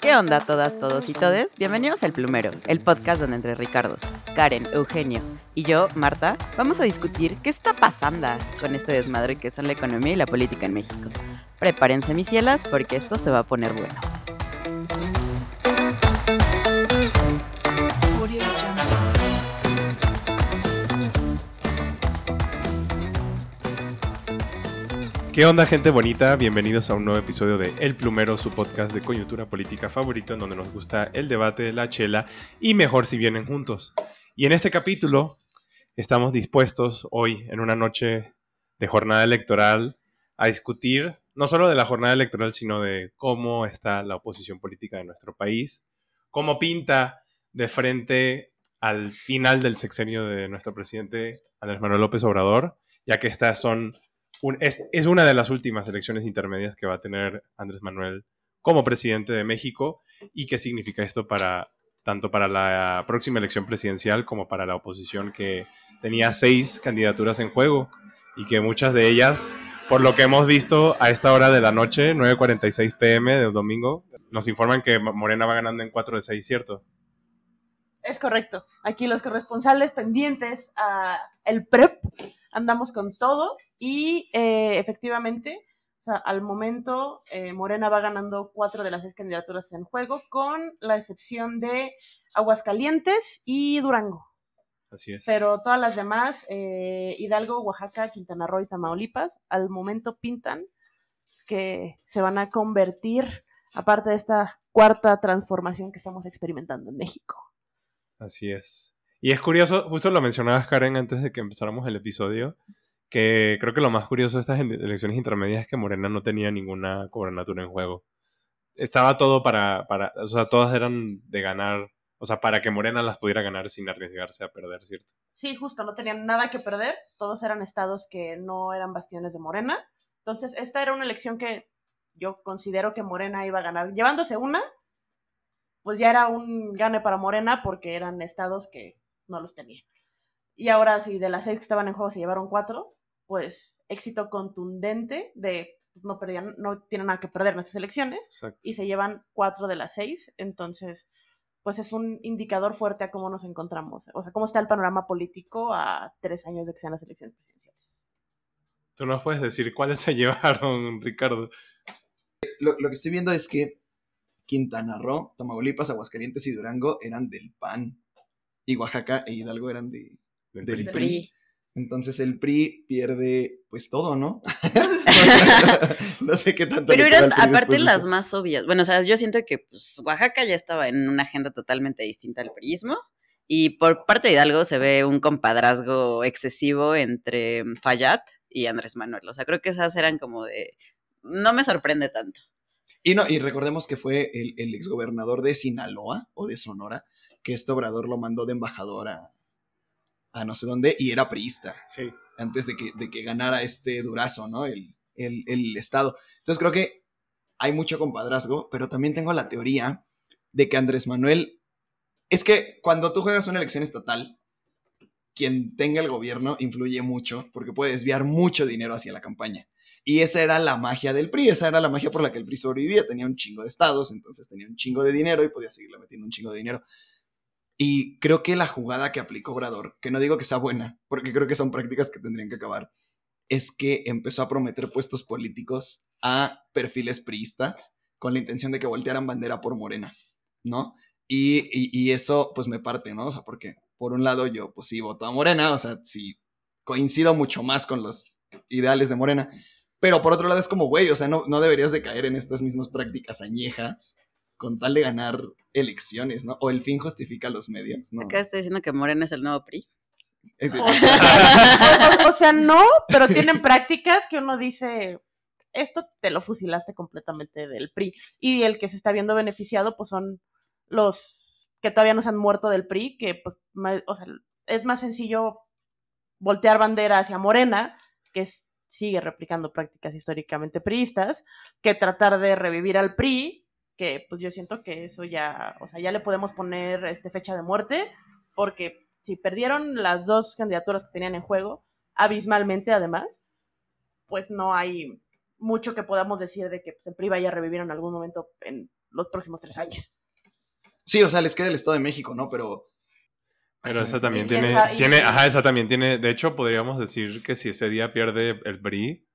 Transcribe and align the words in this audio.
¿Qué 0.00 0.14
onda 0.14 0.40
todas, 0.40 0.78
todos 0.78 1.08
y 1.08 1.12
todes? 1.12 1.52
Bienvenidos 1.56 2.02
al 2.02 2.12
Plumero, 2.12 2.50
el 2.66 2.80
podcast 2.80 3.20
donde 3.20 3.36
entre 3.36 3.54
Ricardo, 3.54 3.96
Karen, 4.34 4.66
Eugenio 4.72 5.20
y 5.54 5.62
yo, 5.62 5.88
Marta, 5.94 6.36
vamos 6.56 6.80
a 6.80 6.84
discutir 6.84 7.36
qué 7.42 7.50
está 7.50 7.72
pasando 7.72 8.28
con 8.60 8.74
este 8.74 8.92
desmadre 8.92 9.36
que 9.36 9.50
son 9.50 9.66
la 9.66 9.72
economía 9.72 10.12
y 10.12 10.16
la 10.16 10.26
política 10.26 10.66
en 10.66 10.74
México. 10.74 11.08
Prepárense 11.58 12.14
mis 12.14 12.28
cielas 12.28 12.62
porque 12.70 12.96
esto 12.96 13.16
se 13.16 13.30
va 13.30 13.40
a 13.40 13.42
poner 13.42 13.72
bueno. 13.72 13.94
¿Qué 25.36 25.44
onda 25.44 25.66
gente 25.66 25.90
bonita? 25.90 26.34
Bienvenidos 26.36 26.88
a 26.88 26.94
un 26.94 27.04
nuevo 27.04 27.20
episodio 27.20 27.58
de 27.58 27.70
El 27.78 27.94
Plumero, 27.94 28.38
su 28.38 28.52
podcast 28.52 28.94
de 28.94 29.02
coyuntura 29.02 29.44
política 29.44 29.90
favorito 29.90 30.32
en 30.32 30.38
donde 30.38 30.56
nos 30.56 30.72
gusta 30.72 31.10
el 31.12 31.28
debate, 31.28 31.74
la 31.74 31.90
chela 31.90 32.24
y 32.58 32.72
mejor 32.72 33.04
si 33.04 33.18
vienen 33.18 33.44
juntos. 33.44 33.92
Y 34.34 34.46
en 34.46 34.52
este 34.52 34.70
capítulo 34.70 35.36
estamos 35.94 36.32
dispuestos 36.32 37.06
hoy, 37.10 37.44
en 37.50 37.60
una 37.60 37.76
noche 37.76 38.32
de 38.78 38.86
jornada 38.86 39.24
electoral, 39.24 39.98
a 40.38 40.46
discutir 40.46 41.18
no 41.34 41.46
solo 41.46 41.68
de 41.68 41.74
la 41.74 41.84
jornada 41.84 42.14
electoral, 42.14 42.54
sino 42.54 42.80
de 42.80 43.12
cómo 43.16 43.66
está 43.66 44.02
la 44.04 44.16
oposición 44.16 44.58
política 44.58 44.96
de 44.96 45.04
nuestro 45.04 45.36
país, 45.36 45.84
cómo 46.30 46.58
pinta 46.58 47.24
de 47.52 47.68
frente 47.68 48.52
al 48.80 49.10
final 49.10 49.60
del 49.60 49.76
sexenio 49.76 50.24
de 50.24 50.48
nuestro 50.48 50.72
presidente 50.72 51.42
Andrés 51.60 51.82
Manuel 51.82 52.00
López 52.00 52.24
Obrador, 52.24 52.78
ya 53.04 53.20
que 53.20 53.28
estas 53.28 53.60
son 53.60 53.92
es, 54.60 55.06
una 55.06 55.24
de 55.24 55.34
las 55.34 55.50
últimas 55.50 55.88
elecciones 55.88 56.24
intermedias 56.24 56.76
que 56.76 56.86
va 56.86 56.94
a 56.94 57.00
tener 57.00 57.42
Andrés 57.56 57.82
Manuel 57.82 58.24
como 58.62 58.84
presidente 58.84 59.32
de 59.32 59.44
México 59.44 60.02
y 60.34 60.46
qué 60.46 60.58
significa 60.58 61.02
esto 61.02 61.26
para 61.26 61.70
tanto 62.02 62.30
para 62.30 62.46
la 62.46 63.04
próxima 63.06 63.40
elección 63.40 63.66
presidencial 63.66 64.24
como 64.24 64.46
para 64.46 64.64
la 64.64 64.76
oposición 64.76 65.32
que 65.32 65.66
tenía 66.00 66.32
seis 66.32 66.80
candidaturas 66.80 67.40
en 67.40 67.50
juego 67.50 67.90
y 68.36 68.46
que 68.46 68.60
muchas 68.60 68.94
de 68.94 69.08
ellas, 69.08 69.52
por 69.88 70.00
lo 70.00 70.14
que 70.14 70.22
hemos 70.22 70.46
visto 70.46 70.96
a 71.00 71.10
esta 71.10 71.32
hora 71.32 71.50
de 71.50 71.60
la 71.60 71.72
noche, 71.72 72.14
9.46 72.14 72.96
pm 72.96 73.34
del 73.34 73.52
domingo, 73.52 74.04
nos 74.30 74.46
informan 74.46 74.82
que 74.82 74.98
Morena 75.00 75.46
va 75.46 75.54
ganando 75.54 75.82
en 75.82 75.90
4 75.90 76.16
de 76.16 76.22
6, 76.22 76.46
¿cierto? 76.46 76.84
Es 78.02 78.20
correcto. 78.20 78.66
Aquí 78.84 79.08
los 79.08 79.20
corresponsales 79.20 79.90
pendientes 79.90 80.72
a 80.76 81.18
el 81.44 81.66
PREP 81.66 81.98
andamos 82.52 82.92
con 82.92 83.12
todo 83.12 83.56
y 83.78 84.30
eh, 84.32 84.78
efectivamente, 84.78 85.60
al 86.06 86.40
momento, 86.40 87.18
eh, 87.32 87.52
Morena 87.52 87.88
va 87.88 88.00
ganando 88.00 88.52
cuatro 88.54 88.84
de 88.84 88.90
las 88.90 89.02
seis 89.02 89.14
candidaturas 89.14 89.72
en 89.72 89.84
juego, 89.84 90.22
con 90.30 90.76
la 90.80 90.96
excepción 90.96 91.58
de 91.58 91.92
Aguascalientes 92.34 93.42
y 93.44 93.80
Durango. 93.80 94.24
Así 94.90 95.12
es. 95.12 95.24
Pero 95.26 95.60
todas 95.62 95.80
las 95.80 95.96
demás, 95.96 96.46
eh, 96.48 97.16
Hidalgo, 97.18 97.60
Oaxaca, 97.62 98.10
Quintana 98.10 98.46
Roo 98.46 98.60
y 98.60 98.66
Tamaulipas, 98.66 99.40
al 99.48 99.68
momento 99.68 100.16
pintan 100.16 100.64
que 101.46 101.96
se 102.06 102.22
van 102.22 102.38
a 102.38 102.50
convertir, 102.50 103.44
aparte 103.74 104.10
de 104.10 104.16
esta 104.16 104.60
cuarta 104.70 105.20
transformación 105.20 105.90
que 105.90 105.98
estamos 105.98 106.24
experimentando 106.24 106.90
en 106.90 106.96
México. 106.96 107.36
Así 108.18 108.52
es. 108.52 108.94
Y 109.20 109.32
es 109.32 109.40
curioso, 109.40 109.88
justo 109.88 110.10
lo 110.10 110.20
mencionabas, 110.20 110.66
Karen, 110.68 110.96
antes 110.96 111.22
de 111.22 111.32
que 111.32 111.40
empezáramos 111.40 111.86
el 111.86 111.96
episodio, 111.96 112.56
que 113.08 113.58
creo 113.60 113.74
que 113.74 113.80
lo 113.80 113.90
más 113.90 114.06
curioso 114.06 114.36
de 114.36 114.42
estas 114.42 114.60
elecciones 114.60 115.16
intermedias 115.16 115.62
es 115.62 115.68
que 115.68 115.76
Morena 115.76 116.08
no 116.08 116.22
tenía 116.22 116.50
ninguna 116.50 117.06
gobernatura 117.06 117.62
en 117.62 117.70
juego. 117.70 118.04
Estaba 118.74 119.16
todo 119.16 119.42
para, 119.42 119.86
para, 119.88 120.12
o 120.16 120.26
sea, 120.26 120.46
todas 120.46 120.74
eran 120.74 121.20
de 121.30 121.40
ganar, 121.40 121.88
o 122.18 122.26
sea, 122.26 122.40
para 122.40 122.60
que 122.60 122.70
Morena 122.70 123.02
las 123.02 123.18
pudiera 123.18 123.42
ganar 123.42 123.70
sin 123.70 123.88
arriesgarse 123.88 124.44
a 124.44 124.52
perder, 124.52 124.84
¿cierto? 124.84 125.14
Sí, 125.34 125.54
justo, 125.56 125.84
no 125.84 125.94
tenían 125.94 126.26
nada 126.26 126.50
que 126.50 126.58
perder, 126.58 126.94
todos 127.16 127.42
eran 127.42 127.62
estados 127.62 128.08
que 128.10 128.36
no 128.36 128.74
eran 128.74 128.92
bastiones 128.92 129.32
de 129.32 129.38
Morena. 129.38 129.78
Entonces, 130.18 130.54
esta 130.58 130.82
era 130.82 130.92
una 130.92 131.04
elección 131.04 131.38
que 131.38 131.68
yo 132.14 132.42
considero 132.42 132.94
que 132.94 133.02
Morena 133.02 133.46
iba 133.46 133.60
a 133.60 133.62
ganar. 133.62 133.92
Llevándose 133.92 134.36
una, 134.36 134.62
pues 135.82 135.98
ya 135.98 136.10
era 136.10 136.26
un 136.26 136.72
gane 136.72 137.00
para 137.00 137.16
Morena 137.16 137.60
porque 137.62 137.94
eran 137.94 138.20
estados 138.20 138.68
que 138.68 138.98
no 139.28 139.40
los 139.40 139.54
tenía. 139.54 139.82
Y 140.56 140.70
ahora, 140.70 141.00
si 141.00 141.18
de 141.18 141.28
las 141.28 141.44
seis 141.44 141.58
que 141.58 141.62
estaban 141.62 141.86
en 141.86 141.94
juego 141.94 142.10
se 142.10 142.18
llevaron 142.18 142.48
cuatro, 142.48 142.95
pues 143.26 143.76
éxito 143.88 144.30
contundente 144.30 145.32
de 145.34 145.76
pues, 145.92 146.04
no 146.04 146.18
perdían, 146.18 146.54
no 146.58 146.82
tienen 146.82 147.06
nada 147.06 147.20
que 147.20 147.28
perder 147.28 147.54
en 147.54 147.60
estas 147.60 147.76
elecciones 147.76 148.40
y 148.62 148.74
se 148.74 148.86
llevan 148.86 149.24
cuatro 149.32 149.66
de 149.66 149.76
las 149.76 149.94
seis, 149.94 150.32
entonces 150.36 151.08
pues 151.62 151.78
es 151.80 151.92
un 151.92 152.20
indicador 152.22 152.74
fuerte 152.74 153.02
a 153.02 153.10
cómo 153.10 153.28
nos 153.28 153.42
encontramos, 153.42 154.08
o 154.14 154.22
sea, 154.22 154.30
cómo 154.30 154.46
está 154.46 154.60
el 154.60 154.68
panorama 154.68 155.06
político 155.06 155.74
a 155.74 156.14
tres 156.20 156.46
años 156.46 156.66
de 156.66 156.72
que 156.72 156.80
sean 156.80 156.92
las 156.92 157.02
elecciones 157.02 157.34
presidenciales. 157.34 158.08
Tú 158.94 159.04
nos 159.04 159.22
puedes 159.22 159.42
decir 159.42 159.74
cuáles 159.74 160.00
se 160.00 160.14
llevaron, 160.14 161.00
Ricardo. 161.00 161.50
Lo, 162.60 162.76
que 162.76 162.94
estoy 162.94 163.10
viendo 163.10 163.32
es 163.32 163.48
que 163.48 163.80
Quintana 164.46 164.98
Roo, 164.98 165.34
Tamaulipas, 165.36 165.90
Aguascalientes 165.90 166.46
y 166.46 166.52
Durango 166.52 166.98
eran 167.02 167.28
del 167.28 167.52
PAN 167.58 168.00
y 168.64 168.76
Oaxaca 168.76 169.24
e 169.26 169.34
Hidalgo 169.34 169.68
eran 169.68 169.90
de, 169.90 170.16
del, 170.52 170.90
PRI. 170.90 171.32
Entonces 171.76 172.20
el 172.20 172.38
PRI 172.38 172.86
pierde 172.88 173.60
pues 173.68 173.90
todo, 173.90 174.16
¿no? 174.16 174.40
no 176.20 176.34
sé 176.36 176.54
qué 176.54 176.64
tanto. 176.64 176.86
Pero 176.86 177.04
eran 177.04 177.30
aparte 177.34 177.78
las 177.78 178.06
más 178.06 178.32
obvias. 178.32 178.64
Bueno, 178.64 178.80
o 178.80 178.84
sea, 178.86 179.02
yo 179.02 179.18
siento 179.18 179.40
que 179.46 179.58
pues, 179.58 180.00
Oaxaca 180.02 180.42
ya 180.46 180.54
estaba 180.54 180.88
en 180.88 181.06
una 181.06 181.24
agenda 181.24 181.50
totalmente 181.50 182.02
distinta 182.02 182.40
al 182.40 182.52
PRIismo. 182.54 182.96
Y 183.46 183.76
por 183.76 184.06
parte 184.06 184.28
de 184.28 184.34
Hidalgo 184.34 184.64
se 184.64 184.78
ve 184.78 185.04
un 185.04 185.20
compadrazgo 185.20 186.24
excesivo 186.24 186.94
entre 186.94 187.62
Fayad 187.82 188.20
y 188.48 188.66
Andrés 188.66 188.96
Manuel. 188.96 189.28
O 189.28 189.34
sea, 189.34 189.44
creo 189.44 189.60
que 189.60 189.68
esas 189.68 189.94
eran 189.96 190.18
como 190.18 190.44
de. 190.44 190.78
No 191.22 191.52
me 191.52 191.62
sorprende 191.62 192.08
tanto. 192.08 192.40
Y 193.02 193.14
no, 193.14 193.24
y 193.28 193.38
recordemos 193.38 193.86
que 193.86 193.98
fue 193.98 194.30
el, 194.32 194.54
el 194.56 194.74
exgobernador 194.74 195.42
de 195.42 195.54
Sinaloa 195.54 196.30
o 196.32 196.46
de 196.46 196.56
Sonora, 196.56 197.04
que 197.42 197.52
este 197.52 197.70
obrador 197.72 198.08
lo 198.08 198.16
mandó 198.16 198.46
de 198.46 198.52
embajador 198.52 199.08
a, 199.08 199.35
a 200.36 200.44
no 200.44 200.54
sé 200.54 200.66
dónde 200.66 200.94
y 200.98 201.10
era 201.10 201.28
priista. 201.28 201.74
Sí. 201.88 202.10
Antes 202.38 202.66
de 202.66 202.76
que, 202.76 202.92
de 202.94 203.10
que 203.10 203.22
ganara 203.22 203.62
este 203.62 204.02
Durazo, 204.02 204.48
¿no? 204.48 204.66
El, 204.66 204.94
el, 205.14 205.76
Estado. 205.76 206.16
Entonces 206.38 206.58
creo 206.58 206.72
que 206.72 207.04
hay 207.58 207.72
mucho 207.72 207.98
compadrazgo, 207.98 208.68
pero 208.70 208.88
también 208.88 209.14
tengo 209.14 209.32
la 209.32 209.48
teoría 209.48 210.04
de 210.52 210.68
que 210.68 210.76
Andrés 210.76 211.06
Manuel. 211.06 211.60
Es 212.28 212.44
que 212.44 212.78
cuando 212.82 213.12
tú 213.12 213.22
juegas 213.22 213.46
una 213.46 213.58
elección 213.58 213.82
estatal, 213.82 214.38
quien 215.34 215.74
tenga 215.76 216.02
el 216.02 216.10
gobierno 216.10 216.56
influye 216.60 217.00
mucho 217.00 217.48
porque 217.52 217.72
puede 217.72 217.92
desviar 217.92 218.24
mucho 218.24 218.66
dinero 218.66 218.94
hacia 218.94 219.12
la 219.12 219.20
campaña. 219.20 219.68
Y 220.04 220.20
esa 220.20 220.42
era 220.42 220.58
la 220.58 220.76
magia 220.76 221.12
del 221.12 221.30
PRI, 221.30 221.48
esa 221.48 221.68
era 221.68 221.80
la 221.80 221.88
magia 221.88 222.10
por 222.10 222.22
la 222.22 222.30
que 222.30 222.38
el 222.38 222.44
PRI 222.44 222.58
sobrevivía. 222.58 223.06
Tenía 223.06 223.26
un 223.26 223.36
chingo 223.36 223.62
de 223.62 223.68
estados, 223.68 224.12
entonces 224.12 224.48
tenía 224.48 224.68
un 224.68 224.76
chingo 224.76 225.02
de 225.02 225.12
dinero 225.12 225.42
y 225.42 225.48
podía 225.48 225.70
seguirle 225.70 225.98
metiendo 225.98 226.26
un 226.26 226.30
chingo 226.30 226.50
de 226.52 226.58
dinero. 226.58 226.84
Y 227.78 228.18
creo 228.20 228.42
que 228.42 228.56
la 228.56 228.66
jugada 228.66 229.12
que 229.12 229.20
aplicó 229.20 229.52
Obrador, 229.52 229.98
que 230.00 230.10
no 230.10 230.18
digo 230.18 230.38
que 230.38 230.44
sea 230.44 230.58
buena, 230.58 230.98
porque 231.08 231.32
creo 231.32 231.46
que 231.46 231.54
son 231.54 231.70
prácticas 231.70 232.10
que 232.10 232.20
tendrían 232.20 232.48
que 232.48 232.56
acabar, 232.56 232.90
es 233.48 233.70
que 233.70 234.04
empezó 234.06 234.42
a 234.42 234.48
prometer 234.48 234.90
puestos 234.90 235.22
políticos 235.22 236.06
a 236.22 236.64
perfiles 236.72 237.20
priistas 237.20 237.94
con 238.18 238.32
la 238.32 238.38
intención 238.38 238.72
de 238.72 238.78
que 238.78 238.86
voltearan 238.86 239.26
bandera 239.26 239.60
por 239.60 239.76
Morena, 239.76 240.12
¿no? 240.64 240.94
Y, 241.28 241.68
y, 241.72 242.12
eso 242.12 242.52
pues 242.54 242.68
me 242.68 242.78
parte, 242.78 243.14
¿no? 243.14 243.26
O 243.26 243.32
sea, 243.32 243.42
porque 243.42 243.74
por 243.98 244.12
un 244.12 244.24
lado 244.24 244.46
yo 244.46 244.72
pues 244.72 244.86
sí 244.88 245.00
voto 245.00 245.26
a 245.26 245.32
Morena, 245.32 245.72
o 245.72 245.78
sea, 245.78 245.98
sí 246.02 246.38
coincido 246.84 247.34
mucho 247.34 247.62
más 247.62 247.86
con 247.86 248.02
los 248.02 248.38
ideales 248.68 249.08
de 249.08 249.16
Morena, 249.16 249.50
pero 250.00 250.22
por 250.22 250.32
otro 250.32 250.48
lado 250.48 250.60
es 250.60 250.68
como, 250.68 250.86
güey, 250.86 251.10
o 251.10 251.16
sea, 251.16 251.28
no, 251.28 251.44
no 251.48 251.60
deberías 251.60 251.92
de 251.92 252.02
caer 252.02 252.26
en 252.26 252.36
estas 252.36 252.62
mismas 252.62 252.88
prácticas 252.88 253.40
añejas 253.40 254.16
con 254.56 254.78
tal 254.78 254.94
de 254.94 255.00
ganar 255.02 255.42
elecciones, 255.76 256.44
¿no? 256.44 256.56
O 256.60 256.70
el 256.70 256.82
fin 256.82 256.98
justifica 256.98 257.50
los 257.50 257.68
medios, 257.68 258.12
¿no? 258.12 258.22
Acá 258.22 258.40
estoy 258.40 258.60
diciendo 258.60 258.80
que 258.80 258.92
Morena 258.92 259.26
es 259.26 259.32
el 259.32 259.42
nuevo 259.42 259.64
PRI. 259.64 259.86
O 262.28 262.32
sea, 262.32 262.52
no, 262.52 262.82
pero 263.08 263.28
tienen 263.28 263.62
prácticas 263.62 264.24
que 264.28 264.38
uno 264.38 264.56
dice, 264.56 265.20
esto 265.72 266.06
te 266.20 266.30
lo 266.30 266.40
fusilaste 266.40 266.94
completamente 266.94 267.68
del 267.68 267.90
PRI. 267.92 268.14
Y 268.40 268.62
el 268.62 268.78
que 268.78 268.88
se 268.88 268.96
está 268.96 269.12
viendo 269.12 269.34
beneficiado, 269.34 269.96
pues 269.96 270.08
son 270.08 270.40
los 270.88 271.70
que 271.80 271.90
todavía 271.90 272.14
no 272.14 272.22
se 272.22 272.30
han 272.30 272.36
muerto 272.36 272.68
del 272.68 272.86
PRI, 272.86 273.18
que 273.18 273.34
pues, 273.34 273.56
o 274.06 274.16
sea, 274.16 274.26
es 274.66 274.84
más 274.84 275.00
sencillo 275.00 275.60
voltear 276.38 276.78
bandera 276.78 277.18
hacia 277.18 277.38
Morena, 277.38 277.98
que 278.32 278.48
sigue 278.88 279.20
replicando 279.20 279.72
prácticas 279.72 280.14
históricamente 280.14 280.80
priistas, 280.80 281.44
que 281.82 281.94
tratar 281.94 282.40
de 282.40 282.56
revivir 282.56 282.98
al 282.98 283.14
PRI, 283.14 283.65
que 283.96 284.26
pues 284.28 284.40
yo 284.40 284.50
siento 284.50 284.82
que 284.82 285.04
eso 285.04 285.24
ya, 285.24 285.76
o 285.80 285.88
sea, 285.88 286.00
ya 286.00 286.12
le 286.12 286.20
podemos 286.20 286.52
poner 286.52 287.04
este 287.06 287.30
fecha 287.30 287.54
de 287.56 287.62
muerte, 287.62 288.10
porque 288.54 289.06
si 289.22 289.36
perdieron 289.36 290.02
las 290.02 290.26
dos 290.26 290.54
candidaturas 290.56 291.06
que 291.06 291.12
tenían 291.12 291.34
en 291.34 291.42
juego, 291.42 291.84
abismalmente 292.14 292.92
además, 292.92 293.26
pues 294.26 294.50
no 294.50 294.74
hay 294.74 295.20
mucho 295.58 295.94
que 295.94 296.02
podamos 296.02 296.38
decir 296.38 296.68
de 296.68 296.82
que 296.82 296.92
pues, 296.92 297.06
el 297.06 297.14
PRI 297.14 297.28
vaya 297.30 297.48
a 297.48 297.52
revivir 297.52 297.80
en 297.80 297.90
algún 297.90 298.12
momento 298.12 298.48
en 298.60 298.90
los 299.10 299.28
próximos 299.28 299.60
tres 299.60 299.78
años. 299.78 300.12
Sí, 301.04 301.22
o 301.22 301.30
sea, 301.30 301.40
les 301.40 301.54
queda 301.54 301.68
el 301.68 301.74
Estado 301.74 301.94
de 301.94 302.02
México, 302.02 302.34
¿no? 302.34 302.48
Pero. 302.48 302.90
Pero 303.82 304.00
esa 304.00 304.20
también 304.20 304.46
Y 304.46 304.48
tiene, 304.48 304.72
esa- 304.72 304.92
y- 304.92 304.96
tiene, 304.96 305.18
ajá, 305.18 305.46
esa 305.46 305.62
también 305.62 305.86
tiene, 305.86 306.18
de 306.18 306.30
hecho 306.30 306.56
podríamos 306.56 306.98
decir 306.98 307.42
que 307.44 307.54
si 307.54 307.68
ese 307.68 307.88
día 307.88 308.12
pierde 308.12 308.60
el 308.64 308.80
PRI, 308.80 309.25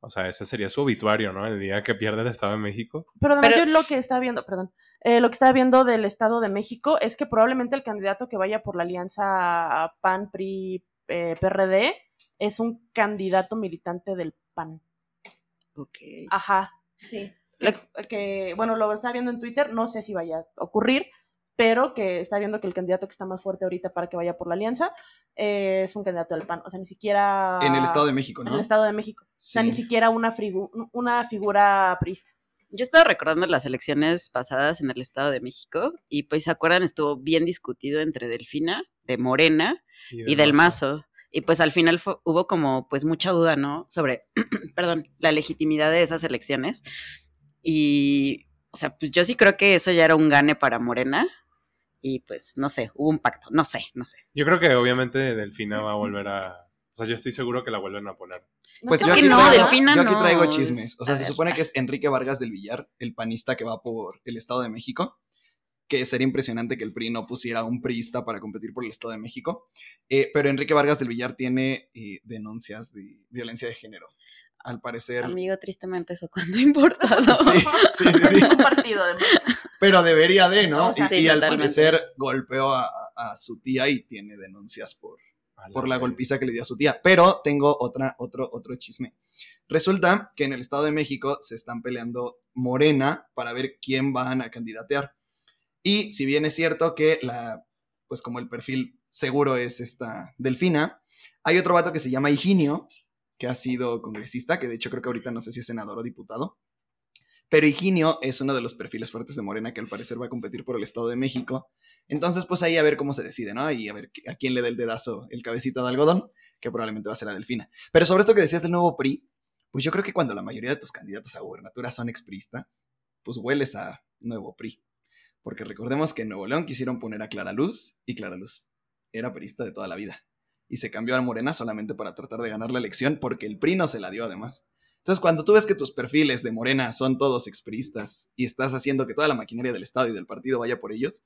o 0.00 0.10
sea, 0.10 0.28
ese 0.28 0.44
sería 0.46 0.68
su 0.68 0.82
obituario, 0.82 1.32
¿no? 1.32 1.46
El 1.46 1.58
día 1.58 1.82
que 1.82 1.94
pierde 1.94 2.22
el 2.22 2.28
Estado 2.28 2.52
de 2.52 2.58
México. 2.58 3.06
Pero 3.20 3.34
además 3.34 3.50
Pero- 3.52 3.64
yo 3.66 3.72
lo 3.72 3.82
que 3.84 3.98
estaba 3.98 4.20
viendo, 4.20 4.44
perdón, 4.44 4.72
eh, 5.00 5.20
lo 5.20 5.28
que 5.28 5.34
estaba 5.34 5.52
viendo 5.52 5.84
del 5.84 6.04
Estado 6.04 6.40
de 6.40 6.48
México 6.48 6.98
es 7.00 7.16
que 7.16 7.26
probablemente 7.26 7.76
el 7.76 7.82
candidato 7.82 8.28
que 8.28 8.36
vaya 8.36 8.62
por 8.62 8.76
la 8.76 8.82
alianza 8.84 9.92
PAN, 10.00 10.30
PRI, 10.30 10.84
eh, 11.08 11.36
PRD 11.40 11.94
es 12.38 12.60
un 12.60 12.88
candidato 12.92 13.56
militante 13.56 14.14
del 14.16 14.34
PAN. 14.54 14.80
Ok. 15.76 15.98
Ajá, 16.30 16.72
sí. 16.98 17.32
Que, 18.08 18.54
bueno, 18.56 18.76
lo 18.76 18.92
estaba 18.92 19.12
viendo 19.12 19.30
en 19.30 19.40
Twitter, 19.40 19.72
no 19.72 19.88
sé 19.88 20.02
si 20.02 20.14
vaya 20.14 20.38
a 20.38 20.64
ocurrir, 20.64 21.06
pero 21.56 21.92
que 21.94 22.20
está 22.20 22.38
viendo 22.38 22.60
que 22.60 22.66
el 22.68 22.74
candidato 22.74 23.06
que 23.08 23.12
está 23.12 23.24
más 23.26 23.42
fuerte 23.42 23.64
ahorita 23.64 23.92
para 23.92 24.08
que 24.08 24.16
vaya 24.16 24.36
por 24.36 24.46
la 24.48 24.54
alianza 24.54 24.92
eh, 25.38 25.82
es 25.84 25.96
un 25.96 26.04
candidato 26.04 26.34
del 26.34 26.46
PAN. 26.46 26.62
O 26.66 26.70
sea, 26.70 26.78
ni 26.78 26.84
siquiera... 26.86 27.58
En 27.62 27.74
el 27.74 27.84
Estado 27.84 28.04
de 28.06 28.12
México, 28.12 28.42
En 28.42 28.48
¿no? 28.48 28.54
el 28.56 28.60
Estado 28.60 28.82
de 28.84 28.92
México. 28.92 29.24
O 29.24 29.32
sea, 29.36 29.62
ni 29.62 29.72
siquiera 29.72 30.10
una, 30.10 30.36
frigu- 30.36 30.70
una 30.92 31.26
figura 31.28 31.96
priista. 32.00 32.28
Yo 32.70 32.82
estaba 32.82 33.04
recordando 33.04 33.46
las 33.46 33.64
elecciones 33.64 34.28
pasadas 34.28 34.82
en 34.82 34.90
el 34.90 35.00
Estado 35.00 35.30
de 35.30 35.40
México 35.40 35.94
y 36.10 36.24
pues 36.24 36.44
se 36.44 36.50
acuerdan 36.50 36.82
estuvo 36.82 37.16
bien 37.16 37.46
discutido 37.46 38.00
entre 38.02 38.28
Delfina 38.28 38.82
de 39.04 39.16
Morena 39.16 39.82
y 40.10 40.34
del 40.34 40.52
Mazo. 40.52 41.06
Y 41.30 41.42
pues 41.42 41.60
al 41.60 41.72
final 41.72 41.98
fue- 41.98 42.16
hubo 42.24 42.46
como 42.46 42.86
pues 42.88 43.04
mucha 43.06 43.30
duda, 43.30 43.56
¿no? 43.56 43.86
Sobre, 43.88 44.26
perdón, 44.76 45.04
la 45.18 45.32
legitimidad 45.32 45.90
de 45.90 46.02
esas 46.02 46.24
elecciones. 46.24 46.82
Y, 47.62 48.46
o 48.70 48.76
sea, 48.76 48.96
pues 48.98 49.10
yo 49.12 49.24
sí 49.24 49.34
creo 49.34 49.56
que 49.56 49.74
eso 49.74 49.90
ya 49.92 50.04
era 50.04 50.16
un 50.16 50.28
gane 50.28 50.54
para 50.54 50.78
Morena. 50.78 51.26
Y 52.00 52.20
pues, 52.20 52.52
no 52.56 52.68
sé, 52.68 52.90
hubo 52.94 53.08
un 53.10 53.18
pacto, 53.18 53.48
no 53.50 53.64
sé, 53.64 53.80
no 53.94 54.04
sé. 54.04 54.18
Yo 54.34 54.44
creo 54.44 54.60
que 54.60 54.74
obviamente 54.74 55.18
Delfina 55.18 55.80
va 55.82 55.92
a 55.92 55.96
volver 55.96 56.28
a... 56.28 56.52
O 56.92 56.94
sea, 56.98 57.06
yo 57.06 57.14
estoy 57.14 57.32
seguro 57.32 57.64
que 57.64 57.70
la 57.70 57.78
vuelven 57.78 58.06
a 58.08 58.16
poner. 58.16 58.42
¿No 58.82 58.88
Pues 58.88 59.00
yo 59.00 59.06
que 59.06 59.12
aquí, 59.20 59.22
no, 59.28 59.36
traigo, 59.38 59.52
Delfina 59.64 59.94
yo 59.96 60.02
aquí 60.02 60.12
no, 60.14 60.20
traigo 60.20 60.44
es- 60.44 60.50
chismes. 60.50 60.96
O 61.00 61.04
sea, 61.04 61.14
a 61.14 61.16
se 61.16 61.22
ver. 61.24 61.28
supone 61.28 61.52
que 61.54 61.62
es 61.62 61.72
Enrique 61.74 62.08
Vargas 62.08 62.38
del 62.38 62.50
Villar, 62.52 62.88
el 62.98 63.14
panista 63.14 63.56
que 63.56 63.64
va 63.64 63.82
por 63.82 64.20
el 64.24 64.36
Estado 64.36 64.62
de 64.62 64.68
México. 64.68 65.20
Que 65.88 66.04
sería 66.04 66.26
impresionante 66.26 66.76
que 66.76 66.84
el 66.84 66.92
PRI 66.92 67.10
no 67.10 67.24
pusiera 67.26 67.64
un 67.64 67.80
priista 67.80 68.24
para 68.24 68.40
competir 68.40 68.74
por 68.74 68.84
el 68.84 68.90
Estado 68.90 69.12
de 69.12 69.18
México. 69.18 69.68
Eh, 70.08 70.30
pero 70.34 70.50
Enrique 70.50 70.74
Vargas 70.74 70.98
del 70.98 71.08
Villar 71.08 71.34
tiene 71.34 71.88
eh, 71.94 72.18
denuncias 72.24 72.92
de 72.92 73.20
violencia 73.30 73.66
de 73.68 73.74
género. 73.74 74.06
Al 74.64 74.80
parecer. 74.80 75.24
Amigo, 75.24 75.56
tristemente 75.58 76.14
eso 76.14 76.28
cuando 76.28 76.58
importa, 76.58 77.08
¿no? 77.20 77.34
Sí, 77.36 77.58
sí, 77.98 78.04
sí, 78.12 78.38
sí. 78.38 78.44
un 78.44 78.56
partido 78.56 79.04
de 79.06 79.14
Pero 79.80 80.02
debería 80.02 80.48
de, 80.48 80.66
¿no? 80.66 80.88
O 80.90 80.94
sea, 80.94 81.06
y, 81.06 81.08
sí, 81.08 81.14
y 81.20 81.28
al 81.28 81.40
parecer 81.40 82.00
golpeó 82.16 82.68
a, 82.74 82.82
a- 82.84 83.30
a 83.32 83.36
su 83.36 83.60
tía 83.60 83.88
y 83.88 84.00
tiene 84.02 84.36
denuncias 84.36 84.94
por, 84.94 85.18
por 85.72 85.88
la 85.88 85.96
golpiza 85.96 86.38
que 86.38 86.46
le 86.46 86.52
dio 86.52 86.62
a 86.62 86.66
su 86.66 86.76
tía. 86.76 87.00
Pero 87.02 87.40
tengo 87.42 87.76
otra, 87.80 88.14
otro, 88.18 88.48
otro 88.52 88.74
chisme. 88.76 89.14
Resulta 89.68 90.28
que 90.34 90.44
en 90.44 90.52
el 90.52 90.60
Estado 90.60 90.84
de 90.84 90.92
México 90.92 91.38
se 91.42 91.54
están 91.54 91.82
peleando 91.82 92.38
Morena 92.54 93.28
para 93.34 93.52
ver 93.52 93.78
quién 93.80 94.12
van 94.12 94.42
a 94.42 94.50
candidatear. 94.50 95.14
Y 95.82 96.12
si 96.12 96.26
bien 96.26 96.44
es 96.44 96.54
cierto 96.54 96.94
que 96.94 97.18
la, 97.22 97.64
pues 98.08 98.22
como 98.22 98.38
el 98.40 98.48
perfil 98.48 98.98
seguro 99.10 99.56
es 99.56 99.80
esta 99.80 100.34
Delfina, 100.38 101.00
hay 101.44 101.58
otro 101.58 101.74
vato 101.74 101.92
que 101.92 102.00
se 102.00 102.10
llama 102.10 102.30
Higinio, 102.30 102.88
que 103.38 103.46
ha 103.46 103.54
sido 103.54 104.02
congresista, 104.02 104.58
que 104.58 104.68
de 104.68 104.74
hecho 104.74 104.90
creo 104.90 105.02
que 105.02 105.08
ahorita 105.08 105.30
no 105.30 105.40
sé 105.40 105.52
si 105.52 105.60
es 105.60 105.66
senador 105.66 105.98
o 105.98 106.02
diputado. 106.02 106.58
Pero 107.48 107.66
Higinio 107.66 108.18
es 108.20 108.40
uno 108.40 108.54
de 108.54 108.60
los 108.60 108.74
perfiles 108.74 109.10
fuertes 109.10 109.36
de 109.36 109.42
Morena 109.42 109.72
que 109.72 109.80
al 109.80 109.88
parecer 109.88 110.20
va 110.20 110.26
a 110.26 110.28
competir 110.28 110.64
por 110.64 110.76
el 110.76 110.82
Estado 110.82 111.08
de 111.08 111.16
México. 111.16 111.70
Entonces, 112.06 112.44
pues 112.44 112.62
ahí 112.62 112.76
a 112.76 112.82
ver 112.82 112.96
cómo 112.96 113.14
se 113.14 113.22
decide, 113.22 113.54
¿no? 113.54 113.70
Y 113.70 113.88
a 113.88 113.94
ver 113.94 114.10
a 114.26 114.34
quién 114.34 114.52
le 114.52 114.60
da 114.60 114.68
el 114.68 114.76
dedazo 114.76 115.26
el 115.30 115.42
cabecita 115.42 115.82
de 115.82 115.88
algodón, 115.88 116.30
que 116.60 116.70
probablemente 116.70 117.08
va 117.08 117.14
a 117.14 117.16
ser 117.16 117.28
a 117.28 117.34
Delfina. 117.34 117.70
Pero 117.90 118.04
sobre 118.04 118.20
esto 118.20 118.34
que 118.34 118.42
decías 118.42 118.62
del 118.62 118.72
nuevo 118.72 118.96
PRI, 118.96 119.26
pues 119.70 119.82
yo 119.84 119.90
creo 119.90 120.04
que 120.04 120.12
cuando 120.12 120.34
la 120.34 120.42
mayoría 120.42 120.70
de 120.70 120.76
tus 120.76 120.92
candidatos 120.92 121.36
a 121.36 121.40
gubernatura 121.40 121.90
son 121.90 122.08
expristas, 122.08 122.88
pues 123.22 123.38
hueles 123.38 123.74
a 123.76 124.02
nuevo 124.20 124.54
PRI. 124.56 124.82
Porque 125.42 125.64
recordemos 125.64 126.12
que 126.12 126.22
en 126.22 126.28
Nuevo 126.28 126.46
León 126.46 126.66
quisieron 126.66 126.98
poner 126.98 127.22
a 127.22 127.28
Clara 127.28 127.52
Luz 127.52 127.98
y 128.04 128.14
Clara 128.14 128.36
Luz 128.36 128.68
era 129.12 129.32
perista 129.32 129.64
de 129.64 129.72
toda 129.72 129.88
la 129.88 129.96
vida. 129.96 130.27
Y 130.68 130.76
se 130.78 130.90
cambió 130.90 131.16
a 131.16 131.20
Morena 131.20 131.54
solamente 131.54 131.94
para 131.94 132.14
tratar 132.14 132.40
de 132.40 132.50
ganar 132.50 132.70
la 132.70 132.78
elección 132.78 133.18
porque 133.20 133.46
el 133.46 133.58
PRI 133.58 133.76
no 133.76 133.86
se 133.86 134.00
la 134.00 134.10
dio 134.10 134.24
además. 134.24 134.66
Entonces, 134.98 135.20
cuando 135.20 135.44
tú 135.44 135.54
ves 135.54 135.64
que 135.64 135.74
tus 135.74 135.92
perfiles 135.92 136.42
de 136.42 136.52
Morena 136.52 136.92
son 136.92 137.16
todos 137.16 137.46
expristas 137.46 138.30
y 138.36 138.44
estás 138.44 138.74
haciendo 138.74 139.06
que 139.06 139.14
toda 139.14 139.28
la 139.28 139.34
maquinaria 139.34 139.72
del 139.72 139.82
Estado 139.82 140.08
y 140.08 140.12
del 140.12 140.26
partido 140.26 140.58
vaya 140.58 140.80
por 140.80 140.92
ellos, 140.92 141.22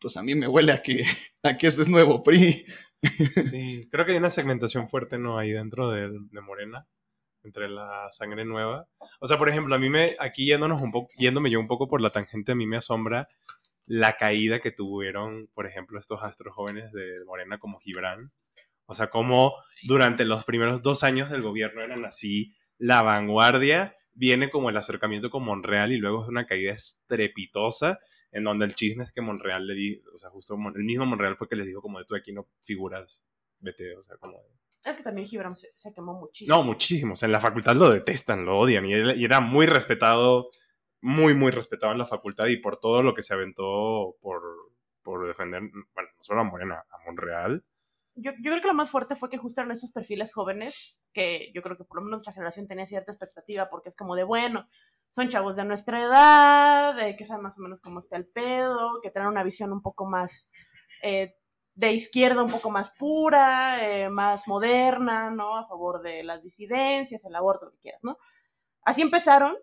pues 0.00 0.16
a 0.16 0.22
mí 0.22 0.34
me 0.34 0.48
huele 0.48 0.72
a 0.72 0.82
que, 0.82 1.02
a 1.42 1.56
que 1.56 1.66
eso 1.66 1.82
es 1.82 1.88
nuevo 1.88 2.22
PRI. 2.22 2.64
Sí, 3.50 3.88
creo 3.90 4.06
que 4.06 4.12
hay 4.12 4.18
una 4.18 4.30
segmentación 4.30 4.88
fuerte, 4.88 5.18
¿no? 5.18 5.38
Ahí 5.38 5.50
dentro 5.50 5.90
de, 5.90 6.10
de 6.10 6.40
Morena, 6.40 6.86
entre 7.42 7.68
la 7.68 8.08
sangre 8.12 8.44
nueva. 8.44 8.88
O 9.20 9.26
sea, 9.26 9.38
por 9.38 9.48
ejemplo, 9.48 9.74
a 9.74 9.78
mí 9.78 9.90
me, 9.90 10.14
aquí 10.20 10.46
yéndonos 10.46 10.80
un 10.80 10.92
poco, 10.92 11.08
yéndome 11.18 11.50
yo 11.50 11.58
un 11.58 11.66
poco 11.66 11.88
por 11.88 12.00
la 12.00 12.10
tangente, 12.10 12.52
a 12.52 12.54
mí 12.54 12.66
me 12.66 12.76
asombra 12.76 13.28
la 13.86 14.16
caída 14.16 14.60
que 14.60 14.70
tuvieron, 14.70 15.48
por 15.54 15.66
ejemplo, 15.66 15.98
estos 15.98 16.22
astros 16.22 16.54
jóvenes 16.54 16.92
de 16.92 17.24
Morena 17.26 17.58
como 17.58 17.80
Gibran. 17.80 18.32
O 18.86 18.94
sea, 18.94 19.10
como 19.10 19.54
durante 19.84 20.24
los 20.24 20.44
primeros 20.44 20.82
dos 20.82 21.02
años 21.04 21.30
del 21.30 21.42
gobierno 21.42 21.82
eran 21.82 22.04
así 22.04 22.54
la 22.78 23.02
vanguardia, 23.02 23.94
viene 24.14 24.50
como 24.50 24.68
el 24.70 24.76
acercamiento 24.76 25.30
con 25.30 25.44
Monreal 25.44 25.92
y 25.92 25.98
luego 25.98 26.22
es 26.22 26.28
una 26.28 26.46
caída 26.46 26.72
estrepitosa 26.72 27.98
en 28.32 28.44
donde 28.44 28.64
el 28.64 28.74
chisme 28.74 29.04
es 29.04 29.12
que 29.12 29.20
Monreal 29.20 29.66
le 29.66 29.74
dijo, 29.74 30.10
o 30.14 30.18
sea, 30.18 30.30
justo 30.30 30.54
el 30.74 30.84
mismo 30.84 31.06
Monreal 31.06 31.36
fue 31.36 31.48
que 31.48 31.56
les 31.56 31.66
dijo 31.66 31.82
como 31.82 31.98
de 31.98 32.04
tú 32.06 32.14
aquí 32.14 32.32
no 32.32 32.48
figuras, 32.64 33.24
vete, 33.60 33.96
o 33.96 34.02
sea, 34.02 34.16
como 34.16 34.38
de- 34.38 34.90
Es 34.90 34.96
que 34.96 35.02
también 35.02 35.28
Gibran 35.28 35.54
se, 35.54 35.68
se 35.76 35.92
quemó 35.94 36.14
muchísimo. 36.18 36.56
No, 36.56 36.62
muchísimo, 36.64 37.12
o 37.12 37.16
sea, 37.16 37.26
en 37.26 37.32
la 37.32 37.40
facultad 37.40 37.76
lo 37.76 37.90
detestan, 37.90 38.44
lo 38.44 38.58
odian 38.58 38.86
y, 38.86 38.94
él- 38.94 39.14
y 39.20 39.24
era 39.24 39.40
muy 39.40 39.66
respetado, 39.66 40.50
muy, 41.00 41.34
muy 41.34 41.50
respetado 41.52 41.92
en 41.92 41.98
la 41.98 42.06
facultad 42.06 42.46
y 42.46 42.56
por 42.56 42.78
todo 42.80 43.02
lo 43.02 43.14
que 43.14 43.22
se 43.22 43.34
aventó 43.34 44.16
por, 44.20 44.42
por 45.02 45.26
defender, 45.26 45.60
bueno, 45.94 46.08
no 46.16 46.22
solo 46.24 46.40
a 46.40 46.44
Morena, 46.44 46.84
a 46.90 47.04
Monreal. 47.04 47.64
Yo, 48.14 48.32
yo 48.32 48.50
creo 48.50 48.60
que 48.60 48.68
lo 48.68 48.74
más 48.74 48.90
fuerte 48.90 49.16
fue 49.16 49.30
que 49.30 49.38
justo 49.38 49.60
eran 49.60 49.72
estos 49.72 49.90
perfiles 49.90 50.32
jóvenes, 50.32 50.98
que 51.12 51.50
yo 51.54 51.62
creo 51.62 51.76
que 51.76 51.84
por 51.84 51.96
lo 51.98 52.02
menos 52.02 52.18
nuestra 52.18 52.34
generación 52.34 52.68
tenía 52.68 52.86
cierta 52.86 53.12
expectativa, 53.12 53.70
porque 53.70 53.88
es 53.88 53.96
como 53.96 54.14
de, 54.14 54.24
bueno, 54.24 54.68
son 55.10 55.28
chavos 55.28 55.56
de 55.56 55.64
nuestra 55.64 56.02
edad, 56.02 57.16
que 57.16 57.26
saben 57.26 57.42
más 57.42 57.58
o 57.58 57.62
menos 57.62 57.80
cómo 57.80 58.00
está 58.00 58.16
el 58.16 58.26
pedo, 58.26 59.00
que 59.02 59.10
tienen 59.10 59.30
una 59.30 59.42
visión 59.42 59.72
un 59.72 59.82
poco 59.82 60.06
más 60.06 60.50
eh, 61.02 61.36
de 61.74 61.92
izquierda, 61.92 62.42
un 62.42 62.50
poco 62.50 62.70
más 62.70 62.94
pura, 62.98 63.86
eh, 63.86 64.08
más 64.10 64.46
moderna, 64.48 65.30
¿no? 65.30 65.56
A 65.56 65.66
favor 65.66 66.02
de 66.02 66.22
las 66.22 66.42
disidencias, 66.42 67.24
el 67.24 67.34
aborto, 67.34 67.66
lo 67.66 67.72
que 67.72 67.80
quieras, 67.80 68.00
¿no? 68.02 68.18
Así 68.84 69.02
empezaron, 69.02 69.56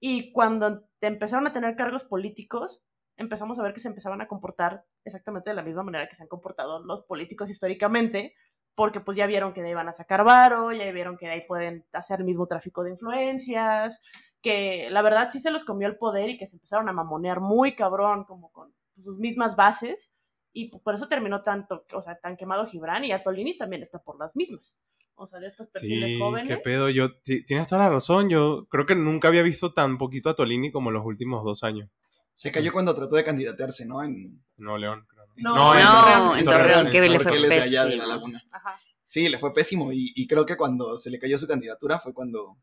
y 0.00 0.32
cuando 0.32 0.84
empezaron 1.00 1.46
a 1.46 1.52
tener 1.52 1.76
cargos 1.76 2.04
políticos, 2.04 2.82
empezamos 3.18 3.58
a 3.58 3.62
ver 3.62 3.74
que 3.74 3.80
se 3.80 3.88
empezaban 3.88 4.20
a 4.20 4.28
comportar 4.28 4.84
exactamente 5.04 5.50
de 5.50 5.56
la 5.56 5.62
misma 5.62 5.82
manera 5.82 6.08
que 6.08 6.14
se 6.14 6.22
han 6.22 6.28
comportado 6.28 6.82
los 6.84 7.04
políticos 7.04 7.50
históricamente, 7.50 8.34
porque 8.74 9.00
pues 9.00 9.18
ya 9.18 9.26
vieron 9.26 9.52
que 9.52 9.60
de 9.60 9.68
ahí 9.68 9.74
van 9.74 9.88
a 9.88 9.92
sacar 9.92 10.24
varo, 10.24 10.72
ya 10.72 10.90
vieron 10.92 11.18
que 11.18 11.26
de 11.26 11.32
ahí 11.32 11.46
pueden 11.46 11.84
hacer 11.92 12.20
el 12.20 12.26
mismo 12.26 12.46
tráfico 12.46 12.84
de 12.84 12.92
influencias, 12.92 14.00
que 14.40 14.88
la 14.90 15.02
verdad 15.02 15.30
sí 15.32 15.40
se 15.40 15.50
los 15.50 15.64
comió 15.64 15.88
el 15.88 15.98
poder 15.98 16.30
y 16.30 16.38
que 16.38 16.46
se 16.46 16.56
empezaron 16.56 16.88
a 16.88 16.92
mamonear 16.92 17.40
muy 17.40 17.74
cabrón 17.74 18.24
como 18.24 18.50
con 18.52 18.72
sus 18.96 19.18
mismas 19.18 19.56
bases 19.56 20.14
y 20.52 20.70
por 20.78 20.94
eso 20.94 21.08
terminó 21.08 21.42
tanto, 21.42 21.84
o 21.92 22.02
sea, 22.02 22.18
tan 22.18 22.36
quemado 22.36 22.66
Gibran 22.66 23.04
y 23.04 23.12
Atolini 23.12 23.58
también 23.58 23.82
está 23.82 23.98
por 23.98 24.18
las 24.18 24.34
mismas. 24.34 24.80
O 25.16 25.26
sea, 25.26 25.40
de 25.40 25.48
estos 25.48 25.66
perfiles 25.68 26.12
Sí, 26.12 26.18
jóvenes. 26.20 26.48
qué 26.48 26.56
pedo, 26.58 26.88
yo, 26.88 27.08
tienes 27.22 27.66
toda 27.66 27.82
la 27.82 27.90
razón, 27.90 28.30
yo 28.30 28.66
creo 28.70 28.86
que 28.86 28.94
nunca 28.94 29.26
había 29.26 29.42
visto 29.42 29.72
tan 29.72 29.98
poquito 29.98 30.30
a 30.30 30.36
Tolini 30.36 30.70
como 30.70 30.92
los 30.92 31.04
últimos 31.04 31.42
dos 31.42 31.64
años. 31.64 31.90
Se 32.38 32.52
cayó 32.52 32.70
cuando 32.70 32.94
trató 32.94 33.16
de 33.16 33.24
candidatearse, 33.24 33.84
¿no? 33.84 34.00
En, 34.00 34.40
Nuevo 34.58 34.78
León, 34.78 35.04
creo. 35.08 35.24
No, 35.38 35.74
en 35.74 35.84
no, 35.84 36.04
Torreón, 36.04 36.38
en 36.38 36.44
Torreón, 36.44 36.88
que 36.88 37.00
le 37.00 37.18
fue 37.18 37.36
de 37.36 37.60
allá 37.60 37.82
de 37.82 37.90
pésimo. 37.90 38.06
la 38.06 38.14
laguna. 38.14 38.42
Ajá. 38.52 38.78
Sí, 39.02 39.28
le 39.28 39.40
fue 39.40 39.52
pésimo. 39.52 39.92
Y, 39.92 40.12
y 40.14 40.28
creo 40.28 40.46
que 40.46 40.56
cuando 40.56 40.96
se 40.96 41.10
le 41.10 41.18
cayó 41.18 41.36
su 41.36 41.48
candidatura 41.48 41.98
fue 41.98 42.14
cuando 42.14 42.56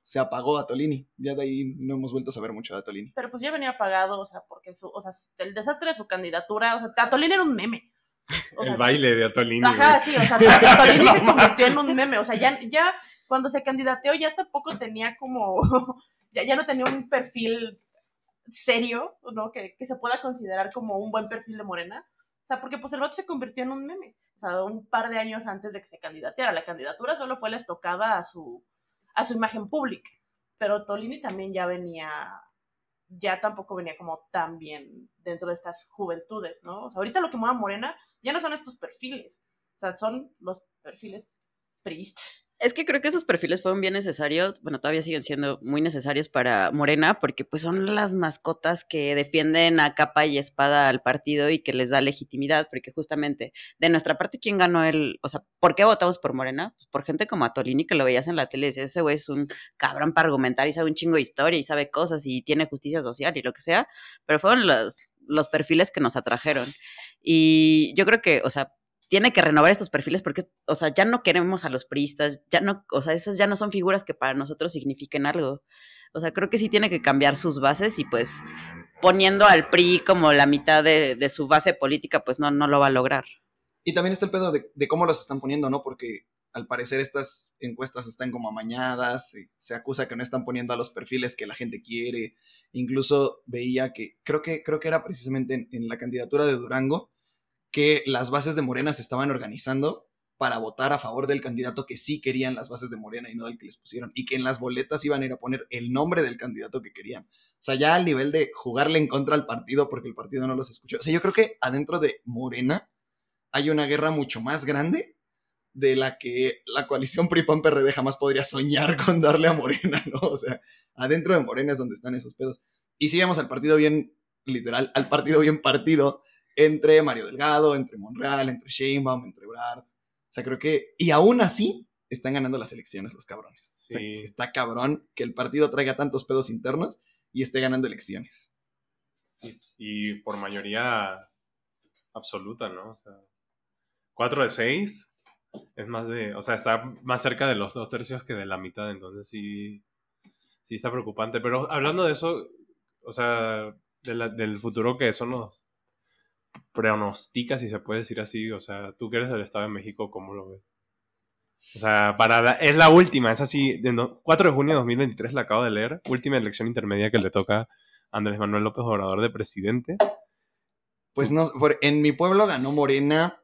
se 0.00 0.18
apagó 0.18 0.56
a 0.56 0.66
Tolini. 0.66 1.06
Ya 1.18 1.34
de 1.34 1.42
ahí 1.42 1.74
no 1.76 1.96
hemos 1.96 2.12
vuelto 2.12 2.30
a 2.30 2.32
saber 2.32 2.54
mucho 2.54 2.74
de 2.74 2.82
Tolini. 2.82 3.12
Pero 3.14 3.30
pues 3.30 3.42
ya 3.42 3.50
venía 3.50 3.70
apagado, 3.70 4.18
o 4.18 4.26
sea, 4.26 4.40
porque 4.48 4.74
su, 4.74 4.88
o 4.88 5.02
sea, 5.02 5.12
el 5.36 5.52
desastre 5.52 5.90
de 5.90 5.96
su 5.96 6.06
candidatura, 6.06 6.76
o 6.76 6.80
sea, 6.80 6.90
Atolini 6.96 7.34
era 7.34 7.42
un 7.42 7.54
meme. 7.54 7.92
O 8.56 8.62
El 8.62 8.68
sea, 8.68 8.76
baile 8.78 9.16
de 9.16 9.26
Atolini. 9.26 9.66
Ajá, 9.68 10.00
sí, 10.00 10.16
o 10.16 10.20
sea, 10.20 10.36
Atolini 10.36 11.08
se 11.12 11.22
No 11.22 11.26
convirtió 11.26 11.66
en 11.66 11.76
un 11.76 11.94
meme, 11.94 12.16
o 12.16 12.24
sea, 12.24 12.36
ya, 12.36 12.58
ya 12.70 12.94
cuando 13.26 13.50
se 13.50 13.62
candidateó 13.62 14.14
ya 14.14 14.34
tampoco 14.34 14.78
tenía 14.78 15.14
como, 15.18 15.60
ya, 16.32 16.42
ya 16.42 16.56
no 16.56 16.64
tenía 16.64 16.86
un 16.86 17.06
perfil 17.06 17.70
serio, 18.50 19.16
¿no? 19.32 19.50
Que, 19.50 19.74
que 19.76 19.86
se 19.86 19.96
pueda 19.96 20.20
considerar 20.20 20.70
como 20.72 20.98
un 20.98 21.10
buen 21.10 21.28
perfil 21.28 21.56
de 21.56 21.64
Morena. 21.64 22.06
O 22.44 22.46
sea, 22.46 22.60
porque 22.60 22.78
pues 22.78 22.92
el 22.92 23.00
vato 23.00 23.14
se 23.14 23.26
convirtió 23.26 23.64
en 23.64 23.72
un 23.72 23.86
meme. 23.86 24.16
o 24.36 24.40
sea, 24.40 24.64
un 24.64 24.86
par 24.86 25.08
de 25.10 25.18
años 25.18 25.46
antes 25.46 25.72
de 25.72 25.80
que 25.80 25.86
se 25.86 25.98
candidateara. 25.98 26.52
La 26.52 26.64
candidatura 26.64 27.16
solo 27.16 27.36
fue 27.38 27.50
la 27.50 27.56
estocada 27.56 28.18
a 28.18 28.24
su, 28.24 28.62
a 29.14 29.24
su 29.24 29.34
imagen 29.34 29.68
pública, 29.68 30.10
pero 30.58 30.84
Tolini 30.84 31.20
también 31.20 31.52
ya 31.52 31.66
venía, 31.66 32.10
ya 33.08 33.40
tampoco 33.40 33.74
venía 33.74 33.96
como 33.96 34.28
tan 34.30 34.58
bien 34.58 35.08
dentro 35.18 35.48
de 35.48 35.54
estas 35.54 35.88
juventudes, 35.90 36.62
¿no? 36.62 36.84
O 36.84 36.90
sea, 36.90 37.00
ahorita 37.00 37.20
lo 37.20 37.30
que 37.30 37.36
mueve 37.36 37.56
a 37.56 37.58
Morena 37.58 37.96
ya 38.22 38.32
no 38.32 38.40
son 38.40 38.52
estos 38.52 38.76
perfiles, 38.76 39.42
o 39.76 39.78
sea, 39.78 39.96
son 39.96 40.34
los 40.40 40.58
perfiles 40.82 41.26
priistas. 41.82 42.50
Es 42.64 42.72
que 42.72 42.86
creo 42.86 43.02
que 43.02 43.08
esos 43.08 43.24
perfiles 43.24 43.60
fueron 43.60 43.82
bien 43.82 43.92
necesarios, 43.92 44.62
bueno, 44.62 44.80
todavía 44.80 45.02
siguen 45.02 45.22
siendo 45.22 45.58
muy 45.60 45.82
necesarios 45.82 46.30
para 46.30 46.70
Morena, 46.70 47.20
porque 47.20 47.44
pues 47.44 47.60
son 47.60 47.94
las 47.94 48.14
mascotas 48.14 48.86
que 48.86 49.14
defienden 49.14 49.80
a 49.80 49.94
capa 49.94 50.24
y 50.24 50.38
espada 50.38 50.88
al 50.88 51.02
partido 51.02 51.50
y 51.50 51.58
que 51.58 51.74
les 51.74 51.90
da 51.90 52.00
legitimidad, 52.00 52.68
porque 52.70 52.90
justamente 52.90 53.52
de 53.78 53.90
nuestra 53.90 54.16
parte, 54.16 54.38
¿quién 54.38 54.56
ganó 54.56 54.82
el, 54.82 55.18
o 55.20 55.28
sea, 55.28 55.44
¿por 55.60 55.74
qué 55.74 55.84
votamos 55.84 56.16
por 56.16 56.32
Morena? 56.32 56.72
Pues 56.78 56.86
por 56.86 57.04
gente 57.04 57.26
como 57.26 57.44
Atolini 57.44 57.86
que 57.86 57.96
lo 57.96 58.06
veías 58.06 58.28
en 58.28 58.36
la 58.36 58.46
tele 58.46 58.68
y 58.68 58.70
decías, 58.70 58.92
ese 58.92 59.02
güey 59.02 59.16
es 59.16 59.28
un 59.28 59.46
cabrón 59.76 60.14
para 60.14 60.28
argumentar 60.28 60.66
y 60.66 60.72
sabe 60.72 60.88
un 60.88 60.94
chingo 60.94 61.16
de 61.16 61.20
historia 61.20 61.58
y 61.58 61.64
sabe 61.64 61.90
cosas 61.90 62.24
y 62.24 62.40
tiene 62.40 62.64
justicia 62.64 63.02
social 63.02 63.36
y 63.36 63.42
lo 63.42 63.52
que 63.52 63.60
sea, 63.60 63.88
pero 64.24 64.40
fueron 64.40 64.66
los, 64.66 65.10
los 65.26 65.48
perfiles 65.48 65.90
que 65.90 66.00
nos 66.00 66.16
atrajeron. 66.16 66.66
Y 67.20 67.92
yo 67.94 68.06
creo 68.06 68.22
que, 68.22 68.40
o 68.42 68.48
sea, 68.48 68.72
tiene 69.08 69.32
que 69.32 69.42
renovar 69.42 69.70
estos 69.70 69.90
perfiles 69.90 70.22
porque, 70.22 70.42
o 70.66 70.74
sea, 70.74 70.92
ya 70.94 71.04
no 71.04 71.22
queremos 71.22 71.64
a 71.64 71.70
los 71.70 71.84
priistas, 71.84 72.42
ya 72.50 72.60
no, 72.60 72.84
o 72.90 73.02
sea, 73.02 73.12
esas 73.12 73.38
ya 73.38 73.46
no 73.46 73.56
son 73.56 73.70
figuras 73.70 74.04
que 74.04 74.14
para 74.14 74.34
nosotros 74.34 74.72
signifiquen 74.72 75.26
algo. 75.26 75.62
O 76.12 76.20
sea, 76.20 76.32
creo 76.32 76.48
que 76.48 76.58
sí 76.58 76.68
tiene 76.68 76.90
que 76.90 77.02
cambiar 77.02 77.36
sus 77.36 77.60
bases 77.60 77.98
y 77.98 78.04
pues 78.04 78.42
poniendo 79.02 79.46
al 79.46 79.68
PRI 79.68 80.00
como 80.06 80.32
la 80.32 80.46
mitad 80.46 80.84
de, 80.84 81.28
su 81.28 81.48
base 81.48 81.74
política, 81.74 82.24
pues 82.24 82.38
no, 82.38 82.50
no 82.50 82.68
lo 82.68 82.78
va 82.78 82.86
a 82.86 82.90
lograr. 82.90 83.24
Y 83.82 83.94
también 83.94 84.12
está 84.12 84.26
el 84.26 84.30
pedo 84.30 84.52
de, 84.52 84.88
cómo 84.88 85.06
los 85.06 85.20
están 85.20 85.40
poniendo, 85.40 85.68
¿no? 85.68 85.82
Porque 85.82 86.26
al 86.52 86.68
parecer 86.68 87.00
estas 87.00 87.52
encuestas 87.58 88.06
están 88.06 88.30
como 88.30 88.48
amañadas, 88.48 89.30
se, 89.30 89.50
se, 89.58 89.74
acusa 89.74 90.06
que 90.06 90.14
no 90.14 90.22
están 90.22 90.44
poniendo 90.44 90.72
a 90.72 90.76
los 90.76 90.88
perfiles 90.90 91.34
que 91.34 91.46
la 91.46 91.54
gente 91.54 91.82
quiere. 91.82 92.36
Incluso 92.70 93.42
veía 93.44 93.92
que, 93.92 94.16
creo 94.22 94.40
que, 94.40 94.62
creo 94.62 94.78
que 94.78 94.88
era 94.88 95.02
precisamente 95.02 95.54
en, 95.54 95.68
en 95.72 95.88
la 95.88 95.98
candidatura 95.98 96.46
de 96.46 96.54
Durango, 96.54 97.10
que 97.74 98.04
las 98.06 98.30
bases 98.30 98.54
de 98.54 98.62
Morena 98.62 98.92
se 98.92 99.02
estaban 99.02 99.32
organizando 99.32 100.06
para 100.36 100.58
votar 100.58 100.92
a 100.92 100.98
favor 101.00 101.26
del 101.26 101.40
candidato 101.40 101.86
que 101.86 101.96
sí 101.96 102.20
querían 102.20 102.54
las 102.54 102.68
bases 102.68 102.88
de 102.88 102.96
Morena 102.96 103.28
y 103.28 103.34
no 103.34 103.46
del 103.46 103.58
que 103.58 103.66
les 103.66 103.78
pusieron. 103.78 104.12
Y 104.14 104.26
que 104.26 104.36
en 104.36 104.44
las 104.44 104.60
boletas 104.60 105.04
iban 105.04 105.22
a 105.22 105.26
ir 105.26 105.32
a 105.32 105.38
poner 105.38 105.66
el 105.70 105.90
nombre 105.90 106.22
del 106.22 106.36
candidato 106.36 106.80
que 106.82 106.92
querían. 106.92 107.24
O 107.24 107.58
sea, 107.58 107.74
ya 107.74 107.96
al 107.96 108.04
nivel 108.04 108.30
de 108.30 108.52
jugarle 108.54 109.00
en 109.00 109.08
contra 109.08 109.34
al 109.34 109.44
partido 109.44 109.88
porque 109.88 110.06
el 110.06 110.14
partido 110.14 110.46
no 110.46 110.54
los 110.54 110.70
escuchó. 110.70 110.98
O 110.98 111.02
sea, 111.02 111.12
yo 111.12 111.20
creo 111.20 111.32
que 111.32 111.58
adentro 111.60 111.98
de 111.98 112.20
Morena 112.24 112.88
hay 113.50 113.70
una 113.70 113.86
guerra 113.86 114.12
mucho 114.12 114.40
más 114.40 114.64
grande 114.64 115.16
de 115.72 115.96
la 115.96 116.16
que 116.16 116.62
la 116.66 116.86
coalición 116.86 117.26
PRI-PAN-PRD 117.26 117.92
jamás 117.92 118.16
podría 118.16 118.44
soñar 118.44 118.96
con 119.04 119.20
darle 119.20 119.48
a 119.48 119.52
Morena, 119.52 120.00
¿no? 120.06 120.20
O 120.28 120.36
sea, 120.36 120.60
adentro 120.94 121.34
de 121.34 121.40
Morena 121.40 121.72
es 121.72 121.78
donde 121.78 121.96
están 121.96 122.14
esos 122.14 122.34
pedos. 122.34 122.60
Y 122.98 123.08
si 123.08 123.18
vemos 123.18 123.38
al 123.38 123.48
partido 123.48 123.74
bien, 123.74 124.16
literal, 124.44 124.92
al 124.94 125.08
partido 125.08 125.40
bien 125.40 125.60
partido, 125.60 126.22
entre 126.56 127.02
Mario 127.02 127.26
Delgado, 127.26 127.74
entre 127.74 127.98
Monreal, 127.98 128.48
entre 128.48 128.68
Sheinbaum, 128.68 129.24
entre 129.24 129.46
Brad. 129.46 129.78
O 129.78 130.30
sea, 130.30 130.44
creo 130.44 130.58
que... 130.58 130.94
Y 130.98 131.10
aún 131.10 131.40
así 131.40 131.88
están 132.10 132.34
ganando 132.34 132.58
las 132.58 132.72
elecciones 132.72 133.14
los 133.14 133.26
cabrones. 133.26 133.74
Sí. 133.76 134.14
está 134.22 134.50
cabrón 134.50 135.08
que 135.14 135.24
el 135.24 135.34
partido 135.34 135.70
traiga 135.70 135.96
tantos 135.96 136.24
pedos 136.24 136.48
internos 136.48 137.00
y 137.32 137.42
esté 137.42 137.60
ganando 137.60 137.86
elecciones. 137.86 138.54
Y, 139.76 140.20
por 140.22 140.38
mayoría 140.38 141.18
absoluta, 142.14 142.68
¿no? 142.68 142.92
O 142.92 142.96
sea, 142.96 143.12
4 144.14 144.44
de 144.44 144.48
6 144.48 145.10
es 145.76 145.86
más 145.86 146.08
de, 146.08 146.34
o 146.34 146.42
sea, 146.42 146.54
está 146.54 146.84
más 147.02 147.22
cerca 147.22 147.46
de 147.46 147.56
los 147.56 147.74
dos 147.74 147.88
tercios 147.88 148.24
que 148.24 148.34
de 148.34 148.46
la 148.46 148.56
mitad, 148.56 148.90
entonces 148.90 149.28
sí, 149.28 149.84
sí 150.62 150.76
está 150.76 150.90
preocupante. 150.90 151.40
Pero 151.40 151.70
hablando 151.70 152.04
de 152.04 152.12
eso, 152.12 152.48
o 153.02 153.12
sea, 153.12 153.74
del 154.02 154.60
futuro 154.60 154.96
que 154.96 155.12
son 155.12 155.30
los, 155.30 155.68
pronostica, 156.72 157.58
si 157.58 157.68
se 157.68 157.78
puede 157.78 158.00
decir 158.00 158.20
así? 158.20 158.50
O 158.50 158.60
sea, 158.60 158.92
tú 158.98 159.10
que 159.10 159.18
eres 159.18 159.30
del 159.30 159.42
Estado 159.42 159.64
de 159.64 159.70
México, 159.70 160.10
¿cómo 160.10 160.34
lo 160.34 160.50
ves? 160.50 160.62
O 161.74 161.78
sea, 161.78 162.16
para 162.18 162.52
es 162.52 162.76
la 162.76 162.90
última, 162.90 163.32
es 163.32 163.40
así, 163.40 163.80
4 164.22 164.48
de 164.48 164.54
junio 164.54 164.74
de 164.74 164.78
2023 164.80 165.32
la 165.32 165.42
acabo 165.42 165.64
de 165.64 165.70
leer, 165.70 166.02
última 166.08 166.36
elección 166.36 166.68
intermedia 166.68 167.10
que 167.10 167.18
le 167.18 167.30
toca 167.30 167.60
a 167.60 167.68
Andrés 168.10 168.38
Manuel 168.38 168.64
López 168.64 168.84
Obrador 168.84 169.22
de 169.22 169.30
presidente. 169.30 169.96
Pues 171.14 171.32
no, 171.32 171.50
en 171.80 172.02
mi 172.02 172.12
pueblo 172.12 172.46
ganó 172.46 172.72
Morena, 172.72 173.40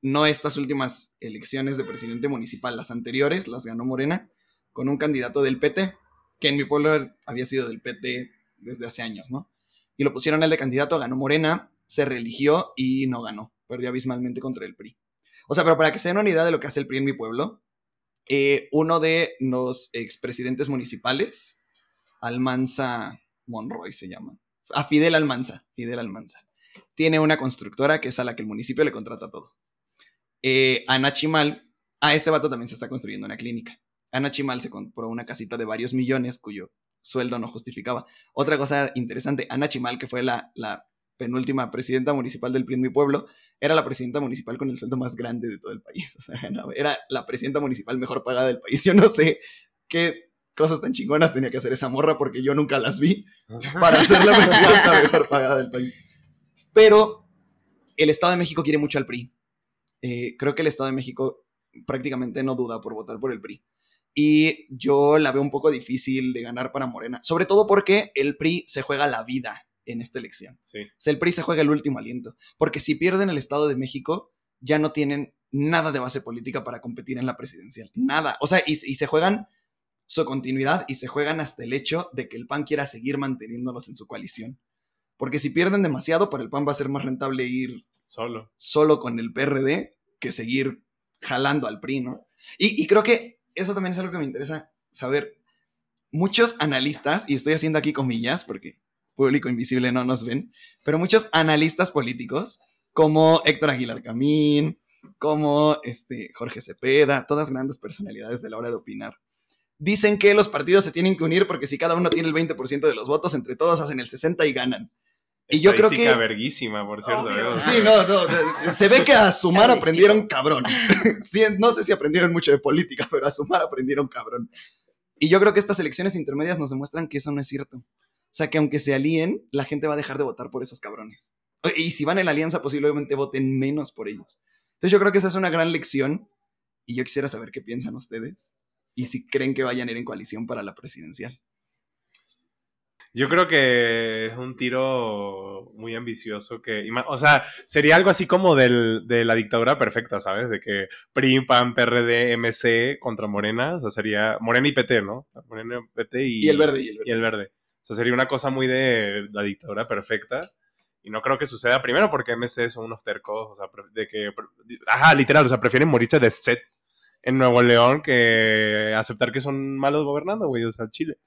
no 0.00 0.24
estas 0.24 0.56
últimas 0.56 1.14
elecciones 1.20 1.76
de 1.76 1.84
presidente 1.84 2.28
municipal, 2.28 2.76
las 2.76 2.90
anteriores 2.90 3.48
las 3.48 3.66
ganó 3.66 3.84
Morena, 3.84 4.30
con 4.72 4.88
un 4.88 4.96
candidato 4.96 5.42
del 5.42 5.58
PT, 5.58 5.94
que 6.40 6.48
en 6.48 6.56
mi 6.56 6.64
pueblo 6.64 7.10
había 7.26 7.44
sido 7.44 7.68
del 7.68 7.80
PT 7.80 8.30
desde 8.58 8.86
hace 8.86 9.02
años, 9.02 9.30
¿no? 9.30 9.50
Y 9.96 10.04
lo 10.04 10.12
pusieron 10.12 10.42
el 10.42 10.50
de 10.50 10.56
candidato, 10.56 10.98
ganó 10.98 11.16
Morena, 11.16 11.70
se 11.86 12.04
religió 12.04 12.72
y 12.76 13.06
no 13.06 13.22
ganó. 13.22 13.54
Perdió 13.66 13.88
abismalmente 13.88 14.40
contra 14.40 14.66
el 14.66 14.76
PRI. 14.76 14.96
O 15.48 15.54
sea, 15.54 15.64
pero 15.64 15.76
para 15.76 15.92
que 15.92 15.98
se 15.98 16.08
den 16.08 16.18
una 16.18 16.30
idea 16.30 16.44
de 16.44 16.50
lo 16.50 16.60
que 16.60 16.66
hace 16.66 16.80
el 16.80 16.86
PRI 16.86 16.98
en 16.98 17.04
mi 17.04 17.12
pueblo, 17.12 17.62
eh, 18.28 18.68
uno 18.72 18.98
de 19.00 19.36
los 19.38 19.90
expresidentes 19.92 20.68
municipales, 20.68 21.60
Almanza 22.20 23.20
Monroy 23.46 23.92
se 23.92 24.08
llama, 24.08 24.38
a 24.74 24.84
Fidel 24.84 25.14
Almanza, 25.14 25.64
Fidel 25.76 26.00
Almanza, 26.00 26.40
tiene 26.94 27.20
una 27.20 27.36
constructora 27.36 28.00
que 28.00 28.08
es 28.08 28.18
a 28.18 28.24
la 28.24 28.34
que 28.34 28.42
el 28.42 28.48
municipio 28.48 28.84
le 28.84 28.90
contrata 28.90 29.30
todo. 29.30 29.56
Eh, 30.42 30.84
Ana 30.88 31.12
Chimal, 31.12 31.70
a 32.00 32.14
este 32.14 32.30
vato 32.30 32.50
también 32.50 32.68
se 32.68 32.74
está 32.74 32.88
construyendo 32.88 33.26
una 33.26 33.36
clínica. 33.36 33.80
Ana 34.10 34.30
Chimal 34.30 34.60
se 34.60 34.70
compró 34.70 35.08
una 35.08 35.24
casita 35.24 35.56
de 35.56 35.64
varios 35.64 35.94
millones 35.94 36.38
cuyo 36.38 36.72
sueldo 37.02 37.38
no 37.38 37.46
justificaba. 37.46 38.06
Otra 38.34 38.58
cosa 38.58 38.90
interesante, 38.96 39.46
Ana 39.50 39.68
Chimal, 39.68 39.98
que 39.98 40.08
fue 40.08 40.22
la 40.24 40.52
penúltima 41.16 41.70
presidenta 41.70 42.12
municipal 42.12 42.52
del 42.52 42.64
PRI 42.64 42.74
en 42.74 42.80
mi 42.82 42.90
pueblo, 42.90 43.26
era 43.60 43.74
la 43.74 43.84
presidenta 43.84 44.20
municipal 44.20 44.58
con 44.58 44.70
el 44.70 44.76
sueldo 44.76 44.96
más 44.96 45.16
grande 45.16 45.48
de 45.48 45.58
todo 45.58 45.72
el 45.72 45.82
país. 45.82 46.16
O 46.18 46.22
sea, 46.22 46.40
era 46.74 46.98
la 47.08 47.26
presidenta 47.26 47.60
municipal 47.60 47.98
mejor 47.98 48.22
pagada 48.24 48.48
del 48.48 48.60
país. 48.60 48.84
Yo 48.84 48.94
no 48.94 49.08
sé 49.08 49.40
qué 49.88 50.30
cosas 50.54 50.80
tan 50.80 50.92
chingonas 50.92 51.34
tenía 51.34 51.50
que 51.50 51.58
hacer 51.58 51.72
esa 51.72 51.88
morra 51.88 52.16
porque 52.16 52.42
yo 52.42 52.54
nunca 52.54 52.78
las 52.78 52.98
vi 52.98 53.26
para 53.78 54.02
ser 54.04 54.24
la 54.24 54.34
presidenta 54.34 55.02
mejor 55.02 55.28
pagada 55.28 55.58
del 55.58 55.70
país. 55.70 55.94
Pero 56.72 57.28
el 57.96 58.10
Estado 58.10 58.32
de 58.32 58.38
México 58.38 58.62
quiere 58.62 58.78
mucho 58.78 58.98
al 58.98 59.06
PRI. 59.06 59.32
Eh, 60.02 60.36
creo 60.38 60.54
que 60.54 60.62
el 60.62 60.68
Estado 60.68 60.88
de 60.88 60.96
México 60.96 61.46
prácticamente 61.86 62.42
no 62.42 62.54
duda 62.54 62.80
por 62.80 62.94
votar 62.94 63.18
por 63.18 63.32
el 63.32 63.40
PRI. 63.40 63.62
Y 64.14 64.66
yo 64.74 65.18
la 65.18 65.30
veo 65.30 65.42
un 65.42 65.50
poco 65.50 65.70
difícil 65.70 66.32
de 66.32 66.42
ganar 66.42 66.72
para 66.72 66.86
Morena, 66.86 67.20
sobre 67.22 67.44
todo 67.44 67.66
porque 67.66 68.12
el 68.14 68.36
PRI 68.38 68.64
se 68.66 68.80
juega 68.80 69.06
la 69.06 69.24
vida 69.24 69.66
en 69.86 70.00
esta 70.00 70.18
elección. 70.18 70.58
Sí. 70.62 70.82
O 70.82 70.94
sea, 70.98 71.12
el 71.12 71.18
PRI 71.18 71.32
se 71.32 71.42
juega 71.42 71.62
el 71.62 71.70
último 71.70 71.98
aliento. 71.98 72.36
Porque 72.58 72.80
si 72.80 72.94
pierden 72.96 73.30
el 73.30 73.38
Estado 73.38 73.68
de 73.68 73.76
México, 73.76 74.32
ya 74.60 74.78
no 74.78 74.92
tienen 74.92 75.34
nada 75.50 75.92
de 75.92 75.98
base 75.98 76.20
política 76.20 76.64
para 76.64 76.80
competir 76.80 77.18
en 77.18 77.26
la 77.26 77.36
presidencial. 77.36 77.90
Nada. 77.94 78.36
O 78.40 78.46
sea, 78.46 78.62
y, 78.66 78.76
se 78.76 79.06
juegan 79.06 79.48
su 80.06 80.24
continuidad 80.24 80.84
y 80.88 80.96
se 80.96 81.06
juegan 81.06 81.40
hasta 81.40 81.64
el 81.64 81.72
hecho 81.72 82.10
de 82.12 82.28
que 82.28 82.36
el 82.36 82.46
PAN 82.46 82.64
quiera 82.64 82.86
seguir 82.86 83.18
manteniéndolos 83.18 83.88
en 83.88 83.96
su 83.96 84.06
coalición. 84.06 84.58
Porque 85.16 85.38
si 85.38 85.50
pierden 85.50 85.82
demasiado, 85.82 86.28
para 86.28 86.42
el 86.42 86.50
PAN 86.50 86.66
va 86.66 86.72
a 86.72 86.76
ser 86.76 86.88
más 86.88 87.04
rentable 87.04 87.44
ir 87.44 87.86
solo, 88.04 88.52
solo 88.56 89.00
con 89.00 89.18
el 89.18 89.32
PRD 89.32 89.96
que 90.18 90.30
seguir 90.30 90.82
jalando 91.20 91.66
al 91.66 91.80
PRI, 91.80 92.00
¿no? 92.00 92.26
Y, 92.58 92.80
y 92.80 92.86
creo 92.86 93.02
que 93.02 93.40
eso 93.54 93.74
también 93.74 93.92
es 93.92 93.98
algo 93.98 94.12
que 94.12 94.18
me 94.18 94.24
interesa 94.24 94.70
saber. 94.92 95.38
Muchos 96.12 96.54
analistas, 96.58 97.28
y 97.28 97.34
estoy 97.34 97.54
haciendo 97.54 97.78
aquí 97.78 97.92
comillas 97.92 98.44
porque 98.44 98.78
público 99.16 99.48
invisible 99.48 99.90
no 99.90 100.04
nos 100.04 100.24
ven, 100.24 100.52
pero 100.84 100.98
muchos 100.98 101.28
analistas 101.32 101.90
políticos, 101.90 102.60
como 102.92 103.42
Héctor 103.44 103.70
Aguilar 103.70 104.02
Camín, 104.02 104.78
como 105.18 105.78
este, 105.82 106.30
Jorge 106.34 106.60
Cepeda, 106.60 107.26
todas 107.26 107.50
grandes 107.50 107.78
personalidades 107.78 108.42
de 108.42 108.50
la 108.50 108.58
hora 108.58 108.68
de 108.68 108.76
opinar, 108.76 109.16
dicen 109.78 110.18
que 110.18 110.34
los 110.34 110.48
partidos 110.48 110.84
se 110.84 110.92
tienen 110.92 111.16
que 111.16 111.24
unir 111.24 111.46
porque 111.46 111.66
si 111.66 111.78
cada 111.78 111.94
uno 111.94 112.10
tiene 112.10 112.28
el 112.28 112.34
20% 112.34 112.80
de 112.80 112.94
los 112.94 113.08
votos, 113.08 113.34
entre 113.34 113.56
todos 113.56 113.80
hacen 113.80 114.00
el 114.00 114.08
60% 114.08 114.48
y 114.48 114.52
ganan. 114.52 114.90
Y 115.48 115.60
yo 115.60 115.74
creo 115.74 115.90
que. 115.90 116.12
verguísima, 116.14 116.84
por 116.84 117.02
cierto. 117.04 117.30
¿eh? 117.30 117.58
Sí, 117.58 117.78
no, 117.84 118.02
no. 118.06 118.72
Se 118.72 118.88
ve 118.88 119.04
que 119.04 119.12
a 119.12 119.30
sumar 119.30 119.70
aprendieron 119.70 120.26
cabrón. 120.26 120.64
no 121.58 121.72
sé 121.72 121.84
si 121.84 121.92
aprendieron 121.92 122.32
mucho 122.32 122.50
de 122.50 122.58
política, 122.58 123.06
pero 123.10 123.26
a 123.26 123.30
sumar 123.30 123.62
aprendieron 123.62 124.08
cabrón. 124.08 124.50
Y 125.18 125.28
yo 125.28 125.38
creo 125.38 125.54
que 125.54 125.60
estas 125.60 125.78
elecciones 125.78 126.16
intermedias 126.16 126.58
nos 126.58 126.70
demuestran 126.70 127.06
que 127.06 127.18
eso 127.18 127.30
no 127.30 127.40
es 127.40 127.46
cierto. 127.46 127.80
O 128.36 128.38
sea, 128.38 128.50
que 128.50 128.58
aunque 128.58 128.80
se 128.80 128.92
alíen, 128.92 129.48
la 129.50 129.64
gente 129.64 129.86
va 129.86 129.94
a 129.94 129.96
dejar 129.96 130.18
de 130.18 130.24
votar 130.24 130.50
por 130.50 130.62
esos 130.62 130.78
cabrones. 130.78 131.34
Y 131.74 131.92
si 131.92 132.04
van 132.04 132.18
en 132.18 132.26
la 132.26 132.32
alianza, 132.32 132.60
posiblemente 132.60 133.14
voten 133.14 133.58
menos 133.58 133.92
por 133.92 134.08
ellos. 134.08 134.38
Entonces 134.74 134.92
yo 134.92 134.98
creo 134.98 135.10
que 135.10 135.16
esa 135.16 135.28
es 135.28 135.36
una 135.36 135.48
gran 135.48 135.72
lección 135.72 136.28
y 136.84 136.96
yo 136.96 137.04
quisiera 137.04 137.30
saber 137.30 137.50
qué 137.50 137.62
piensan 137.62 137.96
ustedes 137.96 138.52
y 138.94 139.06
si 139.06 139.26
creen 139.26 139.54
que 139.54 139.64
vayan 139.64 139.88
a 139.88 139.92
ir 139.92 139.96
en 139.96 140.04
coalición 140.04 140.46
para 140.46 140.62
la 140.62 140.74
presidencial. 140.74 141.40
Yo 143.14 143.30
creo 143.30 143.48
que 143.48 144.26
es 144.26 144.36
un 144.36 144.54
tiro 144.54 145.72
muy 145.74 145.94
ambicioso 145.94 146.60
que, 146.60 146.86
o 147.06 147.16
sea, 147.16 147.42
sería 147.64 147.96
algo 147.96 148.10
así 148.10 148.26
como 148.26 148.54
del, 148.54 149.06
de 149.06 149.24
la 149.24 149.34
dictadura 149.34 149.78
perfecta, 149.78 150.20
¿sabes? 150.20 150.50
De 150.50 150.60
que 150.60 150.88
PRI, 151.14 151.46
PAN, 151.46 151.74
PRD, 151.74 152.36
MC 152.36 152.98
contra 153.00 153.28
Morena, 153.28 153.76
o 153.76 153.80
sea, 153.80 153.88
sería 153.88 154.36
Morena 154.42 154.68
y 154.68 154.72
PT, 154.72 155.00
¿no? 155.00 155.26
Morena, 155.46 155.80
PT 155.94 156.22
y, 156.22 156.44
Y 156.44 156.48
el 156.50 156.58
verde, 156.58 156.82
y 156.82 156.88
el 156.88 156.98
verde. 156.98 157.04
y 157.06 157.12
el 157.12 157.20
verde. 157.22 157.52
Sea, 157.86 157.94
sería 157.94 158.12
una 158.12 158.26
cosa 158.26 158.50
muy 158.50 158.66
de 158.66 159.28
la 159.30 159.42
dictadura 159.42 159.86
perfecta. 159.86 160.40
Y 161.04 161.10
no 161.10 161.22
creo 161.22 161.38
que 161.38 161.46
suceda 161.46 161.80
primero 161.80 162.10
porque 162.10 162.34
MC 162.34 162.68
son 162.68 162.86
unos 162.86 163.04
tercos, 163.04 163.52
o 163.52 163.54
sea, 163.54 163.66
de 163.92 164.08
que, 164.08 164.32
ajá, 164.88 165.14
literal, 165.14 165.46
o 165.46 165.48
sea, 165.48 165.60
prefieren 165.60 165.88
morirse 165.88 166.18
de 166.18 166.32
sed 166.32 166.58
en 167.22 167.38
Nuevo 167.38 167.62
León 167.62 168.02
que 168.02 168.92
aceptar 168.96 169.30
que 169.30 169.40
son 169.40 169.76
malos 169.78 170.04
gobernando, 170.04 170.48
güey, 170.48 170.64
o 170.64 170.72
sea, 170.72 170.90
Chile. 170.90 171.18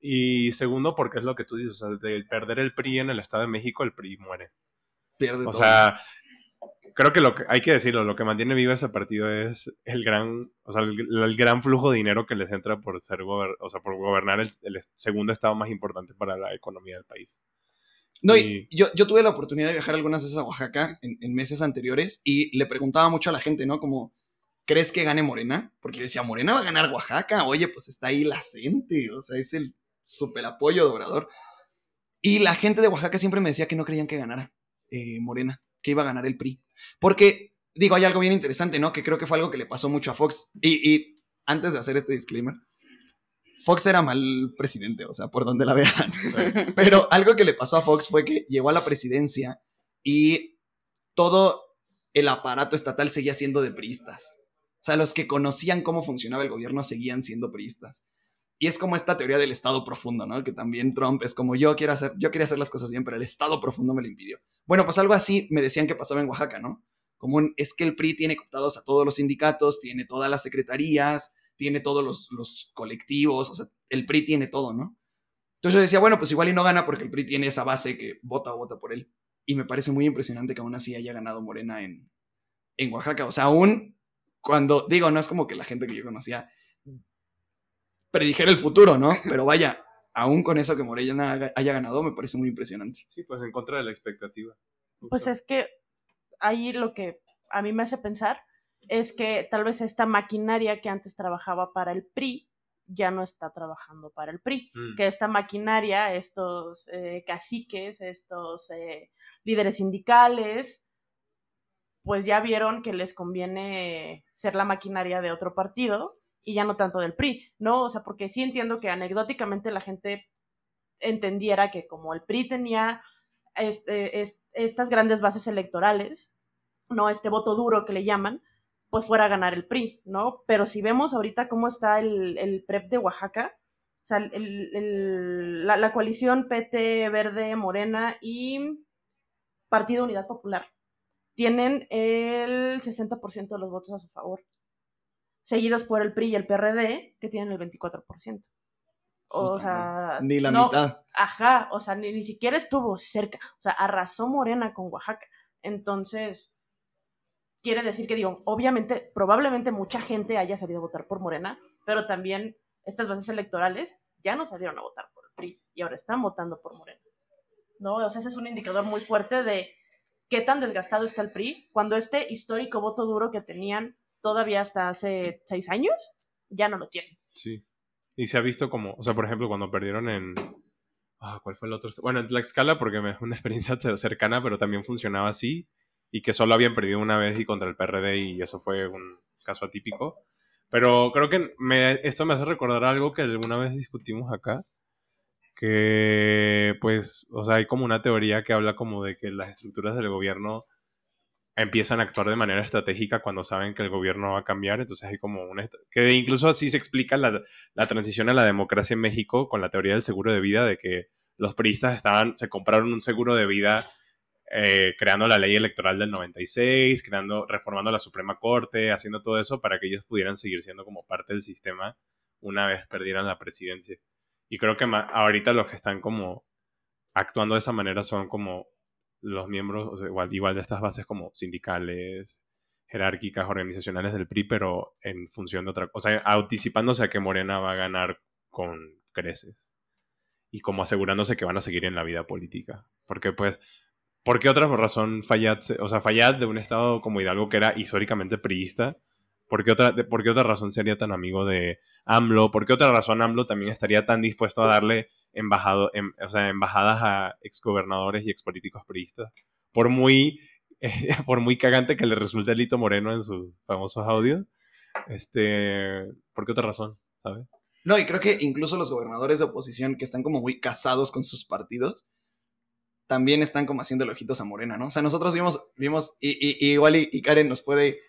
Y 0.00 0.50
segundo, 0.50 0.96
porque 0.96 1.18
es 1.18 1.24
lo 1.24 1.36
que 1.36 1.44
tú 1.44 1.54
dices, 1.54 1.80
o 1.80 1.86
sea, 1.86 1.96
de 2.02 2.24
perder 2.24 2.58
el 2.58 2.74
PRI 2.74 2.98
en 2.98 3.10
el 3.10 3.20
Estado 3.20 3.44
de 3.44 3.48
México, 3.50 3.84
el 3.84 3.92
PRI 3.92 4.16
muere. 4.16 4.50
Pierde 5.18 5.46
O 5.46 5.50
todo. 5.52 5.60
sea, 5.60 6.00
creo 6.98 7.12
que 7.12 7.20
lo 7.20 7.34
que 7.34 7.44
hay 7.48 7.60
que 7.62 7.72
decirlo, 7.72 8.04
lo 8.04 8.16
que 8.16 8.24
mantiene 8.24 8.54
vivo 8.54 8.72
ese 8.72 8.88
partido 8.90 9.30
es 9.32 9.72
el 9.84 10.04
gran, 10.04 10.50
o 10.64 10.72
sea, 10.72 10.82
el, 10.82 10.98
el 11.00 11.36
gran 11.36 11.62
flujo 11.62 11.90
de 11.90 11.96
dinero 11.96 12.26
que 12.26 12.34
les 12.34 12.50
entra 12.52 12.80
por 12.80 13.00
ser 13.00 13.20
gober- 13.20 13.56
o 13.60 13.68
sea, 13.70 13.80
por 13.80 13.96
gobernar 13.96 14.40
el, 14.40 14.50
el 14.62 14.80
segundo 14.94 15.32
estado 15.32 15.54
más 15.54 15.70
importante 15.70 16.12
para 16.14 16.36
la 16.36 16.54
economía 16.54 16.96
del 16.96 17.04
país. 17.04 17.40
No, 18.20 18.36
y 18.36 18.66
Y- 18.70 18.76
yo, 18.76 18.86
yo 18.94 19.06
tuve 19.06 19.22
la 19.22 19.30
oportunidad 19.30 19.68
de 19.68 19.74
viajar 19.74 19.94
algunas 19.94 20.22
veces 20.24 20.36
a 20.36 20.42
Oaxaca 20.42 20.98
en, 21.02 21.16
en 21.20 21.34
meses 21.34 21.62
anteriores 21.62 22.20
y 22.24 22.56
le 22.58 22.66
preguntaba 22.66 23.08
mucho 23.08 23.30
a 23.30 23.32
la 23.32 23.38
gente, 23.40 23.64
¿no? 23.64 23.78
Como, 23.78 24.12
¿crees 24.66 24.90
que 24.92 25.04
gane 25.04 25.22
Morena? 25.22 25.72
Porque 25.80 25.98
yo 25.98 26.02
decía, 26.02 26.22
Morena 26.24 26.52
va 26.54 26.60
a 26.60 26.64
ganar 26.64 26.92
Oaxaca. 26.92 27.44
Oye, 27.44 27.68
pues 27.68 27.88
está 27.88 28.08
ahí 28.08 28.24
la 28.24 28.40
gente. 28.40 29.08
O 29.16 29.22
sea, 29.22 29.38
es 29.38 29.54
el 29.54 29.72
super 30.00 30.44
apoyo 30.46 30.84
de 30.84 30.90
Obrador. 30.92 31.28
Y 32.20 32.40
la 32.40 32.54
gente 32.56 32.80
de 32.82 32.88
Oaxaca 32.88 33.18
siempre 33.18 33.40
me 33.40 33.50
decía 33.50 33.68
que 33.68 33.76
no 33.76 33.84
creían 33.84 34.08
que 34.08 34.16
ganara 34.18 34.52
eh, 34.90 35.20
Morena, 35.20 35.62
que 35.88 35.92
iba 35.92 36.02
a 36.02 36.06
ganar 36.06 36.26
el 36.26 36.36
PRI. 36.36 36.62
Porque, 36.98 37.54
digo, 37.74 37.94
hay 37.94 38.04
algo 38.04 38.20
bien 38.20 38.32
interesante, 38.32 38.78
¿no? 38.78 38.92
Que 38.92 39.02
creo 39.02 39.16
que 39.16 39.26
fue 39.26 39.38
algo 39.38 39.50
que 39.50 39.58
le 39.58 39.66
pasó 39.66 39.88
mucho 39.88 40.10
a 40.10 40.14
Fox. 40.14 40.50
Y, 40.60 40.94
y 40.94 41.22
antes 41.46 41.72
de 41.72 41.78
hacer 41.78 41.96
este 41.96 42.12
disclaimer, 42.12 42.54
Fox 43.64 43.86
era 43.86 44.02
mal 44.02 44.54
presidente, 44.56 45.04
o 45.04 45.12
sea, 45.12 45.28
por 45.28 45.44
donde 45.44 45.64
la 45.64 45.74
vean. 45.74 46.12
Pero 46.76 47.08
algo 47.10 47.36
que 47.36 47.44
le 47.44 47.54
pasó 47.54 47.78
a 47.78 47.82
Fox 47.82 48.08
fue 48.08 48.24
que 48.24 48.44
llegó 48.48 48.68
a 48.68 48.72
la 48.72 48.84
presidencia 48.84 49.60
y 50.02 50.58
todo 51.14 51.62
el 52.12 52.28
aparato 52.28 52.76
estatal 52.76 53.10
seguía 53.10 53.34
siendo 53.34 53.62
de 53.62 53.70
priistas. 53.70 54.40
O 54.74 54.84
sea, 54.84 54.96
los 54.96 55.14
que 55.14 55.26
conocían 55.26 55.82
cómo 55.82 56.02
funcionaba 56.02 56.44
el 56.44 56.50
gobierno 56.50 56.84
seguían 56.84 57.22
siendo 57.22 57.50
priistas. 57.50 58.04
Y 58.58 58.66
es 58.66 58.78
como 58.78 58.96
esta 58.96 59.16
teoría 59.16 59.38
del 59.38 59.52
estado 59.52 59.84
profundo, 59.84 60.26
¿no? 60.26 60.42
Que 60.42 60.52
también 60.52 60.92
Trump 60.92 61.22
es 61.22 61.32
como 61.32 61.54
yo 61.54 61.76
quiero 61.76 61.92
hacer, 61.92 62.12
yo 62.18 62.30
quería 62.30 62.44
hacer 62.44 62.58
las 62.58 62.70
cosas 62.70 62.90
bien, 62.90 63.04
pero 63.04 63.16
el 63.16 63.22
estado 63.22 63.60
profundo 63.60 63.94
me 63.94 64.02
lo 64.02 64.08
impidió. 64.08 64.38
Bueno, 64.66 64.84
pues 64.84 64.98
algo 64.98 65.14
así 65.14 65.46
me 65.50 65.62
decían 65.62 65.86
que 65.86 65.94
pasaba 65.94 66.20
en 66.20 66.28
Oaxaca, 66.28 66.58
¿no? 66.58 66.84
Como 67.18 67.36
un, 67.36 67.54
es 67.56 67.72
que 67.72 67.84
el 67.84 67.94
PRI 67.94 68.14
tiene 68.16 68.36
cooptados 68.36 68.76
a 68.76 68.84
todos 68.84 69.04
los 69.04 69.16
sindicatos, 69.16 69.80
tiene 69.80 70.04
todas 70.04 70.28
las 70.28 70.42
secretarías, 70.42 71.34
tiene 71.56 71.80
todos 71.80 72.04
los, 72.04 72.28
los 72.32 72.70
colectivos, 72.74 73.50
o 73.50 73.54
sea, 73.54 73.66
el 73.90 74.06
PRI 74.06 74.24
tiene 74.24 74.46
todo, 74.48 74.72
¿no? 74.72 74.96
Entonces 75.56 75.74
yo 75.74 75.80
decía, 75.80 76.00
bueno, 76.00 76.18
pues 76.18 76.30
igual 76.30 76.48
y 76.48 76.52
no 76.52 76.64
gana 76.64 76.84
porque 76.84 77.04
el 77.04 77.10
PRI 77.10 77.26
tiene 77.26 77.46
esa 77.48 77.64
base 77.64 77.96
que 77.96 78.18
vota 78.22 78.54
o 78.54 78.58
vota 78.58 78.78
por 78.78 78.92
él. 78.92 79.10
Y 79.44 79.54
me 79.54 79.64
parece 79.64 79.92
muy 79.92 80.04
impresionante 80.06 80.54
que 80.54 80.60
aún 80.60 80.74
así 80.74 80.94
haya 80.94 81.12
ganado 81.12 81.40
Morena 81.42 81.82
en, 81.82 82.10
en 82.76 82.92
Oaxaca. 82.92 83.24
O 83.24 83.32
sea, 83.32 83.44
aún 83.44 83.96
cuando, 84.40 84.86
digo, 84.88 85.10
no 85.10 85.18
es 85.18 85.28
como 85.28 85.46
que 85.46 85.56
la 85.56 85.64
gente 85.64 85.86
que 85.86 85.96
yo 85.96 86.04
conocía 86.04 86.48
predijera 88.10 88.50
el 88.50 88.56
futuro, 88.56 88.98
¿no? 88.98 89.10
Pero 89.28 89.44
vaya, 89.44 89.84
aún 90.14 90.42
con 90.42 90.58
eso 90.58 90.76
que 90.76 90.82
Morena 90.82 91.32
haga- 91.32 91.52
haya 91.56 91.72
ganado, 91.72 92.02
me 92.02 92.12
parece 92.12 92.38
muy 92.38 92.48
impresionante. 92.48 93.00
Sí, 93.08 93.22
pues 93.24 93.42
en 93.42 93.52
contra 93.52 93.78
de 93.78 93.84
la 93.84 93.90
expectativa. 93.90 94.54
Pues 95.08 95.26
es 95.26 95.44
que 95.46 95.68
ahí 96.40 96.72
lo 96.72 96.92
que 96.94 97.20
a 97.50 97.62
mí 97.62 97.72
me 97.72 97.82
hace 97.84 97.98
pensar 97.98 98.40
es 98.88 99.14
que 99.14 99.46
tal 99.50 99.64
vez 99.64 99.80
esta 99.80 100.06
maquinaria 100.06 100.80
que 100.80 100.88
antes 100.88 101.16
trabajaba 101.16 101.72
para 101.72 101.92
el 101.92 102.04
PRI 102.06 102.48
ya 102.86 103.10
no 103.10 103.22
está 103.22 103.52
trabajando 103.52 104.10
para 104.10 104.32
el 104.32 104.40
PRI. 104.40 104.70
Mm. 104.74 104.96
Que 104.96 105.06
esta 105.06 105.28
maquinaria, 105.28 106.14
estos 106.14 106.88
eh, 106.92 107.22
caciques, 107.26 108.00
estos 108.00 108.70
eh, 108.70 109.10
líderes 109.44 109.76
sindicales, 109.76 110.84
pues 112.02 112.24
ya 112.24 112.40
vieron 112.40 112.82
que 112.82 112.92
les 112.94 113.14
conviene 113.14 114.24
ser 114.32 114.54
la 114.54 114.64
maquinaria 114.64 115.20
de 115.20 115.32
otro 115.32 115.54
partido 115.54 116.17
y 116.48 116.54
ya 116.54 116.64
no 116.64 116.76
tanto 116.76 116.98
del 117.00 117.14
PRI, 117.14 117.52
¿no? 117.58 117.84
O 117.84 117.90
sea, 117.90 118.02
porque 118.04 118.28
sí 118.30 118.42
entiendo 118.42 118.80
que 118.80 118.88
anecdóticamente 118.90 119.70
la 119.70 119.82
gente 119.82 120.28
entendiera 121.00 121.70
que 121.70 121.86
como 121.86 122.14
el 122.14 122.22
PRI 122.22 122.48
tenía 122.48 123.02
este, 123.56 124.22
es- 124.22 124.40
estas 124.52 124.88
grandes 124.88 125.20
bases 125.20 125.46
electorales, 125.46 126.32
¿no? 126.88 127.10
Este 127.10 127.28
voto 127.28 127.54
duro 127.56 127.84
que 127.84 127.92
le 127.92 128.04
llaman, 128.04 128.42
pues 128.90 129.04
fuera 129.06 129.26
a 129.26 129.28
ganar 129.28 129.54
el 129.54 129.66
PRI, 129.66 130.00
¿no? 130.04 130.42
Pero 130.46 130.64
si 130.66 130.80
vemos 130.82 131.12
ahorita 131.14 131.48
cómo 131.48 131.68
está 131.68 132.00
el, 132.00 132.64
PREP 132.66 132.88
de 132.90 132.98
Oaxaca, 132.98 133.58
o 134.04 134.06
sea, 134.06 134.18
el- 134.18 135.66
la, 135.66 135.76
la 135.76 135.92
coalición 135.92 136.48
PT, 136.48 137.08
Verde, 137.10 137.56
Morena 137.56 138.16
y 138.22 138.80
Partido 139.68 140.04
Unidad 140.04 140.26
Popular 140.26 140.66
tienen 141.34 141.86
el 141.90 142.80
60% 142.82 143.56
de 143.56 143.60
los 143.60 143.70
votos 143.70 143.94
a 143.94 143.98
su 144.00 144.08
favor, 144.08 144.40
seguidos 145.48 145.84
por 145.84 146.02
el 146.02 146.12
PRI 146.12 146.26
y 146.26 146.36
el 146.36 146.46
PRD, 146.46 147.16
que 147.18 147.28
tienen 147.30 147.50
el 147.52 147.58
24%. 147.58 148.44
O 149.28 149.58
sea, 149.58 150.18
Ni 150.20 150.40
la 150.40 150.50
no, 150.50 150.66
mitad. 150.66 151.00
Ajá, 151.14 151.70
o 151.72 151.80
sea, 151.80 151.94
ni, 151.94 152.12
ni 152.12 152.22
siquiera 152.22 152.58
estuvo 152.58 152.98
cerca. 152.98 153.38
O 153.56 153.60
sea, 153.62 153.72
arrasó 153.72 154.28
Morena 154.28 154.74
con 154.74 154.92
Oaxaca. 154.92 155.26
Entonces, 155.62 156.54
quiere 157.62 157.82
decir 157.82 158.06
que, 158.06 158.14
digo, 158.14 158.42
obviamente, 158.44 159.10
probablemente 159.14 159.70
mucha 159.70 160.02
gente 160.02 160.36
haya 160.36 160.58
salido 160.58 160.80
a 160.80 160.82
votar 160.82 161.06
por 161.06 161.20
Morena, 161.20 161.58
pero 161.86 162.06
también 162.06 162.54
estas 162.84 163.08
bases 163.08 163.30
electorales 163.30 164.04
ya 164.22 164.36
no 164.36 164.44
salieron 164.44 164.78
a 164.78 164.82
votar 164.82 165.06
por 165.14 165.24
el 165.24 165.30
PRI 165.34 165.62
y 165.72 165.80
ahora 165.80 165.96
están 165.96 166.20
votando 166.20 166.60
por 166.60 166.76
Morena. 166.76 167.00
¿No? 167.78 167.94
O 167.96 168.10
sea, 168.10 168.20
ese 168.20 168.28
es 168.28 168.36
un 168.36 168.48
indicador 168.48 168.84
muy 168.84 169.00
fuerte 169.00 169.42
de 169.42 169.70
qué 170.28 170.42
tan 170.42 170.60
desgastado 170.60 171.06
está 171.06 171.22
el 171.22 171.32
PRI 171.32 171.70
cuando 171.72 171.96
este 171.96 172.30
histórico 172.30 172.82
voto 172.82 173.06
duro 173.06 173.30
que 173.30 173.40
tenían 173.40 173.96
todavía 174.20 174.62
hasta 174.62 174.88
hace 174.88 175.42
seis 175.48 175.68
años, 175.70 175.94
ya 176.48 176.68
no 176.68 176.78
lo 176.78 176.88
tienen. 176.88 177.10
Sí. 177.32 177.64
Y 178.16 178.26
se 178.26 178.38
ha 178.38 178.40
visto 178.40 178.68
como, 178.70 178.94
o 178.94 179.02
sea, 179.02 179.14
por 179.14 179.24
ejemplo, 179.24 179.48
cuando 179.48 179.70
perdieron 179.70 180.08
en... 180.08 180.34
Ah, 181.20 181.40
¿cuál 181.42 181.56
fue 181.56 181.68
el 181.68 181.74
otro? 181.74 181.90
Bueno, 182.02 182.20
en 182.20 182.26
Tlaxcala, 182.28 182.78
porque 182.78 182.98
es 182.98 183.20
una 183.20 183.34
experiencia 183.36 183.76
cer- 183.76 183.96
cercana, 183.96 184.42
pero 184.42 184.58
también 184.58 184.84
funcionaba 184.84 185.28
así. 185.28 185.68
Y 186.10 186.22
que 186.22 186.32
solo 186.32 186.54
habían 186.54 186.74
perdido 186.74 186.98
una 187.00 187.18
vez 187.18 187.38
y 187.38 187.44
contra 187.44 187.68
el 187.68 187.76
PRD 187.76 188.16
y 188.16 188.42
eso 188.42 188.60
fue 188.60 188.88
un 188.88 189.18
caso 189.44 189.66
atípico. 189.66 190.16
Pero 190.70 191.10
creo 191.12 191.28
que 191.28 191.54
esto 192.02 192.24
me 192.26 192.34
hace 192.34 192.44
recordar 192.46 192.84
algo 192.84 193.12
que 193.12 193.22
alguna 193.22 193.56
vez 193.58 193.72
discutimos 193.74 194.32
acá. 194.32 194.60
Que, 195.54 196.76
pues, 196.80 197.28
o 197.32 197.44
sea, 197.44 197.56
hay 197.56 197.66
como 197.66 197.84
una 197.84 198.00
teoría 198.00 198.44
que 198.44 198.52
habla 198.52 198.76
como 198.76 199.02
de 199.02 199.16
que 199.16 199.30
las 199.30 199.50
estructuras 199.50 199.96
del 199.96 200.08
gobierno 200.08 200.64
empiezan 201.58 202.00
a 202.00 202.04
actuar 202.04 202.28
de 202.28 202.36
manera 202.36 202.62
estratégica 202.62 203.20
cuando 203.20 203.42
saben 203.42 203.74
que 203.74 203.82
el 203.82 203.90
gobierno 203.90 204.32
va 204.32 204.40
a 204.40 204.44
cambiar. 204.44 204.80
Entonces 204.80 205.08
hay 205.08 205.18
como 205.18 205.42
una... 205.44 205.68
Que 205.90 206.12
incluso 206.12 206.48
así 206.48 206.70
se 206.70 206.76
explica 206.76 207.16
la, 207.16 207.42
la 207.74 207.86
transición 207.86 208.28
a 208.28 208.34
la 208.34 208.44
democracia 208.44 208.94
en 208.94 209.00
México 209.00 209.48
con 209.48 209.60
la 209.60 209.70
teoría 209.70 209.92
del 209.92 210.02
seguro 210.02 210.32
de 210.32 210.40
vida, 210.40 210.64
de 210.64 210.78
que 210.78 211.08
los 211.36 211.54
priistas 211.54 211.96
estaban, 211.96 212.38
se 212.38 212.48
compraron 212.48 212.92
un 212.92 213.00
seguro 213.00 213.34
de 213.34 213.46
vida 213.46 213.90
eh, 214.50 214.94
creando 214.98 215.26
la 215.28 215.38
ley 215.38 215.56
electoral 215.56 215.98
del 215.98 216.10
96, 216.10 217.02
creando, 217.02 217.44
reformando 217.46 217.90
la 217.90 217.98
Suprema 217.98 218.38
Corte, 218.38 218.92
haciendo 218.92 219.22
todo 219.22 219.38
eso 219.40 219.60
para 219.60 219.78
que 219.78 219.88
ellos 219.88 220.04
pudieran 220.04 220.36
seguir 220.36 220.62
siendo 220.62 220.84
como 220.84 221.04
parte 221.06 221.32
del 221.32 221.42
sistema 221.42 221.96
una 222.40 222.66
vez 222.66 222.86
perdieran 222.86 223.26
la 223.26 223.38
presidencia. 223.38 223.98
Y 224.48 224.58
creo 224.58 224.76
que 224.76 224.84
ahorita 224.84 225.52
los 225.52 225.66
que 225.66 225.74
están 225.74 226.00
como 226.00 226.46
actuando 227.14 227.56
de 227.56 227.58
esa 227.58 227.72
manera 227.72 228.04
son 228.04 228.28
como 228.28 228.68
los 229.20 229.48
miembros, 229.48 229.88
o 229.90 229.98
sea, 229.98 230.08
igual, 230.08 230.54
de 230.54 230.60
estas 230.60 230.80
bases 230.80 231.06
como 231.06 231.30
sindicales, 231.34 232.40
jerárquicas, 232.86 233.48
organizacionales 233.48 234.12
del 234.12 234.26
PRI, 234.26 234.44
pero 234.44 234.96
en 235.02 235.28
función 235.28 235.64
de 235.64 235.70
otra 235.70 235.88
cosa, 235.88 236.22
anticipándose 236.24 237.04
a 237.04 237.10
que 237.10 237.20
Morena 237.20 237.58
va 237.58 237.72
a 237.72 237.76
ganar 237.76 238.20
con 238.50 238.78
creces 239.12 239.70
y 240.50 240.60
como 240.60 240.82
asegurándose 240.82 241.36
que 241.36 241.44
van 241.44 241.56
a 241.56 241.60
seguir 241.60 241.84
en 241.84 241.94
la 241.94 242.04
vida 242.04 242.26
política. 242.26 242.86
Porque 243.06 243.32
pues, 243.32 243.58
¿por 244.22 244.38
qué 244.38 244.48
otra 244.48 244.66
razón 244.68 245.22
Fayad, 245.22 245.58
o 245.80 245.88
sea, 245.88 246.00
Fayad 246.00 246.36
de 246.36 246.46
un 246.46 246.58
estado 246.58 247.00
como 247.00 247.20
Hidalgo 247.20 247.48
que 247.48 247.58
era 247.58 247.74
históricamente 247.76 248.38
priista, 248.38 248.96
¿por 249.48 249.64
qué 249.64 249.72
otra, 249.72 249.94
por 250.08 250.22
qué 250.22 250.30
otra 250.30 250.42
razón 250.42 250.70
sería 250.70 250.96
tan 250.96 251.12
amigo 251.12 251.44
de 251.44 251.80
AMLO? 252.04 252.50
¿Por 252.50 252.66
qué 252.66 252.72
otra 252.72 252.92
razón 252.92 253.22
AMLO 253.22 253.46
también 253.46 253.72
estaría 253.72 254.06
tan 254.06 254.22
dispuesto 254.22 254.62
a 254.62 254.68
darle 254.68 255.10
embajado, 255.32 255.90
em- 255.94 256.12
o 256.24 256.28
sea, 256.28 256.48
embajadas 256.48 256.98
a 257.02 257.36
exgobernadores 257.42 258.24
y 258.26 258.30
expolíticos 258.30 258.82
priistas? 258.86 259.32
Por 259.72 259.88
muy, 259.88 260.40
por 261.26 261.40
muy 261.40 261.58
cagante 261.58 261.96
que 261.96 262.06
le 262.06 262.14
resulte 262.14 262.54
Lito 262.54 262.78
Moreno 262.78 263.12
en 263.12 263.22
sus 263.22 263.52
famosos 263.66 264.06
audios, 264.06 264.46
este, 265.08 266.06
¿por 266.34 266.44
qué 266.46 266.52
otra 266.52 266.66
razón? 266.66 266.98
No, 267.84 267.98
y 267.98 268.04
creo 268.06 268.20
que 268.20 268.36
incluso 268.40 268.76
los 268.76 268.90
gobernadores 268.90 269.38
de 269.38 269.46
oposición 269.46 269.96
que 269.96 270.04
están 270.04 270.22
como 270.22 270.40
muy 270.40 270.60
casados 270.60 271.10
con 271.12 271.22
sus 271.24 271.44
partidos, 271.44 272.06
también 273.06 273.42
están 273.42 273.64
como 273.66 273.80
haciendo 273.80 274.04
ojitos 274.04 274.40
a 274.40 274.44
Morena, 274.44 274.76
¿no? 274.76 274.88
O 274.88 274.90
sea, 274.90 275.02
nosotros 275.02 275.32
vimos, 275.32 275.66
vimos, 275.76 276.16
y, 276.20 276.30
y- 276.32 276.56
y 276.60 276.72
igual 276.72 276.96
y, 276.96 277.08
y 277.10 277.22
Karen 277.22 277.48
nos 277.48 277.62
puede 277.62 278.00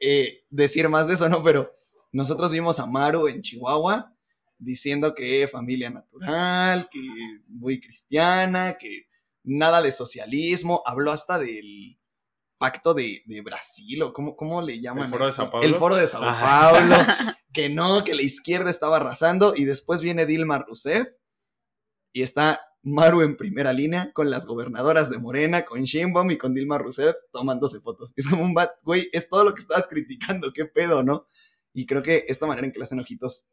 eh, 0.00 0.44
decir 0.50 0.88
más 0.88 1.06
de 1.06 1.14
eso, 1.14 1.28
¿no? 1.28 1.42
Pero 1.42 1.70
nosotros 2.10 2.50
vimos 2.50 2.80
a 2.80 2.86
Maru 2.86 3.28
en 3.28 3.42
Chihuahua 3.42 4.12
diciendo 4.60 5.14
que 5.14 5.48
familia 5.48 5.90
natural, 5.90 6.88
que 6.90 7.00
muy 7.48 7.80
cristiana, 7.80 8.76
que 8.78 9.08
nada 9.42 9.82
de 9.82 9.90
socialismo, 9.90 10.82
habló 10.86 11.10
hasta 11.10 11.38
del 11.38 11.98
pacto 12.58 12.92
de, 12.92 13.22
de 13.24 13.40
Brasil, 13.40 14.02
o 14.02 14.12
cómo, 14.12 14.36
cómo 14.36 14.60
le 14.60 14.80
llaman. 14.80 15.04
¿El 15.04 15.10
foro 15.10 15.26
de? 15.26 15.32
Sao 15.32 15.50
Paulo? 15.50 15.66
El 15.66 15.74
foro 15.74 15.96
de 15.96 16.06
Sao 16.06 16.22
Ajá. 16.22 16.72
Paulo, 16.72 16.94
que 17.52 17.70
no, 17.70 18.04
que 18.04 18.14
la 18.14 18.22
izquierda 18.22 18.70
estaba 18.70 18.96
arrasando, 18.96 19.54
y 19.56 19.64
después 19.64 20.02
viene 20.02 20.26
Dilma 20.26 20.58
Rousseff, 20.58 21.08
y 22.12 22.22
está 22.22 22.60
Maru 22.82 23.22
en 23.22 23.36
primera 23.36 23.72
línea 23.72 24.12
con 24.12 24.30
las 24.30 24.44
gobernadoras 24.44 25.10
de 25.10 25.18
Morena, 25.18 25.64
con 25.64 25.84
Sheinbaum 25.84 26.30
y 26.30 26.38
con 26.38 26.54
Dilma 26.54 26.76
Rousseff 26.76 27.14
tomándose 27.32 27.80
fotos. 27.80 28.12
Es 28.16 28.28
como 28.28 28.44
un 28.44 28.52
bat, 28.52 28.72
güey, 28.84 29.08
es 29.12 29.28
todo 29.28 29.44
lo 29.44 29.54
que 29.54 29.60
estabas 29.60 29.88
criticando, 29.88 30.52
qué 30.52 30.66
pedo, 30.66 31.02
¿no? 31.02 31.26
Y 31.72 31.86
creo 31.86 32.02
que 32.02 32.26
esta 32.28 32.46
manera 32.46 32.66
en 32.66 32.72
que 32.72 32.78
le 32.78 32.84
hacen 32.84 33.00
ojitos 33.00 33.48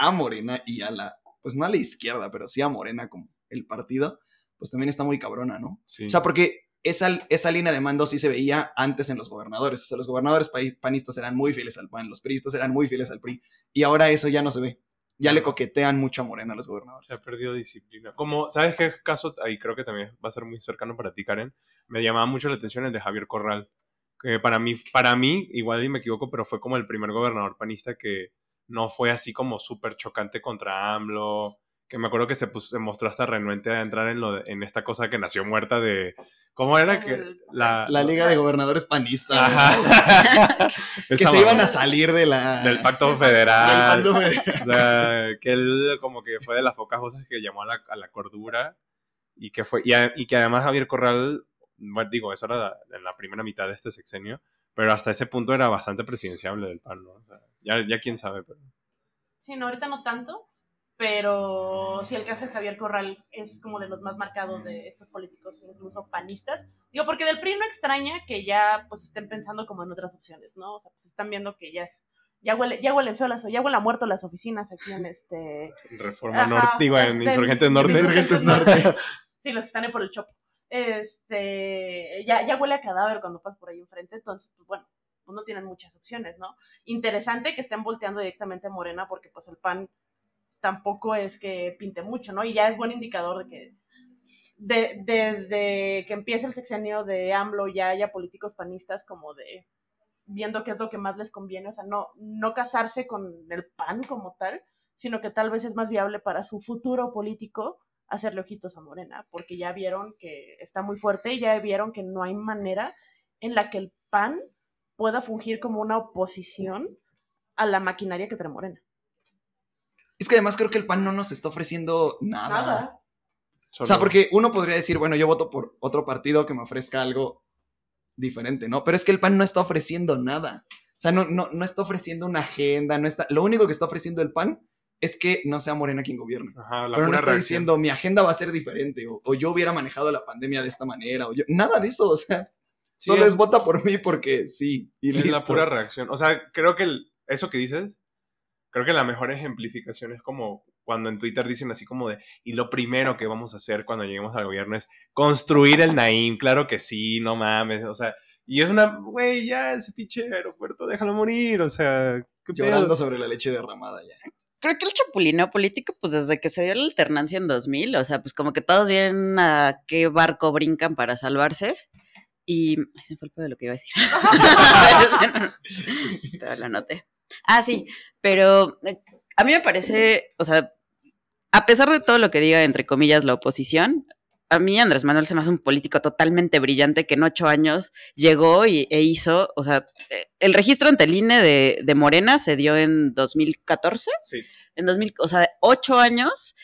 a 0.00 0.10
Morena 0.10 0.62
y 0.66 0.80
a 0.82 0.90
la, 0.90 1.16
pues 1.42 1.54
no 1.56 1.64
a 1.64 1.68
la 1.68 1.76
izquierda, 1.76 2.30
pero 2.30 2.48
sí 2.48 2.60
a 2.62 2.68
Morena 2.68 3.08
como 3.08 3.28
el 3.48 3.66
partido, 3.66 4.18
pues 4.56 4.70
también 4.70 4.88
está 4.88 5.04
muy 5.04 5.18
cabrona, 5.18 5.58
¿no? 5.58 5.80
Sí. 5.86 6.06
O 6.06 6.10
sea, 6.10 6.22
porque 6.22 6.68
esa, 6.82 7.26
esa 7.28 7.50
línea 7.50 7.72
de 7.72 7.80
mando 7.80 8.06
sí 8.06 8.18
se 8.18 8.28
veía 8.28 8.72
antes 8.76 9.10
en 9.10 9.18
los 9.18 9.28
gobernadores. 9.28 9.82
O 9.82 9.84
sea, 9.84 9.96
los 9.98 10.06
gobernadores 10.06 10.48
pa- 10.48 10.60
panistas 10.80 11.16
eran 11.18 11.36
muy 11.36 11.52
fieles 11.52 11.76
al 11.78 11.88
PAN, 11.88 12.08
los 12.08 12.20
priistas 12.20 12.54
eran 12.54 12.70
muy 12.70 12.88
fieles 12.88 13.10
al 13.10 13.20
PRI. 13.20 13.42
Y 13.72 13.82
ahora 13.82 14.10
eso 14.10 14.28
ya 14.28 14.42
no 14.42 14.50
se 14.50 14.60
ve. 14.60 14.80
Ya 15.18 15.34
le 15.34 15.42
coquetean 15.42 15.98
mucho 15.98 16.22
a 16.22 16.24
Morena 16.24 16.54
a 16.54 16.56
los 16.56 16.66
gobernadores. 16.66 17.06
Se 17.08 17.12
ha 17.14 17.20
perdido 17.20 17.52
disciplina. 17.52 18.14
Como, 18.14 18.48
¿sabes 18.48 18.74
qué 18.76 18.90
caso? 19.04 19.34
Ahí 19.44 19.58
creo 19.58 19.76
que 19.76 19.84
también 19.84 20.16
va 20.24 20.30
a 20.30 20.32
ser 20.32 20.46
muy 20.46 20.58
cercano 20.60 20.96
para 20.96 21.12
ti, 21.12 21.24
Karen. 21.24 21.52
Me 21.88 22.02
llamaba 22.02 22.24
mucho 22.24 22.48
la 22.48 22.54
atención 22.54 22.86
el 22.86 22.92
de 22.92 23.00
Javier 23.02 23.26
Corral. 23.26 23.68
Que 24.22 24.38
para 24.40 24.58
mí, 24.58 24.76
para 24.92 25.14
mí, 25.16 25.48
igual 25.52 25.84
y 25.84 25.88
me 25.90 25.98
equivoco, 25.98 26.30
pero 26.30 26.46
fue 26.46 26.58
como 26.60 26.78
el 26.78 26.86
primer 26.86 27.10
gobernador 27.12 27.56
panista 27.58 27.96
que 27.96 28.32
no 28.70 28.88
fue 28.88 29.10
así 29.10 29.32
como 29.32 29.58
súper 29.58 29.96
chocante 29.96 30.40
contra 30.40 30.94
AMLO. 30.94 31.58
Que 31.88 31.98
me 31.98 32.06
acuerdo 32.06 32.28
que 32.28 32.36
se, 32.36 32.46
puso- 32.46 32.68
se 32.68 32.78
mostró 32.78 33.08
hasta 33.08 33.26
renuente 33.26 33.68
a 33.70 33.80
entrar 33.80 34.08
en, 34.08 34.20
lo 34.20 34.32
de- 34.34 34.44
en 34.46 34.62
esta 34.62 34.84
cosa 34.84 35.10
que 35.10 35.18
nació 35.18 35.44
muerta 35.44 35.80
de. 35.80 36.14
¿Cómo 36.54 36.78
era 36.78 37.00
que 37.00 37.34
la. 37.52 37.86
La 37.88 38.04
Liga 38.04 38.26
de 38.28 38.36
Gobernadores 38.36 38.84
Panistas. 38.86 39.36
Ajá. 39.36 40.68
Que 41.08 41.16
se 41.16 41.38
iban 41.40 41.60
a 41.60 41.66
salir 41.66 42.12
de 42.12 42.26
la... 42.26 42.62
Del 42.62 42.80
pacto 42.80 43.16
federal. 43.16 44.02
del 44.02 44.12
pacto 44.12 44.20
federal. 44.20 44.60
O 44.60 44.64
sea, 44.64 45.26
que 45.40 45.52
él 45.52 45.98
como 46.00 46.22
que 46.22 46.38
fue 46.40 46.54
de 46.54 46.62
las 46.62 46.74
pocas 46.74 47.00
voces 47.00 47.26
que 47.28 47.40
llamó 47.42 47.62
a 47.62 47.66
la, 47.66 47.82
a 47.88 47.96
la 47.96 48.08
cordura 48.08 48.76
y 49.34 49.50
que 49.50 49.64
fue 49.64 49.82
y, 49.84 49.92
a- 49.92 50.12
y 50.14 50.26
que 50.26 50.36
además 50.36 50.62
Javier 50.62 50.86
Corral, 50.86 51.44
bueno, 51.78 52.08
digo, 52.10 52.32
eso 52.32 52.46
era 52.46 52.56
la- 52.56 52.76
en 52.96 53.02
la 53.02 53.16
primera 53.16 53.42
mitad 53.42 53.66
de 53.66 53.72
este 53.74 53.90
sexenio, 53.90 54.40
pero 54.74 54.92
hasta 54.92 55.10
ese 55.10 55.26
punto 55.26 55.52
era 55.54 55.66
bastante 55.66 56.04
presidenciable 56.04 56.68
del 56.68 56.78
PAN, 56.78 57.02
¿no? 57.02 57.10
O 57.14 57.22
sea, 57.24 57.40
ya, 57.60 57.74
ya 57.88 58.00
quién 58.00 58.16
sabe, 58.18 58.42
pero... 58.44 58.58
Sí, 59.40 59.56
no, 59.56 59.66
ahorita 59.66 59.88
no 59.88 60.02
tanto, 60.02 60.48
pero 60.96 62.00
sí 62.04 62.14
el 62.14 62.24
caso 62.26 62.46
de 62.46 62.52
Javier 62.52 62.76
Corral 62.76 63.24
es 63.30 63.60
como 63.62 63.80
de 63.80 63.88
los 63.88 64.02
más 64.02 64.16
marcados 64.16 64.62
de 64.64 64.86
estos 64.86 65.08
políticos, 65.08 65.64
incluso 65.66 66.08
panistas. 66.10 66.68
Digo, 66.92 67.04
porque 67.06 67.24
del 67.24 67.40
PRI 67.40 67.56
no 67.56 67.64
extraña 67.64 68.24
que 68.26 68.44
ya 68.44 68.86
pues 68.88 69.04
estén 69.04 69.28
pensando 69.28 69.66
como 69.66 69.82
en 69.82 69.92
otras 69.92 70.14
opciones, 70.14 70.56
¿no? 70.56 70.74
O 70.76 70.80
sea, 70.80 70.90
pues 70.92 71.06
están 71.06 71.30
viendo 71.30 71.56
que 71.56 71.72
ya 71.72 71.84
es, 71.84 72.04
ya 72.42 72.54
huele, 72.54 72.80
ya 72.82 72.92
huelen 72.94 73.16
feo 73.16 73.28
las, 73.28 73.42
ya 73.50 73.60
huele 73.62 73.76
a 73.78 73.80
muerto 73.80 74.04
las 74.06 74.24
oficinas 74.24 74.70
aquí 74.72 74.92
en 74.92 75.06
este... 75.06 75.72
Reforma 75.90 76.42
Ajá, 76.42 76.48
Norte, 76.50 76.76
digo, 76.80 76.98
en 76.98 77.18
de- 77.18 77.24
Insurgentes 77.24 77.70
Norte. 77.70 77.92
Insurgentes 77.92 78.42
Norte. 78.42 78.72
Sí, 79.42 79.52
los 79.52 79.62
que 79.62 79.66
están 79.68 79.84
ahí 79.84 79.90
por 79.90 80.02
el 80.02 80.10
Chopo. 80.10 80.30
Este, 80.68 82.24
ya, 82.26 82.46
ya 82.46 82.56
huele 82.56 82.74
a 82.74 82.80
cadáver 82.82 83.20
cuando 83.22 83.40
pasas 83.40 83.58
por 83.58 83.70
ahí 83.70 83.80
enfrente, 83.80 84.16
entonces, 84.16 84.52
pues 84.56 84.66
bueno, 84.66 84.86
pues 85.30 85.36
no 85.36 85.44
tienen 85.44 85.64
muchas 85.64 85.94
opciones, 85.96 86.38
¿no? 86.38 86.56
Interesante 86.84 87.54
que 87.54 87.60
estén 87.62 87.82
volteando 87.82 88.20
directamente 88.20 88.66
a 88.66 88.70
Morena 88.70 89.06
porque 89.08 89.30
pues 89.30 89.48
el 89.48 89.56
PAN 89.56 89.88
tampoco 90.60 91.14
es 91.14 91.38
que 91.40 91.76
pinte 91.78 92.02
mucho, 92.02 92.32
¿no? 92.32 92.44
Y 92.44 92.52
ya 92.54 92.68
es 92.68 92.76
buen 92.76 92.92
indicador 92.92 93.44
de 93.44 93.50
que 93.50 93.74
de- 94.56 95.02
desde 95.04 96.04
que 96.06 96.12
empieza 96.12 96.46
el 96.46 96.54
sexenio 96.54 97.04
de 97.04 97.32
AMLO 97.32 97.68
ya 97.68 97.88
haya 97.90 98.12
políticos 98.12 98.54
panistas 98.54 99.04
como 99.06 99.34
de 99.34 99.66
viendo 100.26 100.64
qué 100.64 100.72
es 100.72 100.78
lo 100.78 100.90
que 100.90 100.98
más 100.98 101.16
les 101.16 101.32
conviene, 101.32 101.68
o 101.70 101.72
sea, 101.72 101.84
no, 101.84 102.08
no 102.16 102.54
casarse 102.54 103.06
con 103.06 103.34
el 103.50 103.66
PAN 103.76 104.04
como 104.04 104.36
tal, 104.38 104.62
sino 104.94 105.20
que 105.20 105.30
tal 105.30 105.50
vez 105.50 105.64
es 105.64 105.74
más 105.76 105.90
viable 105.90 106.20
para 106.20 106.44
su 106.44 106.60
futuro 106.60 107.12
político 107.12 107.78
hacerle 108.08 108.40
ojitos 108.42 108.76
a 108.76 108.80
Morena, 108.82 109.26
porque 109.30 109.56
ya 109.56 109.72
vieron 109.72 110.14
que 110.18 110.56
está 110.60 110.82
muy 110.82 110.98
fuerte 110.98 111.32
y 111.32 111.40
ya 111.40 111.58
vieron 111.60 111.92
que 111.92 112.02
no 112.02 112.22
hay 112.22 112.34
manera 112.34 112.94
en 113.40 113.54
la 113.54 113.70
que 113.70 113.78
el 113.78 113.92
PAN 114.10 114.40
pueda 115.00 115.22
fungir 115.22 115.60
como 115.60 115.80
una 115.80 115.96
oposición 115.96 116.98
a 117.56 117.64
la 117.64 117.80
maquinaria 117.80 118.28
que 118.28 118.36
trae 118.36 118.50
Morena. 118.50 118.78
Es 120.18 120.28
que 120.28 120.34
además 120.34 120.58
creo 120.58 120.68
que 120.68 120.76
el 120.76 120.84
PAN 120.84 121.02
no 121.02 121.10
nos 121.10 121.32
está 121.32 121.48
ofreciendo 121.48 122.18
nada. 122.20 122.50
Nada. 122.50 123.00
O 123.78 123.86
sea, 123.86 123.98
porque 123.98 124.28
uno 124.30 124.52
podría 124.52 124.74
decir, 124.74 124.98
bueno, 124.98 125.16
yo 125.16 125.26
voto 125.26 125.48
por 125.48 125.74
otro 125.80 126.04
partido 126.04 126.44
que 126.44 126.52
me 126.52 126.60
ofrezca 126.60 127.00
algo 127.00 127.46
diferente, 128.14 128.68
¿no? 128.68 128.84
Pero 128.84 128.94
es 128.94 129.06
que 129.06 129.12
el 129.12 129.20
PAN 129.20 129.38
no 129.38 129.44
está 129.44 129.60
ofreciendo 129.60 130.18
nada. 130.18 130.66
O 130.68 130.98
sea, 130.98 131.12
no, 131.12 131.24
no, 131.24 131.48
no 131.50 131.64
está 131.64 131.80
ofreciendo 131.80 132.26
una 132.26 132.40
agenda, 132.40 132.98
no 132.98 133.08
está... 133.08 133.26
Lo 133.30 133.42
único 133.42 133.64
que 133.66 133.72
está 133.72 133.86
ofreciendo 133.86 134.20
el 134.20 134.34
PAN 134.34 134.68
es 135.00 135.16
que 135.16 135.40
no 135.46 135.60
sea 135.60 135.72
Morena 135.72 136.02
quien 136.02 136.18
gobierne. 136.18 136.52
Ajá, 136.58 136.88
la 136.88 136.96
Pero 136.98 137.08
no 137.08 137.14
está 137.14 137.24
reacción. 137.24 137.38
diciendo, 137.38 137.78
mi 137.78 137.88
agenda 137.88 138.20
va 138.20 138.32
a 138.32 138.34
ser 138.34 138.52
diferente, 138.52 139.08
o, 139.08 139.22
o 139.24 139.32
yo 139.32 139.50
hubiera 139.50 139.72
manejado 139.72 140.12
la 140.12 140.26
pandemia 140.26 140.60
de 140.60 140.68
esta 140.68 140.84
manera, 140.84 141.26
o 141.26 141.32
yo... 141.32 141.44
Nada 141.48 141.80
de 141.80 141.88
eso, 141.88 142.06
o 142.10 142.18
sea, 142.18 142.52
solo 143.00 143.22
es- 143.22 143.28
es 143.30 143.36
vota 143.36 143.64
por 143.64 143.84
mí 143.84 143.98
porque 143.98 144.48
sí, 144.48 144.92
y 145.00 145.10
Es 145.10 145.16
la 145.16 145.22
listo. 145.38 145.44
pura 145.46 145.66
reacción. 145.66 146.08
O 146.10 146.16
sea, 146.16 146.40
creo 146.52 146.76
que 146.76 146.84
el- 146.84 147.12
eso 147.26 147.50
que 147.50 147.58
dices, 147.58 148.02
creo 148.70 148.84
que 148.84 148.92
la 148.92 149.04
mejor 149.04 149.32
ejemplificación 149.32 150.12
es 150.12 150.22
como 150.22 150.64
cuando 150.84 151.08
en 151.08 151.18
Twitter 151.18 151.46
dicen 151.46 151.70
así 151.70 151.84
como 151.84 152.08
de, 152.08 152.18
y 152.44 152.52
lo 152.54 152.68
primero 152.70 153.16
que 153.16 153.26
vamos 153.26 153.54
a 153.54 153.58
hacer 153.58 153.84
cuando 153.84 154.04
lleguemos 154.04 154.34
al 154.36 154.44
gobierno 154.44 154.76
es 154.76 154.88
construir 155.12 155.80
el 155.80 155.94
Naim. 155.94 156.36
Claro 156.38 156.66
que 156.66 156.78
sí, 156.78 157.20
no 157.20 157.36
mames. 157.36 157.84
O 157.84 157.94
sea, 157.94 158.14
y 158.46 158.62
es 158.62 158.70
una, 158.70 158.96
güey, 158.98 159.46
ya 159.46 159.74
ese 159.74 159.92
pinche 159.92 160.24
aeropuerto, 160.32 160.86
déjalo 160.86 161.12
morir. 161.14 161.62
O 161.62 161.70
sea, 161.70 162.24
qué 162.44 162.52
pedo? 162.54 162.66
Llorando 162.66 162.94
sobre 162.96 163.18
la 163.18 163.28
leche 163.28 163.50
derramada 163.52 164.00
ya. 164.02 164.30
Creo 164.60 164.76
que 164.78 164.84
el 164.86 164.92
chapulineo 164.92 165.50
político, 165.50 165.96
pues 166.00 166.12
desde 166.12 166.38
que 166.40 166.50
se 166.50 166.62
dio 166.64 166.74
la 166.74 166.82
alternancia 166.82 167.38
en 167.38 167.46
2000, 167.46 167.96
o 167.96 168.04
sea, 168.04 168.20
pues 168.20 168.34
como 168.34 168.52
que 168.52 168.60
todos 168.60 168.88
vienen 168.88 169.38
a 169.38 169.80
qué 169.86 170.08
barco 170.08 170.52
brincan 170.52 170.96
para 170.96 171.16
salvarse. 171.16 171.76
Y. 172.50 172.76
Ay, 172.78 173.04
se 173.04 173.14
me 173.14 173.18
fue 173.18 173.26
el 173.26 173.30
pedo 173.30 173.42
de 173.44 173.48
lo 173.50 173.56
que 173.56 173.66
iba 173.66 173.74
a 173.74 173.76
decir. 173.76 173.92
pero 176.40 176.56
lo 176.56 176.64
anoté. 176.64 177.06
Ah, 177.46 177.62
sí, 177.62 177.86
pero 178.20 178.80
eh, 178.84 178.98
a 179.36 179.44
mí 179.44 179.52
me 179.52 179.60
parece, 179.60 180.34
o 180.36 180.44
sea, 180.44 180.72
a 181.52 181.66
pesar 181.66 181.88
de 181.90 182.00
todo 182.00 182.18
lo 182.18 182.32
que 182.32 182.40
diga, 182.40 182.64
entre 182.64 182.86
comillas, 182.86 183.22
la 183.22 183.34
oposición, 183.34 184.04
a 184.48 184.58
mí 184.58 184.80
Andrés 184.80 185.04
Manuel 185.04 185.28
se 185.28 185.36
me 185.36 185.42
hace 185.42 185.50
un 185.50 185.58
político 185.58 186.00
totalmente 186.00 186.58
brillante 186.58 187.06
que 187.06 187.14
en 187.14 187.22
ocho 187.22 187.46
años 187.46 187.92
llegó 188.16 188.66
y, 188.66 188.88
e 188.90 189.00
hizo, 189.02 189.52
o 189.54 189.62
sea, 189.62 189.86
eh, 190.10 190.26
el 190.40 190.52
registro 190.52 190.88
ante 190.88 191.04
el 191.04 191.14
INE 191.14 191.40
de, 191.42 191.78
de 191.84 191.94
Morena 191.94 192.40
se 192.40 192.56
dio 192.56 192.76
en 192.76 193.14
2014 193.14 194.10
Sí. 194.24 194.40
en 194.74 194.86
2000, 194.86 195.14
o 195.20 195.28
sea, 195.28 195.48
ocho 195.60 196.00
años, 196.00 196.56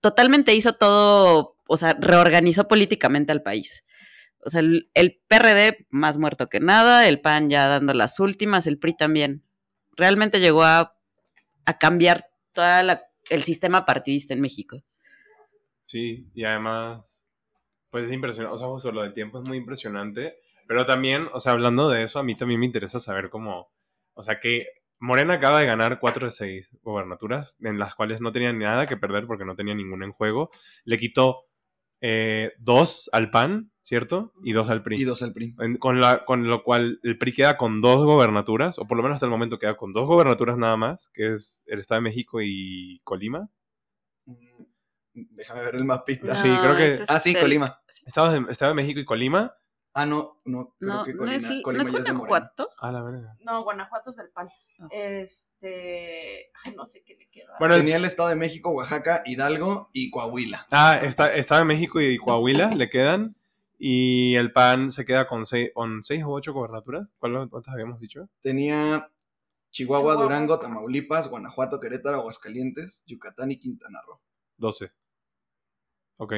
totalmente 0.00 0.54
hizo 0.54 0.72
todo, 0.72 1.58
o 1.68 1.76
sea, 1.76 1.94
reorganizó 2.00 2.68
políticamente 2.68 3.32
al 3.32 3.42
país. 3.42 3.84
O 4.44 4.50
sea, 4.50 4.60
el, 4.60 5.20
PRD 5.28 5.86
más 5.90 6.18
muerto 6.18 6.48
que 6.48 6.60
nada, 6.60 7.08
el 7.08 7.20
PAN 7.20 7.50
ya 7.50 7.66
dando 7.66 7.94
las 7.94 8.20
últimas, 8.20 8.66
el 8.66 8.78
PRI 8.78 8.94
también. 8.94 9.42
Realmente 9.96 10.40
llegó 10.40 10.64
a, 10.64 10.96
a 11.64 11.78
cambiar 11.78 12.26
todo 12.52 12.66
el 13.30 13.42
sistema 13.42 13.86
partidista 13.86 14.34
en 14.34 14.40
México. 14.40 14.82
Sí, 15.86 16.28
y 16.34 16.44
además, 16.44 17.26
pues 17.90 18.08
es 18.08 18.12
impresionante, 18.12 18.54
o 18.54 18.58
sea, 18.58 18.68
justo 18.68 18.90
lo 18.92 19.02
del 19.02 19.14
tiempo 19.14 19.40
es 19.40 19.48
muy 19.48 19.58
impresionante, 19.58 20.36
pero 20.66 20.86
también, 20.86 21.28
o 21.32 21.40
sea, 21.40 21.52
hablando 21.52 21.88
de 21.88 22.04
eso, 22.04 22.18
a 22.18 22.22
mí 22.22 22.34
también 22.34 22.60
me 22.60 22.66
interesa 22.66 23.00
saber 23.00 23.28
cómo, 23.28 23.70
o 24.14 24.22
sea, 24.22 24.40
que 24.40 24.66
Morena 24.98 25.34
acaba 25.34 25.60
de 25.60 25.66
ganar 25.66 26.00
cuatro 26.00 26.26
de 26.26 26.30
seis 26.30 26.76
gobernaturas, 26.82 27.56
en 27.60 27.78
las 27.78 27.94
cuales 27.94 28.20
no 28.20 28.32
tenía 28.32 28.52
nada 28.52 28.86
que 28.86 28.96
perder 28.96 29.26
porque 29.26 29.44
no 29.44 29.54
tenía 29.54 29.74
ninguna 29.74 30.06
en 30.06 30.12
juego, 30.12 30.50
le 30.84 30.98
quitó 30.98 31.44
eh, 32.06 32.52
dos 32.58 33.08
al 33.14 33.30
PAN, 33.30 33.70
¿cierto? 33.80 34.32
Y 34.42 34.52
dos 34.52 34.68
al 34.68 34.82
PRI. 34.82 35.00
Y 35.00 35.04
dos 35.04 35.22
al 35.22 35.32
PRI. 35.32 35.54
En- 35.58 35.78
con, 35.78 36.00
la, 36.00 36.26
con 36.26 36.46
lo 36.48 36.62
cual 36.62 37.00
el 37.02 37.16
PRI 37.16 37.32
queda 37.32 37.56
con 37.56 37.80
dos 37.80 38.04
gobernaturas, 38.04 38.78
o 38.78 38.86
por 38.86 38.98
lo 38.98 39.02
menos 39.02 39.14
hasta 39.16 39.24
el 39.26 39.30
momento 39.30 39.58
queda 39.58 39.76
con 39.78 39.92
dos 39.94 40.06
gobernaturas 40.06 40.58
nada 40.58 40.76
más, 40.76 41.08
que 41.14 41.32
es 41.32 41.62
el 41.66 41.78
Estado 41.80 42.00
de 42.02 42.04
México 42.10 42.40
y 42.42 43.00
Colima. 43.04 43.48
Mm, 44.26 44.34
Déjame 45.14 45.62
ver 45.62 45.76
el 45.76 45.84
mapita. 45.84 46.34
Sí, 46.34 46.48
creo 46.60 46.76
que- 46.76 46.86
es 46.94 47.04
Ah, 47.08 47.20
sí, 47.20 47.34
Colima. 47.34 47.80
Estado 48.04 48.32
de, 48.32 48.52
Estado 48.52 48.72
de 48.72 48.76
México 48.82 49.00
y 49.00 49.04
Colima, 49.04 49.54
Ah, 49.94 50.06
no, 50.06 50.40
no, 50.44 50.74
creo 50.78 50.92
No, 50.92 51.04
que 51.04 51.12
no 51.12 51.18
Colima, 51.20 51.36
es, 51.36 51.44
no 51.50 51.62
Colima 51.62 51.82
es 51.84 51.90
ya 51.92 51.98
es 51.98 52.04
de. 52.04 52.10
Guanajuato. 52.12 52.70
A 52.78 52.90
la 52.92 53.02
verga. 53.02 53.36
No, 53.40 53.62
Guanajuato 53.62 54.10
es 54.10 54.16
del 54.16 54.30
PAN. 54.30 54.48
Ah. 54.80 54.88
Este. 54.90 56.50
Ay, 56.64 56.74
no 56.74 56.86
sé 56.86 57.02
qué 57.04 57.14
le 57.14 57.28
queda. 57.30 57.54
Bueno, 57.58 57.76
Tenía 57.76 57.96
el 57.96 58.04
Estado 58.04 58.28
de 58.30 58.34
México, 58.36 58.70
Oaxaca, 58.70 59.22
Hidalgo 59.24 59.90
y 59.92 60.10
Coahuila. 60.10 60.66
Ah, 60.70 60.98
está, 61.02 61.32
estaba 61.34 61.60
en 61.62 61.68
México 61.68 62.00
y 62.00 62.18
Coahuila, 62.18 62.70
le 62.70 62.90
quedan. 62.90 63.34
Y 63.78 64.34
el 64.36 64.52
PAN 64.52 64.90
se 64.90 65.04
queda 65.04 65.26
con 65.28 65.46
seis, 65.46 65.70
con 65.74 66.02
seis 66.02 66.22
o 66.24 66.30
ocho 66.30 66.52
gobernaturas. 66.52 67.08
¿Cuál- 67.18 67.48
¿Cuántas 67.50 67.72
habíamos 67.74 68.00
dicho? 68.00 68.28
Tenía 68.40 69.10
Chihuahua, 69.70 70.12
Chihuahua. 70.14 70.22
Durango, 70.22 70.58
Tamaulipas, 70.58 71.28
Guanajuato, 71.28 71.80
Querétaro, 71.80 72.16
Aguascalientes, 72.18 73.02
Yucatán 73.06 73.50
y 73.52 73.58
Quintana 73.58 74.00
Roo. 74.06 74.20
Doce. 74.56 74.92
Ok. 76.16 76.32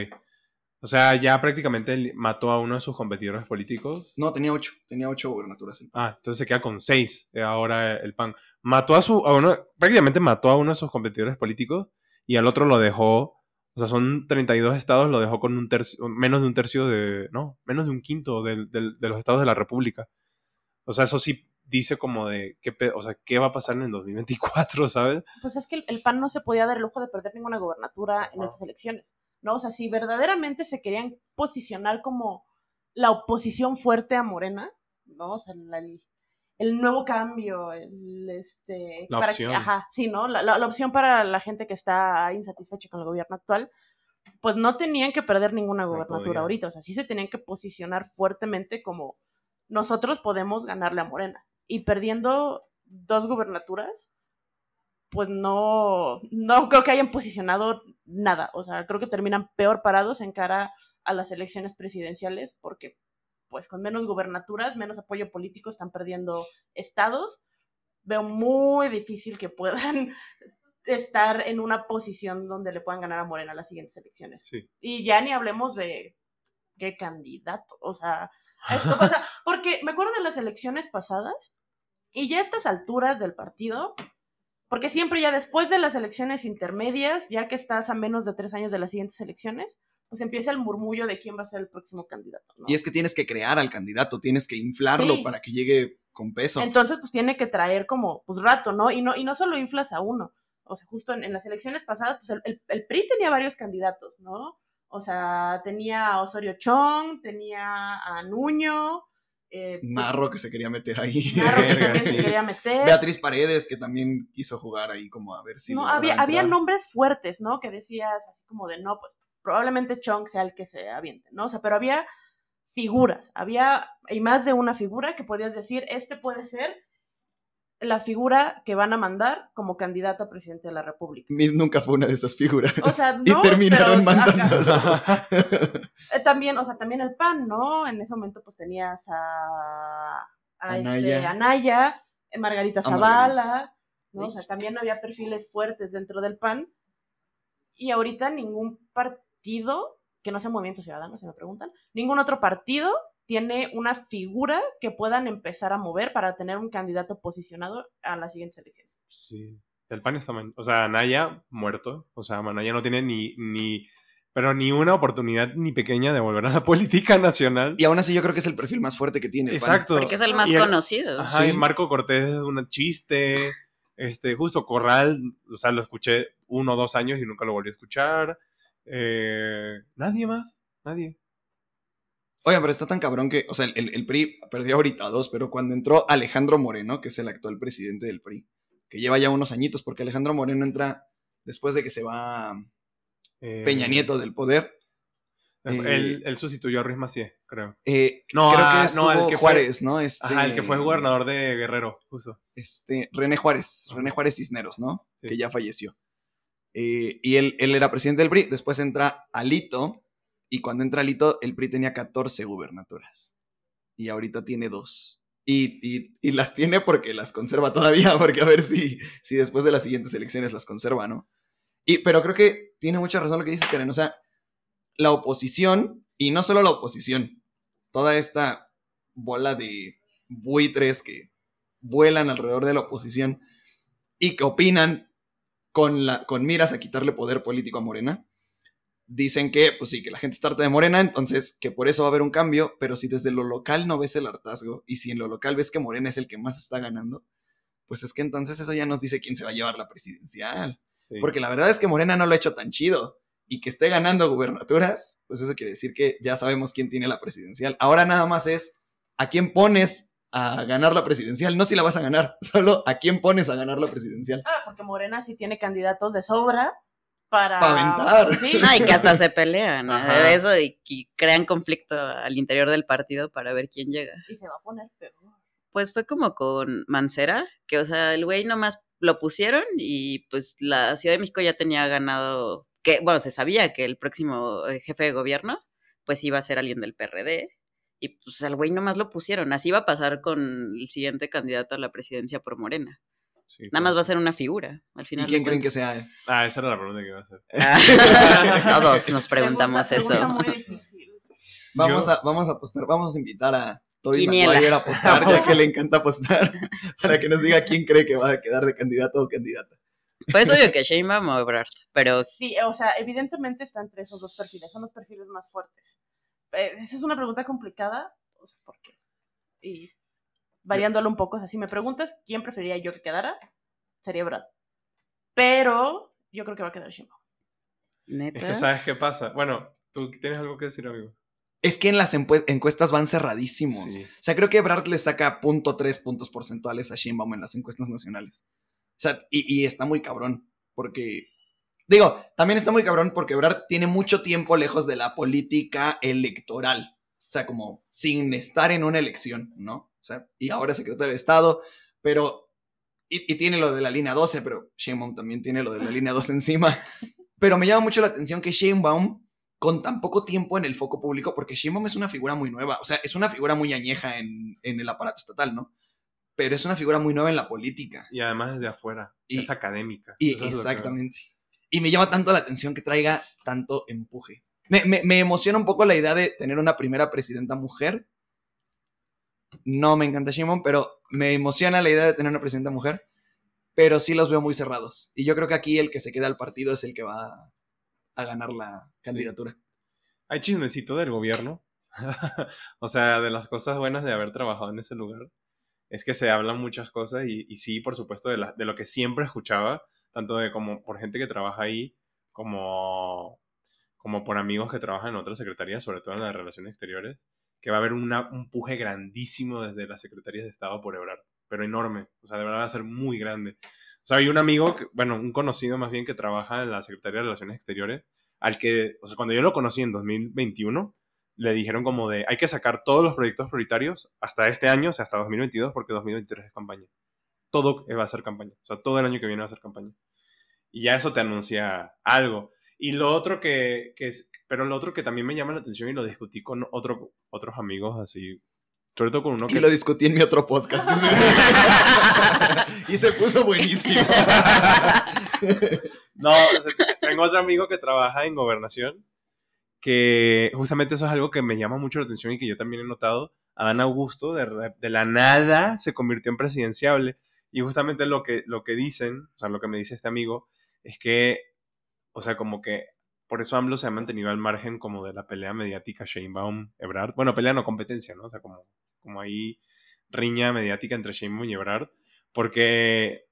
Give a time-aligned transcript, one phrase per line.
[0.80, 4.12] O sea, ya prácticamente mató a uno de sus competidores políticos.
[4.16, 4.72] No, tenía ocho.
[4.88, 5.80] Tenía ocho gobernaturas.
[5.80, 6.02] el PAN.
[6.04, 8.34] Ah, entonces se queda con seis eh, ahora el PAN.
[8.62, 11.88] Mató a su, a uno, prácticamente mató a uno de sus competidores políticos
[12.26, 13.20] y al otro lo dejó,
[13.74, 17.28] o sea, son 32 estados, lo dejó con un tercio, menos de un tercio de,
[17.32, 20.08] no, menos de un quinto del- del- de los estados de la República.
[20.84, 23.76] O sea, eso sí dice como de, qué, pe- o sea, qué va a pasar
[23.76, 25.24] en el 2024, ¿sabes?
[25.42, 27.58] Pues es que el, el PAN no se podía dar el lujo de perder ninguna
[27.58, 29.04] gobernatura en estas elecciones,
[29.46, 29.54] ¿no?
[29.54, 32.44] O sea, si verdaderamente se querían posicionar como
[32.94, 34.70] la oposición fuerte a Morena,
[35.06, 35.34] ¿no?
[35.34, 36.02] O sea, el,
[36.58, 39.06] el nuevo cambio, el, este...
[39.08, 39.50] La para opción.
[39.52, 40.26] Que, ajá, sí, ¿no?
[40.28, 43.70] La, la- la opción para la gente que está insatisfecha con el gobierno actual,
[44.40, 48.10] pues no tenían que perder ninguna gobernatura ahorita, o sea, sí se tenían que posicionar
[48.16, 49.16] fuertemente como
[49.68, 51.44] nosotros podemos ganarle a Morena.
[51.68, 54.12] Y perdiendo dos gubernaturas,
[55.10, 58.50] pues no, no creo que hayan posicionado nada.
[58.54, 60.72] O sea, creo que terminan peor parados en cara
[61.04, 62.96] a las elecciones presidenciales porque
[63.48, 67.44] pues con menos gubernaturas, menos apoyo político, están perdiendo estados.
[68.02, 70.14] Veo muy difícil que puedan
[70.84, 74.44] estar en una posición donde le puedan ganar a Morena las siguientes elecciones.
[74.44, 74.68] Sí.
[74.80, 76.16] Y ya ni hablemos de
[76.76, 77.76] qué candidato.
[77.80, 78.30] O sea,
[78.68, 79.24] esto pasa.
[79.44, 81.56] Porque me acuerdo de las elecciones pasadas
[82.12, 83.94] y ya a estas alturas del partido,
[84.68, 88.52] porque siempre ya después de las elecciones intermedias, ya que estás a menos de tres
[88.54, 91.68] años de las siguientes elecciones, pues empieza el murmullo de quién va a ser el
[91.68, 92.54] próximo candidato.
[92.56, 92.66] ¿no?
[92.68, 95.22] Y es que tienes que crear al candidato, tienes que inflarlo Sí.
[95.22, 96.60] para que llegue con peso.
[96.62, 98.90] Entonces, pues tiene que traer como, pues rato, ¿no?
[98.90, 100.32] Y no, y no solo inflas a uno.
[100.64, 103.54] O sea, justo en, en las elecciones pasadas, pues el, el- el PRI tenía varios
[103.56, 104.58] candidatos, ¿no?
[104.88, 109.02] O sea, tenía a Osorio Chong, tenía a Nuño,
[109.56, 111.32] eh, pues, Narro que se quería meter ahí.
[111.36, 112.84] Narro que también se quería meter.
[112.84, 115.74] Beatriz Paredes, que también quiso jugar ahí como a ver si.
[115.74, 117.60] no, había, había nombres fuertes, ¿no?
[117.60, 121.46] Que decías así como de, no, pues probablemente Chong sea el que se aviente, ¿no?
[121.46, 122.06] O sea, pero había
[122.72, 126.76] figuras, había, y más de una figura que podías decir, este puede ser
[127.80, 131.26] la figura que van a mandar como candidato a presidente de la República.
[131.28, 132.72] Mid nunca fue una de esas figuras.
[132.82, 134.56] O sea, y no, terminaron pero- mandando.
[136.12, 137.86] Eh, también, o sea, también el PAN, ¿no?
[137.86, 140.20] En ese momento pues tenías a,
[140.58, 141.16] a Anaya.
[141.16, 143.74] Este, Anaya, eh, Margarita Zavala,
[144.12, 144.26] ¿no?
[144.26, 146.68] O sea, también había perfiles fuertes dentro del PAN.
[147.74, 152.92] Y ahorita ningún partido, que no sea Movimiento Ciudadano, si me preguntan, ningún otro partido
[153.26, 158.32] tiene una figura que puedan empezar a mover para tener un candidato posicionado a las
[158.32, 158.98] siguientes elecciones.
[159.08, 159.58] Sí.
[159.88, 160.52] El PAN está mal.
[160.56, 162.06] O sea, Naya muerto.
[162.14, 163.88] O sea, Naya no tiene ni, ni,
[164.32, 167.74] pero ni una oportunidad ni pequeña de volver a la política nacional.
[167.78, 169.52] Y aún así yo creo que es el perfil más fuerte que tiene.
[169.52, 169.70] el PAN.
[169.70, 169.98] Exacto.
[169.98, 171.20] Porque es el más Y el- conocido.
[171.20, 171.50] Ajá, Sí.
[171.50, 173.52] y Marco Cortés es un chiste.
[173.96, 177.70] Este, justo Corral, o sea, lo escuché uno o dos años y nunca lo volví
[177.70, 178.38] a escuchar.
[178.84, 181.16] Eh, nadie más, nadie.
[182.48, 185.50] Oigan, pero está tan cabrón que, o sea, el, el PRI perdió ahorita dos, pero
[185.50, 188.46] cuando entró Alejandro Moreno, que es el actual presidente del PRI,
[188.88, 191.08] que lleva ya unos añitos, porque Alejandro Moreno entra
[191.44, 192.54] después de que se va
[193.40, 194.72] Eh, Peña Nieto del poder.
[195.64, 197.76] Él, eh, él- él sustituyó a Ruiz Macié, creo.
[197.84, 199.98] Eh, No, creo ah, que estuvo no, el que fue- Juárez, ¿no?
[200.00, 202.40] Este, Ajá, el que fue gobernador de Guerrero, justo.
[202.54, 205.06] Este, René Juárez, René Juárez Cisneros, ¿no?
[205.20, 205.28] Sí.
[205.30, 205.96] Que ya falleció.
[206.74, 210.04] Eh, y él, él era presidente del PRI, después entra Alito,
[210.48, 213.34] y cuando entra Alito, el PRI tenía 14 gubernaturas.
[213.96, 215.22] Y ahorita tiene dos.
[215.44, 218.98] Y, las tiene porque las conserva todavía, porque a ver si,
[219.30, 221.28] después de las siguientes elecciones las conserva, ¿no?
[222.04, 223.90] Pero creo que tiene mucha razón lo que dices, Karen.
[223.90, 224.16] O sea,
[224.96, 227.42] la oposición, y no solo la oposición,
[227.92, 228.72] toda esta
[229.14, 231.30] bola de buitres que
[231.80, 233.40] vuelan alrededor de la oposición
[234.18, 235.12] y que opinan
[235.70, 238.25] con, con miras a quitarle poder político a Morena,
[239.06, 242.02] dicen que, pues sí, que la gente está harta de Morena, entonces que por eso
[242.02, 244.96] va a haber un cambio, pero si desde lo local no ves el hartazgo y
[244.96, 247.24] si en lo local ves que Morena es el que más está ganando,
[247.86, 250.80] pues es que entonces eso ya nos dice quién se va a llevar la presidencial.
[251.08, 251.16] Sí.
[251.20, 253.20] Porque la verdad es que Morena no lo ha hecho tan chido.
[253.48, 257.20] Y que esté ganando gubernaturas, pues eso quiere decir que ya sabemos quién tiene la
[257.20, 257.76] presidencial.
[257.78, 258.80] Ahora nada más es
[259.18, 261.56] a quién pones a ganar la presidencial.
[261.56, 264.42] No si la vas a ganar, solo a quién pones a ganar la presidencial.
[264.44, 266.74] Ah, porque Morena sí tiene candidatos de sobra
[267.28, 267.58] para...
[267.58, 268.38] Pa' aventar.
[268.38, 268.58] Sí.
[268.60, 269.90] No, y que hasta se pelean.
[270.28, 274.14] Eso y, y crean conflicto al interior del partido para ver quién llega.
[274.28, 275.12] Y se va a poner peor.
[275.72, 280.56] Pues fue como con Mancera, que o sea, el güey nomás lo pusieron y pues
[280.60, 284.80] la Ciudad de México ya tenía ganado, que bueno, se sabía que el próximo eh,
[284.80, 285.62] jefe de gobierno
[286.04, 287.50] pues iba a ser alguien del PRD
[287.98, 289.52] y pues al güey nomás lo pusieron.
[289.52, 293.00] Así va a pasar con el siguiente candidato a la presidencia por Morena.
[293.48, 295.26] Sí, Nada más va a ser una figura al ¿Y final.
[295.26, 296.06] quién de creen que sea?
[296.26, 297.42] Ah, esa era la pregunta que iba a hacer.
[297.54, 300.20] Ah, Todos nos preguntamos Pregunta- eso.
[300.20, 301.12] pregunta muy difícil.
[301.74, 304.26] Vamos Yo- a, vamos a apostar, vamos a invitar a Toby.
[304.26, 306.52] Maguire a apostar, ya que le encanta apostar,
[307.02, 309.76] para que nos diga quién cree que va a quedar de candidato o candidata.
[310.32, 314.34] Pues obvio que Sheinbaum o Ebrard, pero Sí, o sea, evidentemente está entre esos dos
[314.36, 316.00] perfiles, son los perfiles más fuertes.
[316.52, 318.98] Eh, esa es una pregunta complicada, o sea, ¿por qué?
[319.60, 319.90] Y
[320.66, 323.38] variándolo un poco, o sea, si me preguntas quién preferiría yo que quedara,
[324.02, 324.42] sería Brad.
[325.34, 326.88] Pero yo creo que va a quedar.
[326.88, 327.02] Es
[328.06, 328.40] neta.
[328.40, 329.30] que sabes qué pasa.
[329.30, 331.14] Bueno, tú tienes algo que decir, amigo.
[331.62, 333.92] Es que en las encuestas van cerradísimos.
[333.92, 334.04] Sí.
[334.04, 337.88] O sea, creo que Ebrard le saca .3 puntos porcentuales a Sheinbaum en las encuestas
[337.88, 338.44] nacionales.
[338.90, 341.28] O sea, y, y está muy cabrón, porque...
[341.88, 346.96] Digo, también está muy cabrón porque Ebrard tiene mucho tiempo lejos de la política electoral.
[347.20, 349.92] O sea, como sin estar en una elección, ¿no?
[350.10, 351.62] O sea, y ahora es secretario de Estado,
[352.00, 352.48] pero...
[353.08, 355.90] Y, y tiene lo de la línea 12, pero Sheinbaum también tiene lo de la
[355.90, 356.76] línea 12 encima.
[357.38, 359.22] Pero me llama mucho la atención que Sheinbaum
[359.58, 362.78] con tan poco tiempo en el foco público, porque Sheinbaum es una figura muy nueva,
[362.80, 365.72] o sea, es una figura muy añeja en, en el aparato estatal, ¿no?
[366.34, 368.08] Pero es una figura muy nueva en la política.
[368.10, 369.14] Y además desde afuera.
[369.28, 370.16] Y- es académica.
[370.18, 371.18] Y es exactamente.
[371.70, 374.42] Y me llama tanto la atención que traiga tanto empuje.
[374.68, 378.08] Me, me- me emociona un poco la idea de tener una primera presidenta mujer.
[379.66, 383.06] No me encanta Sheinbaum, pero me emociona la idea de tener una presidenta mujer.
[383.74, 385.12] Pero sí los veo muy cerrados.
[385.14, 387.52] Y yo creo que aquí el que se queda al partido es el que va
[388.16, 389.56] a ganar la candidatura.
[390.28, 391.62] Hay chismecito del gobierno.
[392.80, 395.30] o sea, de las cosas buenas de haber trabajado en ese lugar.
[395.90, 398.74] Es que se hablan muchas cosas y, y sí, por supuesto, de, la- de lo
[398.76, 401.96] que siempre escuchaba, tanto de como por gente que trabaja ahí,
[402.32, 403.40] como,
[403.98, 407.18] como por amigos que trabajan en otras secretarías, sobre todo en las relaciones exteriores,
[407.60, 411.64] que va a haber un puje grandísimo desde las secretarías de Estado por Ebrard, pero
[411.64, 412.06] enorme.
[412.22, 413.56] O sea, de verdad va a ser muy grande.
[413.62, 416.82] O sea, hay un amigo, que- bueno, un conocido más bien que trabaja en la
[416.82, 418.04] Secretaría de Relaciones Exteriores,
[418.40, 420.94] al que, o sea, cuando yo lo conocí en 2021,
[421.36, 424.92] le dijeron como de, hay que sacar todos los proyectos prioritarios hasta este año, o
[424.92, 426.86] sea, hasta 2022, porque 2023 es campaña.
[427.50, 429.60] Todo va a ser campaña, o sea, todo el año que viene va a ser
[429.60, 429.92] campaña.
[430.72, 432.52] Y ya eso te anuncia algo.
[432.78, 434.10] Y lo otro que, que
[434.48, 437.56] pero lo otro que también me llama la atención y lo discutí con otro, otros
[437.58, 438.40] amigos así,
[438.96, 439.60] sobre todo con uno Y que...
[439.60, 440.88] lo discutí en mi otro podcast.
[442.88, 444.00] y se puso buenísimo.
[446.18, 446.32] No,
[447.02, 449.04] tengo otro amigo que trabaja en gobernación,
[449.82, 452.82] que justamente eso es algo que me llama mucho la atención y que yo también
[452.82, 453.34] he notado.
[453.54, 457.18] Adán Augusto, de, de la nada, se convirtió en presidenciable.
[457.52, 460.48] Y justamente lo que, lo que dicen, o sea, lo que me dice este amigo,
[460.82, 461.40] es que,
[462.12, 462.86] o sea, como que
[463.28, 467.14] por eso AMLO se ha mantenido al margen como de la pelea mediática Sheinbaum-Ebrard.
[467.14, 468.24] Bueno, pelea no competencia, ¿no?
[468.24, 468.66] O sea, como,
[469.00, 469.22] como
[470.10, 471.88] riña mediática entre Sheinbaum y Ebrard,
[472.32, 473.26] porque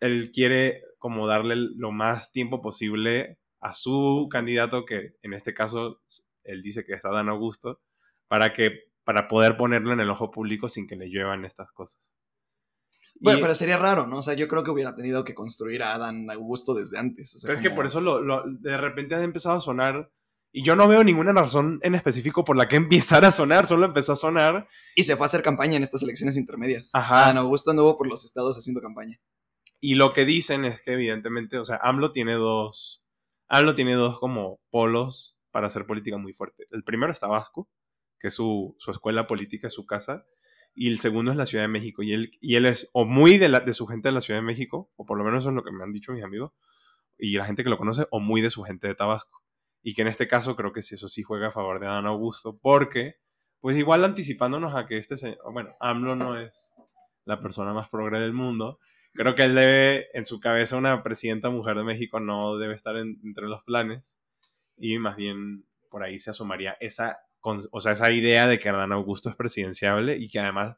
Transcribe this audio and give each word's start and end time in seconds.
él 0.00 0.30
quiere 0.32 0.82
como 0.98 1.26
darle 1.26 1.56
lo 1.56 1.92
más 1.92 2.32
tiempo 2.32 2.62
posible 2.62 3.38
a 3.60 3.74
su 3.74 4.28
candidato, 4.30 4.84
que 4.84 5.14
en 5.22 5.34
este 5.34 5.54
caso 5.54 6.00
él 6.44 6.62
dice 6.62 6.84
que 6.84 6.94
está 6.94 7.10
Dan 7.10 7.28
Augusto, 7.28 7.80
para 8.28 8.52
que 8.52 8.86
para 9.04 9.28
poder 9.28 9.56
ponerlo 9.56 9.92
en 9.92 10.00
el 10.00 10.10
ojo 10.10 10.30
público 10.30 10.68
sin 10.68 10.86
que 10.86 10.96
le 10.96 11.08
lluevan 11.08 11.44
estas 11.44 11.70
cosas. 11.72 12.12
Bueno, 13.20 13.38
Y- 13.38 13.42
pero 13.42 13.54
sería 13.54 13.76
raro, 13.78 14.06
¿no? 14.06 14.18
O 14.18 14.22
sea, 14.22 14.34
yo 14.34 14.46
creo 14.48 14.62
que 14.62 14.70
hubiera 14.70 14.94
tenido 14.94 15.24
que 15.24 15.34
construir 15.34 15.82
a 15.82 15.94
Adán 15.94 16.30
Augusto 16.30 16.74
desde 16.74 16.98
antes. 16.98 17.34
o 17.34 17.38
sea, 17.38 17.48
pero 17.48 17.58
es 17.58 17.62
que 17.62 17.68
como- 17.70 17.76
por 17.76 17.86
eso 17.86 18.00
lo, 18.00 18.20
lo- 18.20 18.44
de 18.46 18.76
repente 18.76 19.14
ha 19.14 19.22
empezado 19.22 19.56
a 19.56 19.60
sonar 19.60 20.10
y 20.52 20.62
yo 20.64 20.76
no 20.76 20.88
veo 20.88 21.02
ninguna 21.04 21.32
razón 21.32 21.78
en 21.82 21.94
específico 21.94 22.44
por 22.44 22.56
la 22.56 22.68
que 22.68 22.76
empezara 23.24 23.28
a 23.28 23.32
sonar, 23.32 23.66
solo 23.66 23.86
empezó 23.86 24.12
a 24.12 24.16
sonar. 24.16 24.68
Y 24.94 25.04
se 25.04 25.16
fue 25.16 25.24
a 25.24 25.28
hacer 25.28 25.42
campaña 25.42 25.76
en 25.76 25.82
estas 25.82 26.02
elecciones 26.02 26.36
intermedias. 26.36 26.90
Ajá. 26.94 27.24
Adán 27.24 27.38
Augusto 27.38 27.70
anduvo 27.70 27.96
por 27.98 28.06
los 28.08 28.24
estados 28.24 28.56
haciendo 28.58 28.80
campaña. 28.80 29.18
Y 29.80 29.94
lo 29.96 30.12
que 30.14 30.24
dicen 30.24 30.64
es 30.64 30.80
que 30.82 30.92
evidentemente, 30.94 31.58
o 31.58 31.64
sea, 31.64 31.76
AMLO 31.82 32.10
tiene 32.12 32.34
dos, 32.34 33.02
AMLO 33.48 33.74
tiene 33.74 33.94
dos 33.94 34.18
como 34.18 34.58
polos 34.70 35.38
para 35.50 35.66
hacer 35.68 35.86
política 35.86 36.16
muy 36.18 36.32
fuerte. 36.32 36.66
El 36.70 36.82
primero 36.84 37.12
es 37.12 37.20
Tabasco, 37.20 37.68
que 38.18 38.28
es 38.28 38.34
su, 38.34 38.74
su 38.78 38.90
escuela 38.90 39.26
política, 39.26 39.66
es 39.68 39.74
su 39.74 39.84
casa, 39.86 40.24
y 40.76 40.88
el 40.88 40.98
segundo 40.98 41.32
es 41.32 41.36
la 41.36 41.46
Ciudad 41.46 41.64
de 41.64 41.68
México. 41.68 42.02
Y 42.04 42.12
él, 42.12 42.30
y 42.40 42.54
él 42.56 42.66
es 42.66 42.88
o 42.92 43.04
muy 43.04 43.38
de, 43.38 43.48
la, 43.48 43.60
de 43.60 43.72
su 43.72 43.86
gente 43.86 44.08
de 44.08 44.12
la 44.12 44.20
Ciudad 44.20 44.38
de 44.40 44.46
México, 44.46 44.90
o 44.96 45.04
por 45.06 45.18
lo 45.18 45.24
menos 45.24 45.42
eso 45.42 45.48
es 45.48 45.54
lo 45.56 45.64
que 45.64 45.72
me 45.72 45.82
han 45.82 45.92
dicho 45.92 46.12
mis 46.12 46.22
amigos, 46.22 46.52
y 47.18 47.36
la 47.36 47.46
gente 47.46 47.64
que 47.64 47.70
lo 47.70 47.78
conoce, 47.78 48.06
o 48.10 48.20
muy 48.20 48.40
de 48.42 48.50
su 48.50 48.62
gente 48.62 48.86
de 48.86 48.94
Tabasco. 48.94 49.42
Y 49.82 49.94
que 49.94 50.02
en 50.02 50.08
este 50.08 50.28
caso 50.28 50.54
creo 50.54 50.72
que 50.72 50.82
sí, 50.82 50.94
eso 50.96 51.08
sí 51.08 51.22
juega 51.22 51.48
a 51.48 51.52
favor 51.52 51.80
de 51.80 51.86
Adán 51.86 52.06
Augusto, 52.06 52.58
porque, 52.60 53.16
pues 53.60 53.76
igual 53.76 54.04
anticipándonos 54.04 54.74
a 54.74 54.86
que 54.86 54.98
este 54.98 55.16
señor, 55.16 55.38
bueno, 55.52 55.74
AMLO 55.80 56.14
no 56.14 56.38
es 56.38 56.74
la 57.24 57.40
persona 57.40 57.72
más 57.72 57.88
progre 57.88 58.20
del 58.20 58.32
mundo, 58.32 58.78
creo 59.14 59.34
que 59.34 59.44
él 59.44 59.54
debe, 59.54 60.06
en 60.12 60.26
su 60.26 60.40
cabeza, 60.40 60.76
una 60.76 61.02
presidenta 61.02 61.48
mujer 61.48 61.76
de 61.76 61.84
México 61.84 62.20
no 62.20 62.58
debe 62.58 62.74
estar 62.74 62.96
en- 62.96 63.18
entre 63.24 63.46
los 63.46 63.62
planes. 63.64 64.18
Y 64.76 64.98
más 64.98 65.16
bien 65.16 65.64
por 65.90 66.02
ahí 66.02 66.18
se 66.18 66.30
asomaría 66.30 66.76
esa, 66.80 67.18
o 67.70 67.80
sea, 67.80 67.92
esa 67.92 68.10
idea 68.10 68.46
de 68.46 68.58
que 68.58 68.68
Adán 68.68 68.92
Augusto 68.92 69.30
es 69.30 69.36
presidenciable 69.36 70.16
y 70.18 70.28
que 70.28 70.40
además 70.40 70.76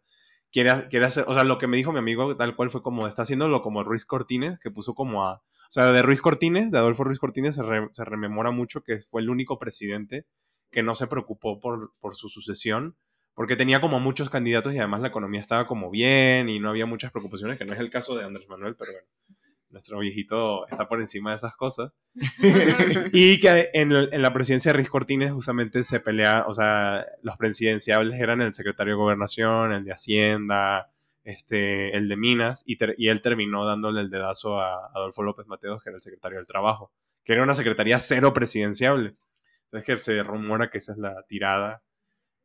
quiere, 0.53 0.88
quiere 0.88 1.07
hacer, 1.07 1.24
o 1.26 1.34
sea, 1.34 1.45
lo 1.45 1.59
que 1.59 1.66
me 1.66 1.76
dijo 1.76 1.93
mi 1.93 1.99
amigo 1.99 2.36
tal 2.36 2.57
cual 2.57 2.70
fue 2.70 2.82
como, 2.82 3.07
está 3.09 3.22
haciéndolo 3.22 3.62
como 3.62 3.84
Ruiz 3.84 4.05
Cortines, 4.05 4.59
que 4.61 4.70
puso 4.70 4.95
como 4.95 5.26
a, 5.26 5.34
o 5.34 5.70
sea, 5.70 5.93
de 5.93 6.03
Ruiz 6.03 6.20
Cortines, 6.20 6.70
de 6.70 6.78
Adolfo 6.78 7.05
Ruiz 7.05 7.18
Cortines 7.18 7.55
se 7.55 8.05
rememora 8.05 8.51
mucho 8.51 8.82
que 8.82 9.01
fue 9.01 9.22
el 9.22 9.30
único 9.30 9.59
presidente 9.59 10.26
que 10.70 10.82
no 10.82 10.95
se 10.95 11.07
preocupó 11.07 11.61
por, 11.61 11.93
por 12.01 12.14
su 12.14 12.28
sucesión, 12.28 12.97
porque 13.34 13.57
tenía 13.57 13.80
como 13.80 14.01
muchos 14.01 14.30
candidatos 14.30 14.74
y 14.74 14.78
además 14.78 15.01
la 15.01 15.09
economía 15.09 15.40
estaba 15.40 15.66
como 15.66 15.90
bien 15.90 16.49
y 16.49 16.59
no 16.59 16.70
había 16.70 16.86
muchas 16.86 17.12
preocupaciones, 17.12 17.59
que 17.59 17.64
no 17.64 17.72
es 17.72 17.80
el 17.80 17.90
caso 17.90 18.16
de 18.16 18.24
Andrés 18.24 18.49
Manuel, 18.49 18.74
pero 18.76 18.93
bueno. 18.93 19.07
Nuestro 19.71 19.99
viejito 19.99 20.66
está 20.69 20.89
por 20.89 21.01
encima 21.01 21.31
de 21.31 21.37
esas 21.37 21.57
cosas. 21.57 21.93
y 23.12 23.39
que 23.41 23.71
en, 23.73 23.93
en, 23.93 24.23
la 24.23 24.33
presidencia 24.33 24.73
de 24.73 24.79
Riz 24.79 24.89
Cortines 24.89 25.33
justamente 25.33 25.85
se 25.85 26.01
pelea, 26.01 26.45
o 26.47 26.55
sea, 26.55 27.07
los 27.23 27.37
presidenciables 27.37 28.21
eran 28.21 28.41
el 28.41 28.55
secretario 28.55 28.95
de 28.95 28.99
Gobernación, 28.99 29.73
el 29.73 29.85
de 29.85 29.93
Hacienda, 29.93 30.91
este, 31.25 31.97
el 31.97 32.09
de 32.09 32.16
Minas, 32.16 32.64
y, 32.66 32.79
y 32.97 33.09
él 33.09 33.21
terminó 33.21 33.66
dándole 33.66 34.01
el 34.01 34.11
dedazo 34.11 34.61
a 34.61 34.87
Adolfo 34.95 35.23
López 35.23 35.47
Mateos, 35.47 35.83
que 35.83 35.91
era 35.91 35.97
el 35.97 36.03
secretario 36.03 36.39
del 36.39 36.47
Trabajo, 36.47 36.93
que 37.25 37.35
era 37.35 37.43
una 37.43 37.55
secretaría 37.55 38.01
cero 38.01 38.33
presidenciable. 38.33 39.16
Entonces 39.64 39.85
que 39.85 39.99
se 39.99 40.23
rumora 40.23 40.71
que 40.71 40.79
esa 40.79 40.93
es 40.93 40.99
la 40.99 41.23
tirada 41.29 41.83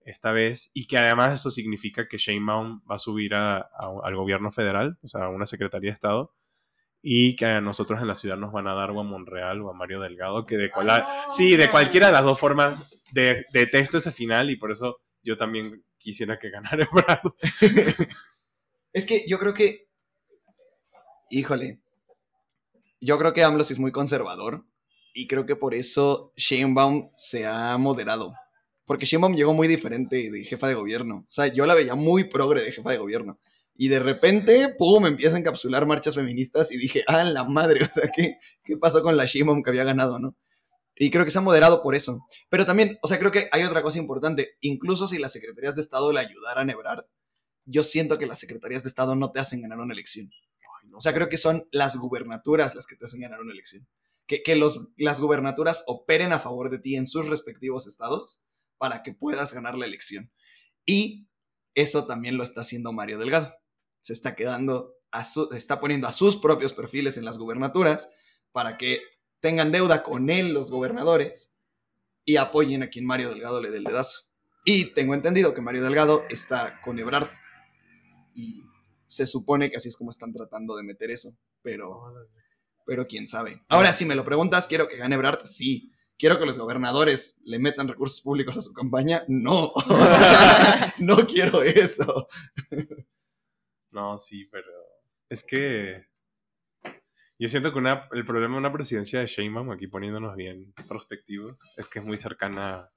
esta 0.05 0.33
vez 0.33 0.69
y 0.73 0.87
que 0.87 0.97
además 0.97 1.39
eso 1.39 1.51
significa 1.51 2.07
que 2.09 2.17
Sheinbaum 2.17 2.81
va 2.89 2.95
a 2.95 2.99
subir 2.99 3.33
al 3.33 4.15
gobierno 4.15 4.51
federal, 4.51 4.97
o 5.01 5.07
sea, 5.07 5.25
a 5.25 5.29
una 5.29 5.45
secretaría 5.45 5.91
de 5.91 5.93
Estado, 5.93 6.33
y 7.05 7.35
que 7.35 7.45
a 7.45 7.59
nosotros 7.59 8.01
en 8.01 8.07
la 8.07 8.15
ciudad 8.15 8.37
nos 8.37 8.53
van 8.53 8.65
a 8.65 8.73
dar 8.73 8.89
o 8.91 9.01
a 9.01 9.03
Monreal 9.03 9.61
o 9.61 9.69
a 9.69 9.73
Mario 9.73 9.99
Delgado, 9.99 10.45
que 10.45 10.55
de, 10.55 10.71
sí, 11.35 11.57
de 11.57 11.69
cualquiera 11.69 12.07
de 12.07 12.13
las 12.13 12.23
dos 12.23 12.39
formas 12.39 12.81
de, 13.11 13.45
detesto 13.51 13.97
ese 13.97 14.13
final 14.13 14.49
y 14.49 14.55
por 14.55 14.71
eso 14.71 15.01
yo 15.21 15.35
también 15.35 15.83
quisiera 15.97 16.39
que 16.39 16.49
ganara 16.49 16.87
Ebrard. 16.89 17.33
es 18.93 19.05
que 19.05 19.25
yo 19.27 19.37
creo 19.37 19.53
que, 19.53 19.89
híjole, 21.29 21.81
yo 23.01 23.19
creo 23.19 23.33
que 23.33 23.43
AMLO 23.43 23.65
sí 23.65 23.73
es 23.73 23.79
muy 23.79 23.91
conservador 23.91 24.65
y 25.13 25.27
creo 25.27 25.45
que 25.45 25.57
por 25.57 25.73
eso 25.73 26.31
Sheinbaum 26.37 27.11
se 27.17 27.45
ha 27.45 27.77
moderado. 27.77 28.33
Porque 28.85 29.05
Sheinbaum 29.05 29.35
llegó 29.35 29.53
muy 29.53 29.67
diferente 29.67 30.31
de 30.31 30.43
jefa 30.45 30.69
de 30.69 30.75
gobierno. 30.75 31.17
O 31.17 31.31
sea, 31.31 31.47
yo 31.47 31.65
la 31.65 31.75
veía 31.75 31.95
muy 31.95 32.23
progre 32.23 32.61
de 32.61 32.71
jefa 32.71 32.91
de 32.91 32.97
gobierno. 32.97 33.39
Y 33.75 33.87
de 33.87 33.99
repente, 33.99 34.75
pum, 34.77 35.05
empieza 35.05 35.35
a 35.35 35.39
encapsular 35.39 35.85
marchas 35.87 36.15
feministas 36.15 36.71
y 36.71 36.77
dije, 36.77 37.03
ah, 37.07 37.23
la 37.23 37.43
madre, 37.43 37.83
o 37.83 37.87
sea, 37.89 38.09
¿qué, 38.15 38.37
qué 38.63 38.77
pasó 38.77 39.01
con 39.01 39.17
la 39.17 39.25
Sheinbaum 39.25 39.63
que 39.63 39.71
había 39.71 39.83
ganado, 39.83 40.19
no? 40.19 40.35
Y 40.95 41.09
creo 41.09 41.25
que 41.25 41.31
se 41.31 41.39
ha 41.39 41.41
moderado 41.41 41.81
por 41.81 41.95
eso. 41.95 42.25
Pero 42.49 42.65
también, 42.65 42.99
o 43.01 43.07
sea, 43.07 43.17
creo 43.17 43.31
que 43.31 43.49
hay 43.51 43.63
otra 43.63 43.81
cosa 43.81 43.97
importante. 43.97 44.57
Incluso 44.61 45.07
si 45.07 45.17
las 45.17 45.31
secretarías 45.31 45.75
de 45.75 45.81
Estado 45.81 46.11
le 46.11 46.19
ayudaran 46.19 46.69
a 46.69 46.73
Ebrard, 46.73 47.05
yo 47.65 47.83
siento 47.83 48.19
que 48.19 48.27
las 48.27 48.39
secretarías 48.39 48.83
de 48.83 48.89
Estado 48.89 49.15
no 49.15 49.31
te 49.31 49.39
hacen 49.39 49.61
ganar 49.61 49.79
una 49.79 49.93
elección. 49.93 50.29
O 50.95 50.99
sea, 50.99 51.13
creo 51.13 51.29
que 51.29 51.37
son 51.37 51.67
las 51.71 51.95
gubernaturas 51.97 52.75
las 52.75 52.85
que 52.85 52.95
te 52.95 53.05
hacen 53.05 53.21
ganar 53.21 53.41
una 53.41 53.53
elección. 53.53 53.87
Que, 54.27 54.43
que 54.43 54.55
los, 54.55 54.89
las 54.97 55.19
gubernaturas 55.19 55.83
operen 55.87 56.31
a 56.31 56.39
favor 56.39 56.69
de 56.69 56.77
ti 56.77 56.95
en 56.95 57.07
sus 57.07 57.27
respectivos 57.27 57.87
estados 57.87 58.43
para 58.77 59.01
que 59.01 59.13
puedas 59.13 59.51
ganar 59.51 59.75
la 59.75 59.87
elección. 59.87 60.31
Y 60.85 61.27
eso 61.73 62.05
también 62.05 62.37
lo 62.37 62.43
está 62.43 62.61
haciendo 62.61 62.93
Mario 62.93 63.17
Delgado 63.17 63.51
se 64.03 64.11
está 64.11 64.35
quedando, 64.35 64.97
a 65.11 65.23
está 65.55 65.79
poniendo 65.79 66.09
a 66.09 66.11
sus 66.11 66.35
propios 66.35 66.73
perfiles 66.73 67.17
en 67.17 67.23
las 67.23 67.37
gubernaturas 67.37 68.09
para 68.51 68.77
que 68.77 69.01
tengan 69.39 69.71
deuda 69.71 70.03
con 70.03 70.29
él 70.29 70.53
los 70.53 70.71
gobernadores 70.71 71.53
y 72.25 72.35
apoyen 72.35 72.83
a 72.83 72.89
quien 72.89 73.05
Mario 73.05 73.29
Delgado 73.29 73.61
le 73.61 73.71
dé 73.71 73.77
el 73.77 73.85
dedazo. 73.85 74.23
Y 74.65 74.93
tengo 74.93 75.13
entendido 75.13 75.53
que 75.53 75.61
Mario 75.61 75.83
Delgado 75.83 76.25
está 76.29 76.81
con 76.81 76.99
Ebrard 76.99 77.29
y 78.35 78.61
se 79.07 79.25
supone 79.25 79.71
que 79.71 79.77
así 79.77 79.87
es 79.87 79.95
como 79.95 80.11
están 80.11 80.33
tratando 80.33 80.75
de 80.75 80.83
meter 80.83 81.09
eso, 81.09 81.37
pero, 81.61 82.13
pero 82.85 83.05
quién 83.05 83.25
sabe. 83.25 83.63
Ahora, 83.69 83.93
si 83.93 84.03
me 84.03 84.15
lo 84.15 84.25
preguntas, 84.25 84.67
quiero 84.67 84.89
que 84.89 84.97
gane 84.97 85.15
Ebrard, 85.15 85.45
sí. 85.45 85.93
Quiero 86.17 86.37
que 86.37 86.45
los 86.45 86.57
gobernadores 86.57 87.37
le 87.45 87.57
metan 87.57 87.87
recursos 87.87 88.19
públicos 88.19 88.57
a 88.57 88.61
su 88.61 88.73
campaña, 88.73 89.23
no. 89.29 89.71
no 90.99 91.25
quiero 91.25 91.63
eso. 91.63 92.27
No, 93.93 94.17
sí, 94.17 94.45
pero 94.51 94.71
es 95.29 95.43
que 95.43 96.07
yo 97.39 97.47
siento 97.47 97.71
que 97.71 97.79
una, 97.79 98.07
el 98.11 98.25
problema 98.25 98.55
de 98.55 98.59
una 98.59 98.73
presidencia 98.73 99.19
de 99.19 99.27
Sheinbaum, 99.27 99.71
aquí 99.71 99.87
poniéndonos 99.87 100.35
bien 100.35 100.73
prospectivos, 100.87 101.57
es 101.77 101.87
que 101.87 101.99
es 101.99 102.05
muy 102.05 102.17
cercana 102.17 102.89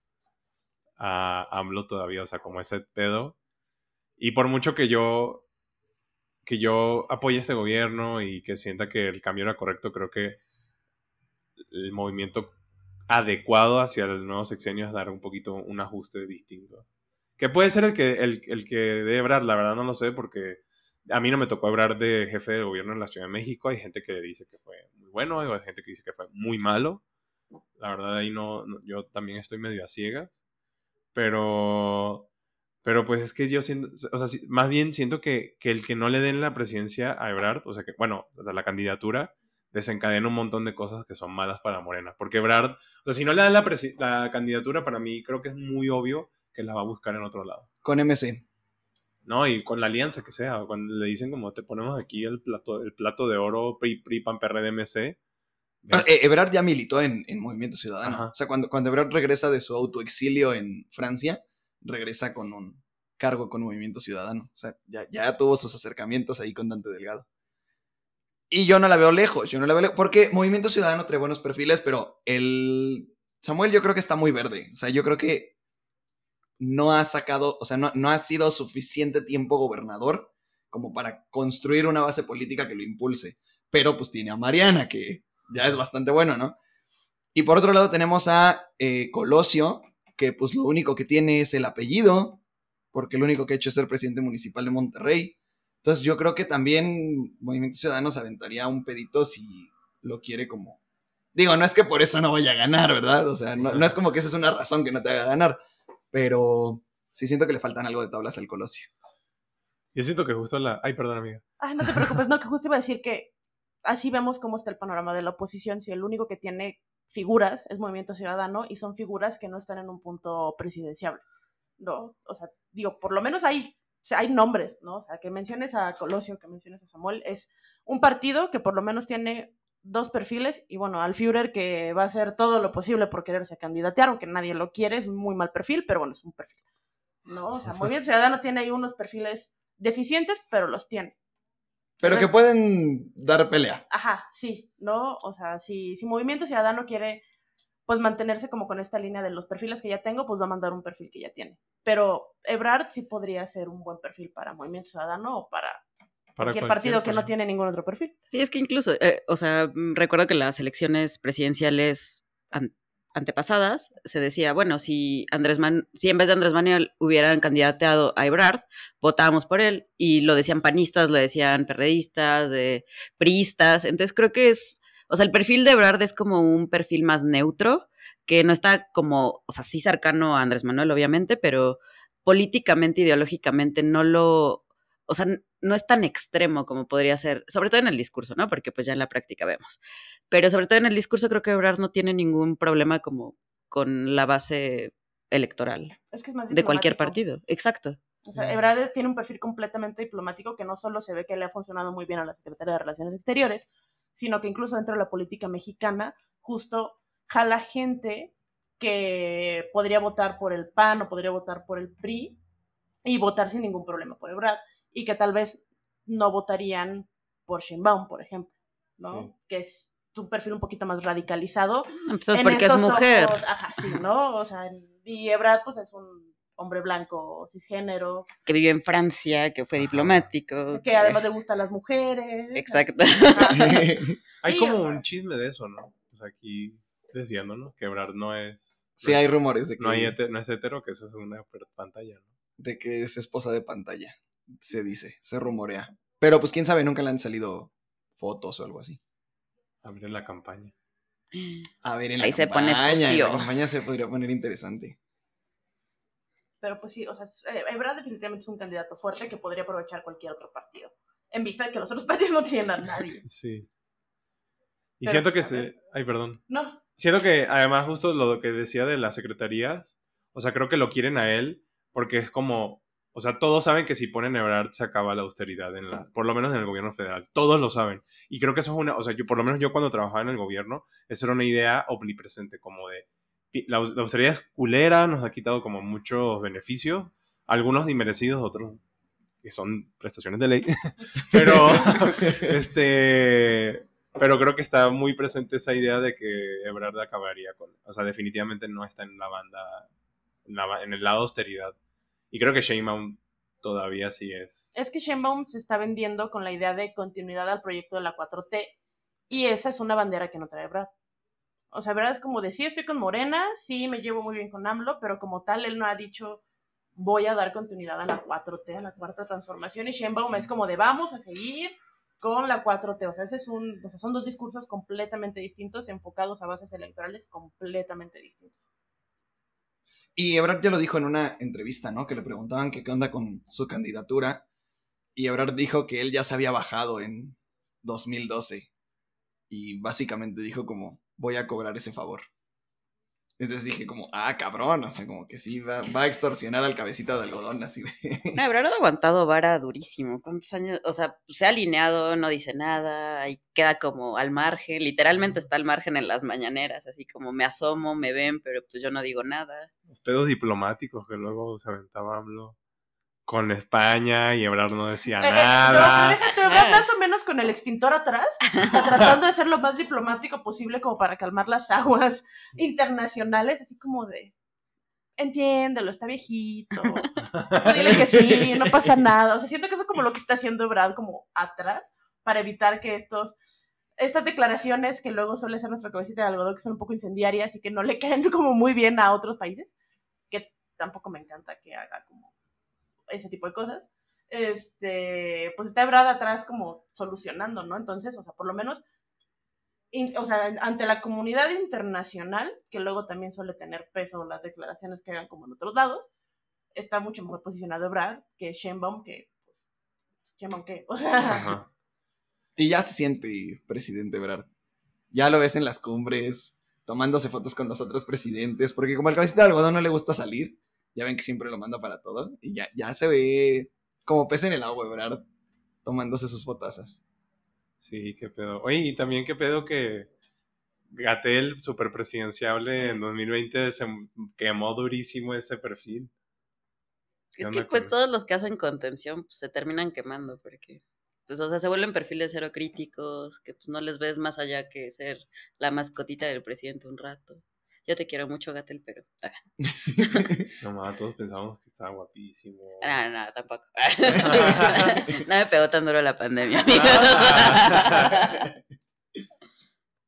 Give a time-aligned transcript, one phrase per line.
[0.99, 3.37] a AMLO todavía, o sea, como ese pedo.
[4.17, 5.43] Y por mucho que yo
[6.47, 10.37] que yo apoye este gobierno y que sienta que el cambio era correcto, creo que
[11.73, 12.53] el movimiento
[13.09, 16.87] adecuado hacia el nuevo sexenio es dar un poquito un ajuste distinto.
[17.37, 20.66] Que puede ser el que, el, el que debe la verdad no lo sé, porque
[21.11, 23.69] a mí no me tocó hablar de jefe de gobierno en la Ciudad de México.
[23.69, 26.59] Hay gente que dice que fue muy bueno, hay gente que dice que fue muy
[26.59, 27.03] malo.
[27.79, 30.41] La verdad, ahí no, yo también estoy medio a ciegas.
[31.13, 32.29] Pero,
[32.83, 35.97] pero pues es que yo siento, o sea, más bien siento que, que, el que
[35.97, 39.35] no le den la presidencia a Ebrard, o sea que, bueno, la candidatura,
[39.73, 42.15] desencadena un montón de cosas que son malas para Morena.
[42.19, 43.65] Porque Ebrard, o sea, si no le dan la,
[43.99, 47.23] la candidatura, para mí creo que es muy obvio que la va a buscar en
[47.23, 47.69] otro lado.
[47.81, 48.45] Con MC.
[49.27, 52.41] No, y con la alianza que sea, cuando le dicen como te ponemos aquí el
[52.41, 55.19] plato, el plato de oro PRI, PRI PAN, PRD, MC.
[55.91, 58.31] Ah, eh, Ebrard ya militó en, en Movimiento Ciudadano.
[58.31, 61.45] O sea, cuando, cuando Ebrard regresa de su autoexilio en Francia,
[61.81, 62.83] regresa con un
[63.17, 64.45] cargo con Movimiento Ciudadano.
[64.45, 67.27] O sea, ya, ya tuvo sus acercamientos ahí con Dante Delgado.
[68.49, 71.19] Y yo no la veo lejos, yo no la veo lejos, porque Movimiento Ciudadano trae
[71.19, 73.13] buenos perfiles, pero el
[73.43, 74.71] Samuel yo creo que está muy verde.
[74.73, 75.56] O sea, yo creo que
[76.59, 80.33] no ha sacado, o sea, no, ha sido suficiente tiempo gobernador
[80.71, 83.39] como para construir una base política que lo impulse.
[83.71, 86.57] Pero pues tiene a Mariana, que ya es bastante bueno, ¿no?
[87.35, 89.83] Y por otro lado tenemos a eh, Colosio,
[90.17, 92.41] que pues lo único que tiene es el apellido,
[92.91, 95.39] porque lo único que ha hecho es ser presidente municipal de Monterrey.
[95.83, 99.69] Entonces yo creo que también Movimiento Ciudadano se aventaría un pedito si
[100.01, 100.81] lo quiere como...
[101.35, 103.29] Digo, no es que por eso no vaya a ganar, ¿verdad?
[103.29, 105.27] O sea, no, no es como que esa es una razón que no te haga
[105.27, 105.59] ganar,
[106.17, 108.89] pero sí siento que le faltan algo de tablas al Colosio.
[109.95, 110.81] Yo siento que justo la...
[110.83, 111.43] Ay, perdón, amiga.
[111.59, 113.35] Ay, no te preocupes, no, que justo iba a decir que
[113.83, 117.67] así vemos cómo está el panorama de la oposición, si el único que tiene figuras
[117.69, 121.21] es Movimiento Ciudadano y son figuras que no están en un punto presidenciable.
[121.77, 123.77] No, o sea, digo, por lo menos hay,
[124.17, 124.97] hay nombres, ¿no?
[124.97, 127.51] O sea, que menciones a Colosio, que menciones a Samuel, es
[127.85, 129.55] un partido que por lo menos tiene
[129.87, 133.57] dos perfiles y bueno, al Führer que va a hacer todo lo posible por quererse
[133.57, 136.63] candidatear, aunque nadie lo quiere, es un muy mal perfil, pero bueno, es un perfil.
[137.27, 137.55] ¿No?
[137.55, 141.17] O sea, Movimiento Ciudadano tiene ahí unos perfiles deficientes, pero los tiene.
[142.01, 143.87] Pero que pueden dar pelea.
[143.91, 145.17] Ajá, sí, ¿no?
[145.23, 147.23] O sea, si, si Movimiento Ciudadano quiere
[147.87, 150.49] pues mantenerse como con esta línea de los perfiles que ya tengo, pues va a
[150.49, 151.59] mandar un perfil que ya tiene.
[151.85, 155.86] Pero Ebrard sí podría ser un buen perfil para Movimiento Ciudadano o para
[156.37, 158.15] cualquier, partido que no tiene ningún otro perfil.
[158.25, 162.23] Sí, es que incluso, eh, o sea, mm, recuerdo que las elecciones presidenciales
[163.15, 168.13] antepasadas se decía, bueno, si Andrés Man si en vez de Andrés Manuel hubieran candidateado
[168.17, 168.61] a Ebrard,
[169.01, 172.85] votábamos por él y lo decían panistas, lo decían perredistas, de
[173.17, 177.05] priistas, entonces creo que es, o sea, el perfil de Ebrard es como un perfil
[177.05, 177.89] más neutro,
[178.27, 181.79] que no está como, o sea, sí cercano a Andrés Manuel obviamente, pero
[182.23, 184.66] políticamente, ideológicamente no lo,
[185.07, 185.27] o sea,
[185.61, 188.49] no es tan extremo como podría ser, sobre todo en el discurso, ¿no?
[188.49, 189.81] Porque pues ya en la práctica vemos.
[190.29, 193.37] Pero sobre todo en el discurso creo que Ebrard no tiene ningún problema como
[193.69, 194.95] con la base
[195.31, 197.41] electoral Es que es más de cualquier partido.
[197.47, 197.97] Exacto.
[198.27, 201.45] O sea, Ebrard tiene un perfil completamente diplomático que no solo se ve que le
[201.45, 203.69] ha funcionado muy bien a la Secretaría de Relaciones Exteriores,
[204.15, 206.99] sino que incluso dentro de la política mexicana, justo
[207.29, 208.35] jala gente
[208.79, 212.37] que podría votar por el PAN o podría votar por el PRI
[213.05, 214.59] y votar sin ningún problema por Ebrard
[214.97, 215.63] y que tal vez
[216.07, 217.07] no votarían
[217.45, 218.51] por Sheinbaum, por ejemplo,
[218.99, 219.23] ¿no?
[219.23, 219.33] Sí.
[219.49, 221.85] Que es un perfil un poquito más radicalizado.
[222.11, 223.27] Entonces, en porque es mujer.
[223.27, 224.37] ojos, ajá, sí, ¿no?
[224.37, 224.71] O sea,
[225.05, 230.81] y Ebrard pues es un hombre blanco, cisgénero, que vivió en Francia, que fue diplomático.
[230.83, 232.51] que además le gustan las mujeres.
[232.55, 233.05] Exacto.
[234.43, 234.89] Hay Sí, como o sea.
[234.89, 235.93] un chisme de eso, ¿no?
[236.13, 236.75] O sea, aquí
[237.13, 238.89] desviándonos, que Ebrard no es...
[238.95, 241.15] Sí, no hay es- rumores de que, No, hay no es hetero, que eso es
[241.15, 241.43] una
[241.75, 242.37] pantalla, ¿no?
[242.59, 244.15] de que es esposa de pantalla.
[244.61, 245.97] Se dice, se rumorea.
[246.19, 247.73] Pero pues quién sabe, nunca le han salido
[248.17, 249.01] fotos o algo así.
[249.83, 250.73] Abrir la campaña.
[251.83, 253.29] A ver, en la Ahí se pone campaña, en sucio.
[253.33, 255.01] La campaña se podría poner interesante.
[256.61, 259.63] Pero pues sí, o sea, es- eh, Ebrard definitivamente es un candidato fuerte que podría
[259.65, 260.91] aprovechar cualquier otro partido.
[261.31, 263.23] En vista de que los otros partidos no tienen a nadie.
[263.29, 263.69] Sí.
[264.99, 265.73] Y Pero, siento que pues, a ver.
[265.75, 265.81] se...
[265.93, 266.43] Ay, perdón.
[266.49, 269.99] No, Siento que además justo lo que decía de las secretarías,
[270.33, 272.83] o sea, creo que lo quieren a él porque es como,
[273.17, 276.27] o sea, todos saben que si ponen Ebrard se acaba la austeridad en la, por
[276.27, 278.03] lo menos en el gobierno federal, todos lo saben.
[278.29, 280.21] Y creo que eso es una, o sea, yo por lo menos yo cuando trabajaba
[280.21, 283.07] en el gobierno, eso era una idea omnipresente, como de,
[283.69, 287.07] la, la austeridad es culera, nos ha quitado como muchos beneficios,
[287.47, 288.75] algunos inmerecidos, otros
[289.43, 290.67] que son prestaciones de ley,
[291.33, 291.71] pero,
[292.43, 297.93] este, pero creo que está muy presente esa idea de que Ebrard acabaría con, o
[297.95, 299.89] sea, definitivamente no está en la banda,
[300.45, 301.75] en, la en el lado austeridad.
[302.37, 303.17] Y creo que Sheinbaum
[303.63, 304.71] todavía sí es.
[304.75, 308.15] es que Sheinbaum se está vendiendo con la idea de continuidad al proyecto de la
[308.15, 308.63] 4T
[309.31, 310.91] y esa es una bandera que no trae Ebrard.
[311.71, 314.51] O sea, Ebrard es como de, sí, estoy con Morena, sí, me llevo muy bien
[314.51, 316.43] con AMLO, pero como tal, él no ha dicho
[316.93, 320.67] voy a dar continuidad a la 4T, a la cuarta transformación, y Sheinbaum es como
[320.67, 321.71] de vamos a seguir
[322.19, 323.09] con la 4T.
[323.09, 326.71] O sea, ese es un, o sea, son dos discursos completamente distintos, enfocados a bases
[326.75, 328.76] electorales completamente distintos.
[330.19, 332.07] Y Ebrard ya lo dijo en una entrevista, ¿no?
[332.07, 334.49] Que le preguntaban qué onda con su candidatura.
[335.15, 337.37] Y Ebrard dijo que él ya se había bajado en
[337.83, 338.71] 2012.
[339.51, 342.23] Y básicamente dijo como, voy a cobrar ese favor.
[343.39, 346.75] Entonces dije como, ah, cabrón, o sea, como que sí, va, va a extorsionar al
[346.75, 347.91] cabecita de algodón, así de...
[348.35, 350.23] No, Ebrard ha aguantado vara durísimo.
[350.23, 350.81] ¿Cuántos años?
[350.85, 354.83] O sea, se ha alineado, no dice nada, y queda como al margen.
[354.83, 358.83] Literalmente está al margen en las mañaneras, así como me asomo, me ven, pero pues
[358.83, 359.71] yo no digo nada.
[359.87, 362.57] Los pedos diplomáticos que luego se aventaba AMLO
[363.27, 366.05] con España y Ebrard no decía Eh, eh, nada.
[366.05, 368.27] no, déjate, Ebrard más o menos con el extintor atrás,
[368.71, 372.25] tratando de ser lo más diplomático posible como para calmar las aguas
[372.55, 374.33] internacionales, así como de,
[375.17, 376.81] entiéndelo, está viejito,
[377.75, 379.35] dile que sí, no pasa nada.
[379.35, 381.83] O sea, siento que eso es como lo que está haciendo Ebrard como atrás,
[382.23, 383.39] para evitar que estos,
[383.97, 387.57] estas declaraciones que luego suele ser nuestra cabecita de algodón, que son un poco incendiarias
[387.57, 389.67] y que no le caen como muy bien a otros países,
[390.31, 392.36] que tampoco me encanta que haga como
[393.09, 393.91] ese tipo de cosas
[394.29, 397.77] este, pues está Ebrard atrás como solucionando, ¿no?
[397.77, 398.83] Entonces, o sea, por lo menos,
[400.19, 405.13] o sea, ante la comunidad internacional, que luego también suele tener peso las declaraciones que
[405.13, 406.13] hagan como en otros lados,
[406.75, 409.69] está mucho mejor posicionado Ebrard que Sheinbaum, que, pues,
[410.39, 410.85] Sheinbaum, ¿qué?
[410.89, 411.71] O sea.
[412.57, 414.47] Y ya se siente presidente Ebrard.
[415.11, 419.15] Ya lo ves en las cumbres, tomándose fotos con los otros presidentes, porque como al
[419.15, 420.59] cabecita de algodón no le gusta salir,
[420.97, 423.71] ya ven que siempre lo manda para todo, y ya, ya se ve
[424.05, 425.23] como pez en el agua Ebrard,
[425.85, 427.05] tomándose sus fotazas.
[427.79, 428.61] Sí, qué pedo.
[428.63, 430.09] Oye, y también qué pedo que
[430.91, 433.87] Gatel, super presidenciable en 2020, se
[434.37, 436.09] quemó durísimo ese perfil.
[437.33, 440.83] ¿Qué Es que pues todos los que hacen contención pues, se terminan quemando porque,
[441.27, 444.69] pues, o sea, se vuelven perfiles cero críticos, que pues no les ves más allá
[444.69, 445.19] que ser
[445.59, 447.43] la mascotita del presidente un rato.
[447.87, 449.05] Yo te quiero mucho, Gatel, pero...
[449.23, 449.31] ah,
[450.63, 452.61] No mames, todos pensamos que estaba guapísimo.
[452.83, 453.65] No, no, tampoco.
[455.29, 456.89] no me pegó tan duro la pandemia, amigos.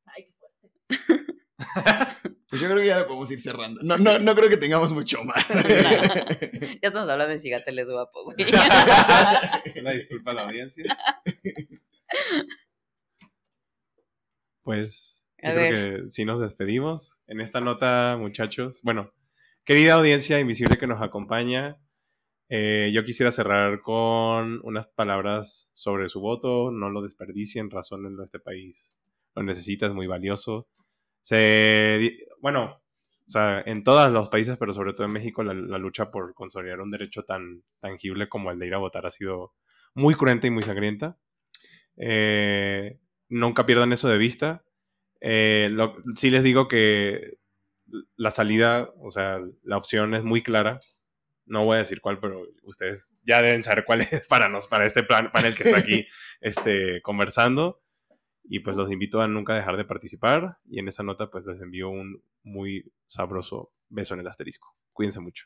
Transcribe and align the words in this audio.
ay, 0.05 0.25
qué 0.25 0.33
fuerte. 0.37 0.69
Pues 2.49 2.61
yo 2.61 2.67
creo 2.67 2.79
que 2.79 2.87
ya 2.87 2.99
lo 2.99 3.07
podemos 3.07 3.31
ir 3.31 3.39
cerrando. 3.39 3.79
No, 3.83 3.97
no, 3.97 4.19
no 4.19 4.35
creo 4.35 4.49
que 4.49 4.57
tengamos 4.57 4.91
mucho 4.91 5.23
más. 5.23 5.47
ya 5.47 6.89
estamos 6.89 7.09
hablando 7.09 7.33
de 7.33 7.39
si 7.39 7.49
Gatel 7.49 7.79
es 7.79 7.89
guapo, 7.89 8.25
güey. 8.25 8.37
Una 9.79 9.91
disculpa 9.91 10.31
a 10.31 10.33
la 10.33 10.41
audiencia. 10.47 10.97
Pues 14.63 15.18
yo 15.43 15.53
creo 15.53 16.03
que 16.03 16.09
sí 16.09 16.25
nos 16.25 16.41
despedimos. 16.41 17.19
En 17.27 17.41
esta 17.41 17.61
nota, 17.61 18.17
muchachos. 18.19 18.81
Bueno, 18.83 19.13
querida 19.65 19.93
audiencia 19.93 20.39
invisible 20.39 20.77
que 20.77 20.87
nos 20.87 21.01
acompaña, 21.01 21.77
eh, 22.49 22.91
yo 22.93 23.03
quisiera 23.03 23.31
cerrar 23.31 23.81
con 23.81 24.59
unas 24.63 24.87
palabras 24.87 25.69
sobre 25.73 26.09
su 26.09 26.19
voto. 26.19 26.71
No 26.71 26.89
lo 26.89 27.01
desperdicien, 27.01 27.69
razónenlo. 27.69 28.23
Este 28.23 28.39
país 28.39 28.95
lo 29.35 29.43
necesita, 29.43 29.85
es 29.85 29.93
muy 29.93 30.07
valioso. 30.07 30.67
Se, 31.21 32.17
bueno, 32.41 32.81
o 33.27 33.31
sea, 33.31 33.61
en 33.65 33.83
todos 33.83 34.11
los 34.11 34.29
países, 34.29 34.57
pero 34.57 34.73
sobre 34.73 34.93
todo 34.93 35.05
en 35.05 35.13
México, 35.13 35.43
la, 35.43 35.53
la 35.53 35.77
lucha 35.77 36.09
por 36.09 36.33
consolidar 36.33 36.81
un 36.81 36.89
derecho 36.89 37.23
tan 37.23 37.63
tangible 37.79 38.27
como 38.27 38.51
el 38.51 38.57
de 38.57 38.67
ir 38.67 38.73
a 38.73 38.79
votar 38.79 39.05
ha 39.05 39.11
sido 39.11 39.53
muy 39.93 40.15
cruenta 40.15 40.47
y 40.47 40.51
muy 40.51 40.63
sangrienta. 40.63 41.17
Eh, 41.97 42.97
nunca 43.27 43.65
pierdan 43.65 43.93
eso 43.93 44.09
de 44.09 44.17
vista. 44.17 44.63
Eh, 45.21 45.69
lo- 45.71 45.95
sí 46.15 46.29
les 46.29 46.43
digo 46.43 46.67
que 46.67 47.37
la 48.15 48.31
salida, 48.31 48.91
o 48.99 49.11
sea, 49.11 49.39
la 49.63 49.77
opción 49.77 50.13
es 50.15 50.23
muy 50.23 50.43
clara. 50.43 50.79
No 51.45 51.65
voy 51.65 51.75
a 51.77 51.79
decir 51.79 51.99
cuál, 52.01 52.19
pero 52.19 52.45
ustedes 52.63 53.15
ya 53.23 53.41
deben 53.41 53.63
saber 53.63 53.83
cuál 53.85 54.01
es 54.01 54.27
para, 54.27 54.49
nos, 54.49 54.67
para 54.67 54.85
este 54.85 55.03
plan, 55.03 55.31
panel 55.31 55.55
que 55.55 55.63
está 55.63 55.79
aquí 55.79 56.05
este, 56.41 57.01
conversando. 57.01 57.81
Y 58.43 58.59
pues 58.61 58.75
los 58.77 58.91
invito 58.91 59.21
a 59.21 59.27
nunca 59.27 59.55
dejar 59.55 59.77
de 59.77 59.85
participar. 59.85 60.57
Y 60.69 60.79
en 60.79 60.87
esa 60.87 61.03
nota 61.03 61.29
pues 61.29 61.45
les 61.45 61.61
envío 61.61 61.89
un 61.89 62.23
muy 62.43 62.91
sabroso 63.05 63.71
beso 63.89 64.13
en 64.13 64.21
el 64.21 64.27
asterisco. 64.27 64.75
Cuídense 64.93 65.19
mucho. 65.19 65.45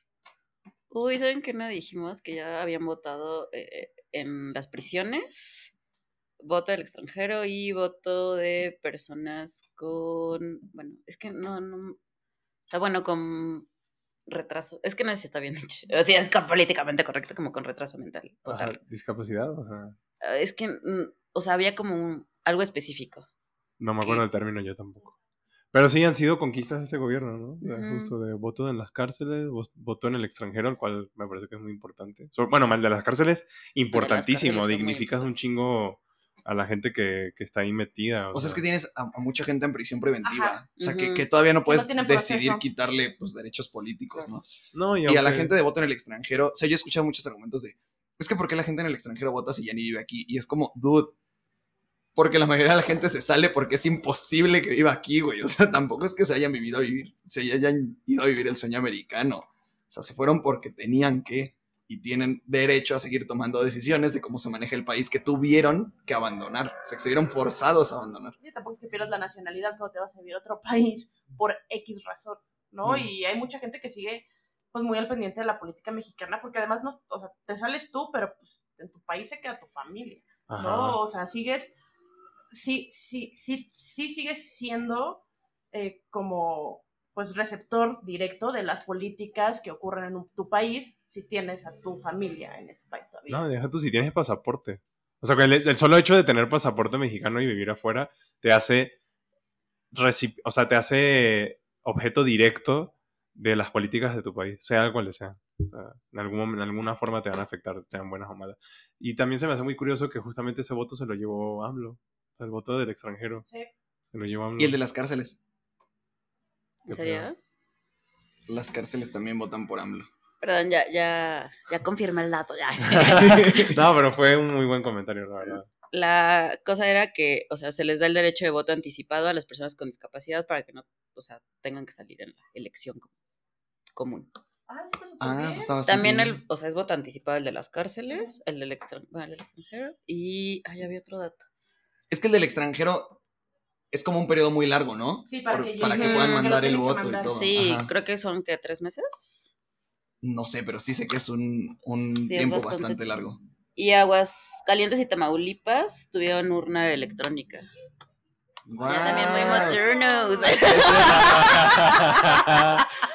Uy, 0.90 1.18
¿saben 1.18 1.42
qué 1.42 1.54
no 1.54 1.68
dijimos? 1.68 2.22
Que 2.22 2.36
ya 2.36 2.62
habían 2.62 2.86
votado 2.86 3.50
eh, 3.52 3.90
en 4.12 4.54
las 4.54 4.68
prisiones. 4.68 5.73
Voto 6.46 6.72
del 6.72 6.82
extranjero 6.82 7.46
y 7.46 7.72
voto 7.72 8.36
de 8.36 8.78
personas 8.82 9.70
con. 9.76 10.60
Bueno, 10.74 10.96
es 11.06 11.18
que 11.18 11.32
no, 11.32 11.62
no. 11.62 11.98
Está 12.66 12.80
bueno, 12.80 13.04
con 13.04 13.68
retraso. 14.26 14.80
Es 14.84 14.96
que 14.96 15.04
no 15.04 15.12
sé 15.12 15.18
si 15.18 15.28
está 15.28 15.40
bien 15.40 15.56
dicho. 15.56 15.86
O 15.94 16.04
sea, 16.04 16.20
es 16.20 16.30
políticamente 16.48 17.04
correcto, 17.04 17.36
como 17.36 17.52
con 17.52 17.64
retraso 17.64 17.98
mental. 17.98 18.38
Ajá, 18.44 18.52
Votar. 18.66 18.82
Discapacidad, 18.88 19.52
o 19.58 19.66
sea, 19.68 19.96
Ah, 20.22 20.38
Es 20.38 20.54
que, 20.54 20.68
mm, 20.70 21.12
o 21.34 21.42
sea, 21.42 21.54
había 21.54 21.76
como 21.76 21.96
un- 21.96 22.28
algo 22.46 22.62
específico. 22.62 23.28
no 23.80 23.94
me 23.94 24.02
acuerdo 24.02 24.24
el 24.24 24.30
término 24.30 24.62
yo 24.62 24.76
tampoco. 24.76 25.20
Pero 25.72 25.90
sí 25.90 26.04
han 26.06 26.14
sido 26.16 26.38
conquistas 26.40 26.78
de 26.80 26.84
este 26.86 26.98
gobierno, 26.98 27.38
¿no? 27.38 27.54
O 27.54 27.60
sea, 27.66 27.76
Ujú. 27.76 28.00
Justo 28.00 28.20
de 28.22 28.34
voto 28.34 28.70
en 28.70 28.78
las 28.78 28.92
cárceles, 28.92 29.48
vo- 29.48 29.70
voto 29.74 30.08
en 30.08 30.16
el 30.16 30.24
extranjero, 30.24 30.70
el 30.70 30.78
cual 30.78 31.10
me 31.16 31.28
parece 31.28 31.48
que 31.50 31.56
es 31.56 31.62
muy 31.62 31.72
importante. 31.72 32.30
So- 32.32 32.48
bueno, 32.48 32.68
mal 32.68 32.82
de 32.82 32.90
las 32.90 33.04
cárceles, 33.04 33.46
importantísimo. 33.74 34.62
muy 34.62 34.68
Dignificas 34.70 35.20
un 35.22 35.34
chingo 35.36 36.00
a 36.46 36.54
la 36.54 36.66
gente 36.68 36.92
que, 36.92 37.32
que 37.36 37.44
está 37.44 37.62
ahí 37.62 37.72
metida. 37.72 38.30
O 38.32 38.40
sea, 38.40 38.50
es 38.50 38.54
que 38.54 38.62
tienes 38.62 38.92
a, 38.96 39.10
a 39.14 39.20
mucha 39.20 39.44
gente 39.44 39.66
en 39.66 39.74
prisión 39.74 40.00
preventiva. 40.00 40.46
Ajá. 40.46 40.70
O 40.78 40.84
sea, 40.84 40.96
que, 40.96 41.14
que 41.14 41.26
todavía 41.26 41.54
no 41.54 41.64
puedes 41.64 41.88
decidir 41.88 42.08
proceso. 42.08 42.60
quitarle 42.60 43.16
pues, 43.18 43.34
derechos 43.34 43.70
políticos, 43.70 44.28
¿no? 44.30 44.44
No, 44.74 44.98
Y 44.98 45.16
a 45.16 45.22
la 45.22 45.32
gente 45.32 45.56
de 45.56 45.62
voto 45.62 45.80
en 45.80 45.86
el 45.86 45.92
extranjero, 45.92 46.48
o 46.48 46.56
sea, 46.56 46.68
yo 46.68 46.74
he 46.74 46.76
escuchado 46.76 47.06
muchos 47.06 47.26
argumentos 47.26 47.62
de, 47.62 47.78
es 48.20 48.28
que 48.28 48.36
¿por 48.36 48.48
qué 48.48 48.56
la 48.56 48.64
gente 48.64 48.82
en 48.82 48.88
el 48.88 48.94
extranjero 48.94 49.32
vota 49.32 49.54
si 49.54 49.66
ya 49.66 49.74
ni 49.74 49.84
vive 49.84 50.00
aquí? 50.00 50.26
Y 50.28 50.38
es 50.38 50.46
como, 50.46 50.72
dude, 50.76 51.08
porque 52.14 52.40
la 52.40 52.46
mayoría 52.46 52.72
de 52.72 52.78
la 52.78 52.84
gente 52.84 53.10
se 53.10 53.22
sale 53.22 53.50
porque 53.50 53.76
es 53.76 53.86
imposible 53.86 54.62
que 54.62 54.70
viva 54.70 54.92
aquí, 54.92 55.22
güey. 55.22 55.42
O 55.42 55.48
sea, 55.48 55.72
tampoco 55.72 56.06
es 56.06 56.14
que 56.14 56.26
se 56.26 56.34
hayan 56.34 56.52
vivido 56.52 56.78
a 56.78 56.82
vivir, 56.82 57.16
se 57.28 57.42
hayan 57.42 57.98
ido 58.06 58.24
a 58.24 58.28
vivir 58.28 58.48
el 58.48 58.56
sueño 58.56 58.80
americano. 58.80 59.38
O 59.38 59.92
sea, 59.94 60.04
se 60.04 60.14
fueron 60.14 60.42
porque 60.42 60.72
tenían 60.72 61.24
que 61.24 61.56
y 61.88 62.02
tienen 62.02 62.42
derecho 62.46 62.96
a 62.96 63.00
seguir 63.00 63.28
tomando 63.28 63.64
decisiones 63.64 64.14
de 64.14 64.22
cómo 64.22 64.40
se 64.40 64.50
maneja 64.50 64.76
el 64.76 64.86
país 64.86 65.10
que 65.10 65.20
tuvieron 65.20 65.94
que 66.06 66.14
abandonar. 66.14 66.68
O 66.68 66.86
sea, 66.86 66.98
que 66.98 67.04
se 67.04 67.10
vieron 67.10 67.30
forzados 67.30 67.92
a 67.92 67.98
abandonar. 67.98 68.34
Y 68.42 68.52
tampoco 68.52 68.76
es 68.76 68.82
que 68.82 68.88
pierdas 68.88 69.10
la 69.10 69.18
nacionalidad 69.18 69.78
cuando 69.78 69.92
te 69.92 70.00
vas 70.00 70.16
a 70.16 70.20
vivir 70.20 70.36
a 70.36 70.40
otro 70.40 70.62
país 70.62 71.26
por 71.38 71.56
X 71.70 72.04
razón, 72.06 72.38
¿no? 72.72 72.94
Mm. 72.94 72.98
Y 72.98 73.26
hay 73.26 73.38
mucha 73.38 73.60
gente 73.60 73.80
que 73.82 73.90
sigue 73.90 74.26
pues 74.72 74.84
muy 74.84 74.98
al 74.98 75.08
pendiente 75.08 75.40
de 75.40 75.46
la 75.46 75.60
política 75.60 75.92
mexicana 75.92 76.40
porque 76.42 76.58
además 76.58 76.84
no, 76.84 77.00
o 77.10 77.20
sea, 77.20 77.32
te 77.46 77.56
sales 77.58 77.92
tú, 77.92 78.10
pero 78.12 78.34
pues 78.40 78.60
en 78.80 78.92
tu 78.92 79.00
país 79.02 79.30
se 79.30 79.40
queda 79.40 79.60
tu 79.60 79.68
familia, 79.68 80.20
Ajá. 80.48 80.64
¿no? 80.64 81.00
O 81.00 81.08
sea, 81.08 81.28
sigues, 81.28 81.72
sí, 82.52 82.90
sí, 82.92 83.34
sí, 83.36 83.70
sí 83.72 84.10
sigues 84.10 84.56
siendo 84.58 85.24
eh, 85.72 86.04
como 86.10 86.84
pues 87.14 87.36
receptor 87.36 88.00
directo 88.04 88.52
de 88.52 88.64
las 88.64 88.84
políticas 88.84 89.62
que 89.62 89.72
ocurren 89.72 90.06
en 90.06 90.16
un- 90.16 90.30
tu 90.36 90.50
país 90.50 90.98
si 91.10 91.24
tienes 91.24 91.66
a 91.68 91.80
tu 91.80 92.00
familia 92.00 92.58
en 92.60 92.70
ese 92.72 92.88
país 92.90 93.06
todavía. 93.10 93.38
No, 93.38 93.48
deja 93.48 93.70
tú 93.70 93.80
si 93.80 93.92
tienes 93.92 94.12
pasaporte. 94.12 94.82
O 95.20 95.28
sea, 95.28 95.36
que 95.36 95.44
el, 95.44 95.54
el 95.54 95.76
solo 95.76 95.96
hecho 95.98 96.16
de 96.16 96.24
tener 96.24 96.50
pasaporte 96.50 96.98
mexicano 96.98 97.40
y 97.42 97.46
vivir 97.46 97.70
afuera 97.70 98.10
te 98.40 98.52
hace. 98.52 98.92
reci- 99.92 100.40
O 100.44 100.52
sea, 100.52 100.68
te 100.68 100.76
hace 100.76 101.62
objeto 101.84 102.24
directo 102.24 102.96
de 103.34 103.56
las 103.56 103.72
políticas 103.72 104.16
de 104.16 104.22
tu 104.24 104.34
país, 104.34 104.64
sea 104.66 104.92
cuales 104.92 105.16
sean. 105.18 105.38
O 105.60 105.70
sea, 105.70 105.94
en, 106.12 106.20
algún, 106.20 106.56
en 106.56 106.62
alguna 106.62 106.96
forma 106.96 107.22
te 107.22 107.30
van 107.30 107.40
a 107.40 107.44
afectar, 107.44 107.84
sean 107.90 108.10
buenas 108.10 108.30
o 108.30 108.36
malas. 108.36 108.58
Y 109.00 109.16
también 109.16 109.40
se 109.40 109.48
me 109.48 109.54
hace 109.54 109.64
muy 109.64 109.76
curioso 109.76 110.10
que 110.10 110.20
justamente 110.20 110.62
ese 110.62 110.74
voto 110.74 110.96
se 110.96 111.06
lo 111.06 111.14
llevó 111.14 111.64
AMLO. 111.64 111.92
O 111.92 112.36
sea, 112.38 112.46
el 112.46 112.52
voto 112.52 112.78
del 112.78 112.90
extranjero 112.90 113.44
Sí. 113.46 113.64
se 114.02 114.18
lo 114.18 114.26
llevó 114.26 114.46
AMLO. 114.46 114.62
Y 114.62 114.66
el 114.66 114.72
de 114.72 114.78
las 114.78 114.94
cárceles. 114.94 115.40
¿En 116.88 116.96
serio? 116.96 117.38
Las 118.48 118.72
cárceles 118.72 119.12
también 119.12 119.40
votan 119.40 119.68
por 119.68 119.80
AMLO. 119.80 120.06
Perdón, 120.40 120.70
ya, 120.70 120.84
ya, 120.92 121.50
ya 121.72 121.82
confirma 121.82 122.24
el 122.24 122.32
dato, 122.32 122.54
ya. 122.58 122.70
no, 123.78 123.96
pero 123.96 124.12
fue 124.12 124.36
un 124.36 124.54
muy 124.54 124.66
buen 124.66 124.84
comentario, 124.84 125.26
la 125.28 125.36
verdad. 125.40 125.66
La 125.92 126.60
cosa 126.66 126.88
era 126.90 127.14
que, 127.14 127.46
o 127.50 127.56
sea, 127.58 127.72
se 127.72 127.84
les 127.86 128.00
da 128.00 128.08
el 128.08 128.14
derecho 128.14 128.44
de 128.44 128.52
voto 128.52 128.74
anticipado 128.74 129.28
a 129.30 129.34
las 129.34 129.46
personas 129.46 129.76
con 129.76 129.88
discapacidad 129.88 130.46
para 130.46 130.64
que 130.64 130.74
no, 130.74 130.84
o 131.14 131.22
sea, 131.22 131.42
tengan 131.62 131.86
que 131.86 131.94
salir 131.94 132.22
en 132.22 132.30
la 132.32 132.44
elección 132.56 133.00
com- 133.00 133.12
común. 133.94 134.32
Ah, 134.68 134.82
sí, 134.86 134.92
está 134.96 135.08
súper 135.08 135.28
Ah, 135.30 135.38
bien. 135.38 135.50
eso 135.52 135.60
está 135.62 135.74
bastante 135.76 135.96
También 135.98 136.18
bien. 136.18 136.30
el, 136.42 136.46
o 136.50 136.58
sea, 136.58 136.68
es 136.68 136.74
voto 136.74 136.94
anticipado 136.94 137.38
el 137.38 137.44
de 137.46 137.52
las 137.54 137.70
cárceles, 137.70 138.42
el 138.46 138.60
del, 138.60 138.72
extran- 138.72 139.08
bueno, 139.12 139.26
el 139.26 139.32
del 139.32 139.42
extranjero 139.42 139.96
y, 140.08 140.62
ay, 140.66 140.82
había 140.84 141.00
otro 141.00 141.20
dato. 141.20 141.46
Es 142.10 142.20
que 142.20 142.28
el 142.28 142.34
del 142.34 142.44
extranjero 142.44 143.23
es 143.94 144.04
como 144.04 144.20
un 144.20 144.28
periodo 144.28 144.50
muy 144.52 144.66
largo, 144.66 144.96
¿no? 144.96 145.24
Sí, 145.28 145.42
para 145.42 145.58
Por- 145.60 145.68
que 145.68 145.76
para 145.80 145.96
que 145.98 146.10
puedan 146.10 146.30
que 146.30 146.34
mandar 146.34 146.66
el 146.66 146.78
voto 146.78 147.08
y 147.08 147.12
todo. 147.22 147.40
Sí, 147.40 147.70
Ajá. 147.72 147.86
creo 147.88 148.04
que 148.04 148.18
son, 148.18 148.42
que 148.44 148.58
¿Tres 148.58 148.82
meses? 148.82 149.56
No 150.22 150.46
sé, 150.46 150.64
pero 150.64 150.80
sí 150.80 150.94
sé 150.96 151.06
que 151.08 151.18
es 151.18 151.30
un, 151.30 151.80
un 151.84 152.16
Sí, 152.16 152.24
es 152.34 152.40
tiempo 152.40 152.60
bastante 152.60 153.06
largo. 153.06 153.40
Y 153.76 153.92
Aguascalientes 153.92 155.00
y 155.00 155.06
Tamaulipas 155.06 156.10
tuvieron 156.12 156.52
urna 156.52 156.92
electrónica. 156.92 157.62
Ya 158.66 159.04
también 159.04 159.30
muy 159.32 159.42
Guau. 159.42 159.60
modernos. 159.60 160.40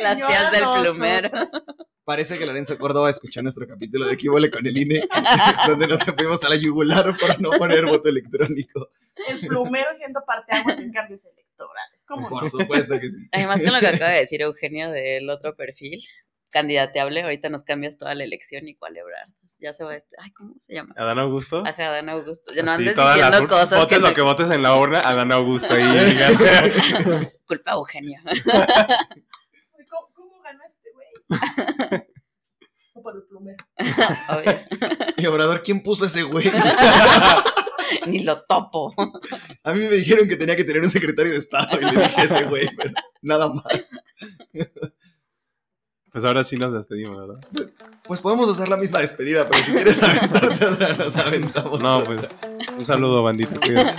Las 0.00 0.16
tías 0.16 0.52
del 0.52 0.64
plumero. 0.82 1.30
Parece 2.04 2.38
que 2.38 2.46
Lorenzo 2.46 2.76
Córdoba 2.78 3.08
escuchó 3.10 3.40
nuestro 3.42 3.66
capítulo 3.68 4.06
de 4.06 4.14
Equivole 4.14 4.50
con 4.50 4.66
el 4.66 4.76
INE, 4.76 5.02
donde 5.68 5.86
nos 5.86 6.00
fuimos 6.02 6.42
a 6.44 6.48
la 6.48 6.56
yugular 6.56 7.16
por 7.16 7.40
no 7.40 7.50
poner 7.50 7.86
voto 7.86 8.08
electrónico. 8.08 8.90
El 9.28 9.40
plumero 9.40 9.88
siendo 9.96 10.20
parte 10.26 10.56
aguas 10.56 10.78
en 10.78 10.92
cambios 10.92 11.24
electorales. 11.24 12.02
¿Cómo 12.08 12.28
Por 12.28 12.44
no? 12.44 12.50
supuesto 12.50 12.98
que 12.98 13.10
sí. 13.10 13.28
Además, 13.32 13.60
con 13.60 13.72
lo 13.72 13.80
que 13.80 13.86
acaba 13.94 14.10
de 14.10 14.20
decir 14.20 14.42
Eugenio 14.42 14.90
del 14.90 15.28
otro 15.30 15.54
perfil, 15.54 16.00
candidateable, 16.48 17.22
ahorita 17.22 17.48
nos 17.48 17.62
cambias 17.62 17.96
toda 17.96 18.12
la 18.16 18.24
elección 18.24 18.66
y 18.66 18.74
cuál 18.74 18.96
Ebrard. 18.96 19.28
Ya 19.60 19.72
se 19.72 19.84
va 19.84 19.94
este. 19.94 20.16
Ay, 20.18 20.32
¿cómo 20.32 20.54
se 20.58 20.74
llama? 20.74 20.94
Adán 20.96 21.20
Augusto. 21.20 21.62
Ajá, 21.64 21.90
Dan 21.90 22.08
Augusto. 22.08 22.52
Ya 22.52 22.62
no 22.64 22.72
Así, 22.72 22.88
andes 22.88 22.96
diciendo 22.96 23.46
cosas 23.48 23.78
Votes 23.78 23.86
que 23.96 24.02
lo 24.02 24.08
no- 24.08 24.14
que 24.14 24.22
votes 24.22 24.50
en 24.50 24.62
la 24.64 24.74
urna, 24.74 25.00
Adán 25.00 25.30
Augusto 25.30 25.72
ahí. 25.72 25.84
culpa 27.46 27.72
Eugenio. 27.72 28.18
Fue 32.92 33.02
por 33.02 33.16
el 33.16 33.22
plumero. 33.24 33.64
Y 35.16 35.26
Obrador, 35.26 35.62
¿quién 35.62 35.82
puso 35.82 36.06
ese 36.06 36.22
güey? 36.22 36.46
Ni 38.06 38.20
lo 38.20 38.42
topo. 38.44 38.94
A 39.64 39.72
mí 39.72 39.80
me 39.80 39.90
dijeron 39.90 40.26
que 40.28 40.36
tenía 40.36 40.56
que 40.56 40.64
tener 40.64 40.80
un 40.82 40.88
secretario 40.88 41.32
de 41.32 41.38
Estado 41.38 41.78
y 41.78 41.84
le 41.84 42.02
dije 42.02 42.22
ese 42.22 42.44
güey, 42.44 42.68
pero 42.76 42.92
nada 43.20 43.52
más. 43.52 43.64
Pues 46.10 46.24
ahora 46.24 46.42
sí 46.42 46.56
nos 46.56 46.72
despedimos, 46.72 47.18
¿verdad? 47.20 47.40
Pues 48.04 48.20
podemos 48.20 48.48
usar 48.48 48.68
la 48.68 48.76
misma 48.76 49.00
despedida, 49.00 49.46
pero 49.46 49.64
si 49.64 49.72
quieres 49.72 50.02
aventarte 50.02 50.64
otra, 50.64 50.94
nos 50.94 51.16
aventamos. 51.16 51.80
No, 51.80 52.04
pues 52.04 52.22
un 52.78 52.86
saludo, 52.86 53.22
bandita. 53.22 53.60
cuídense. 53.60 53.98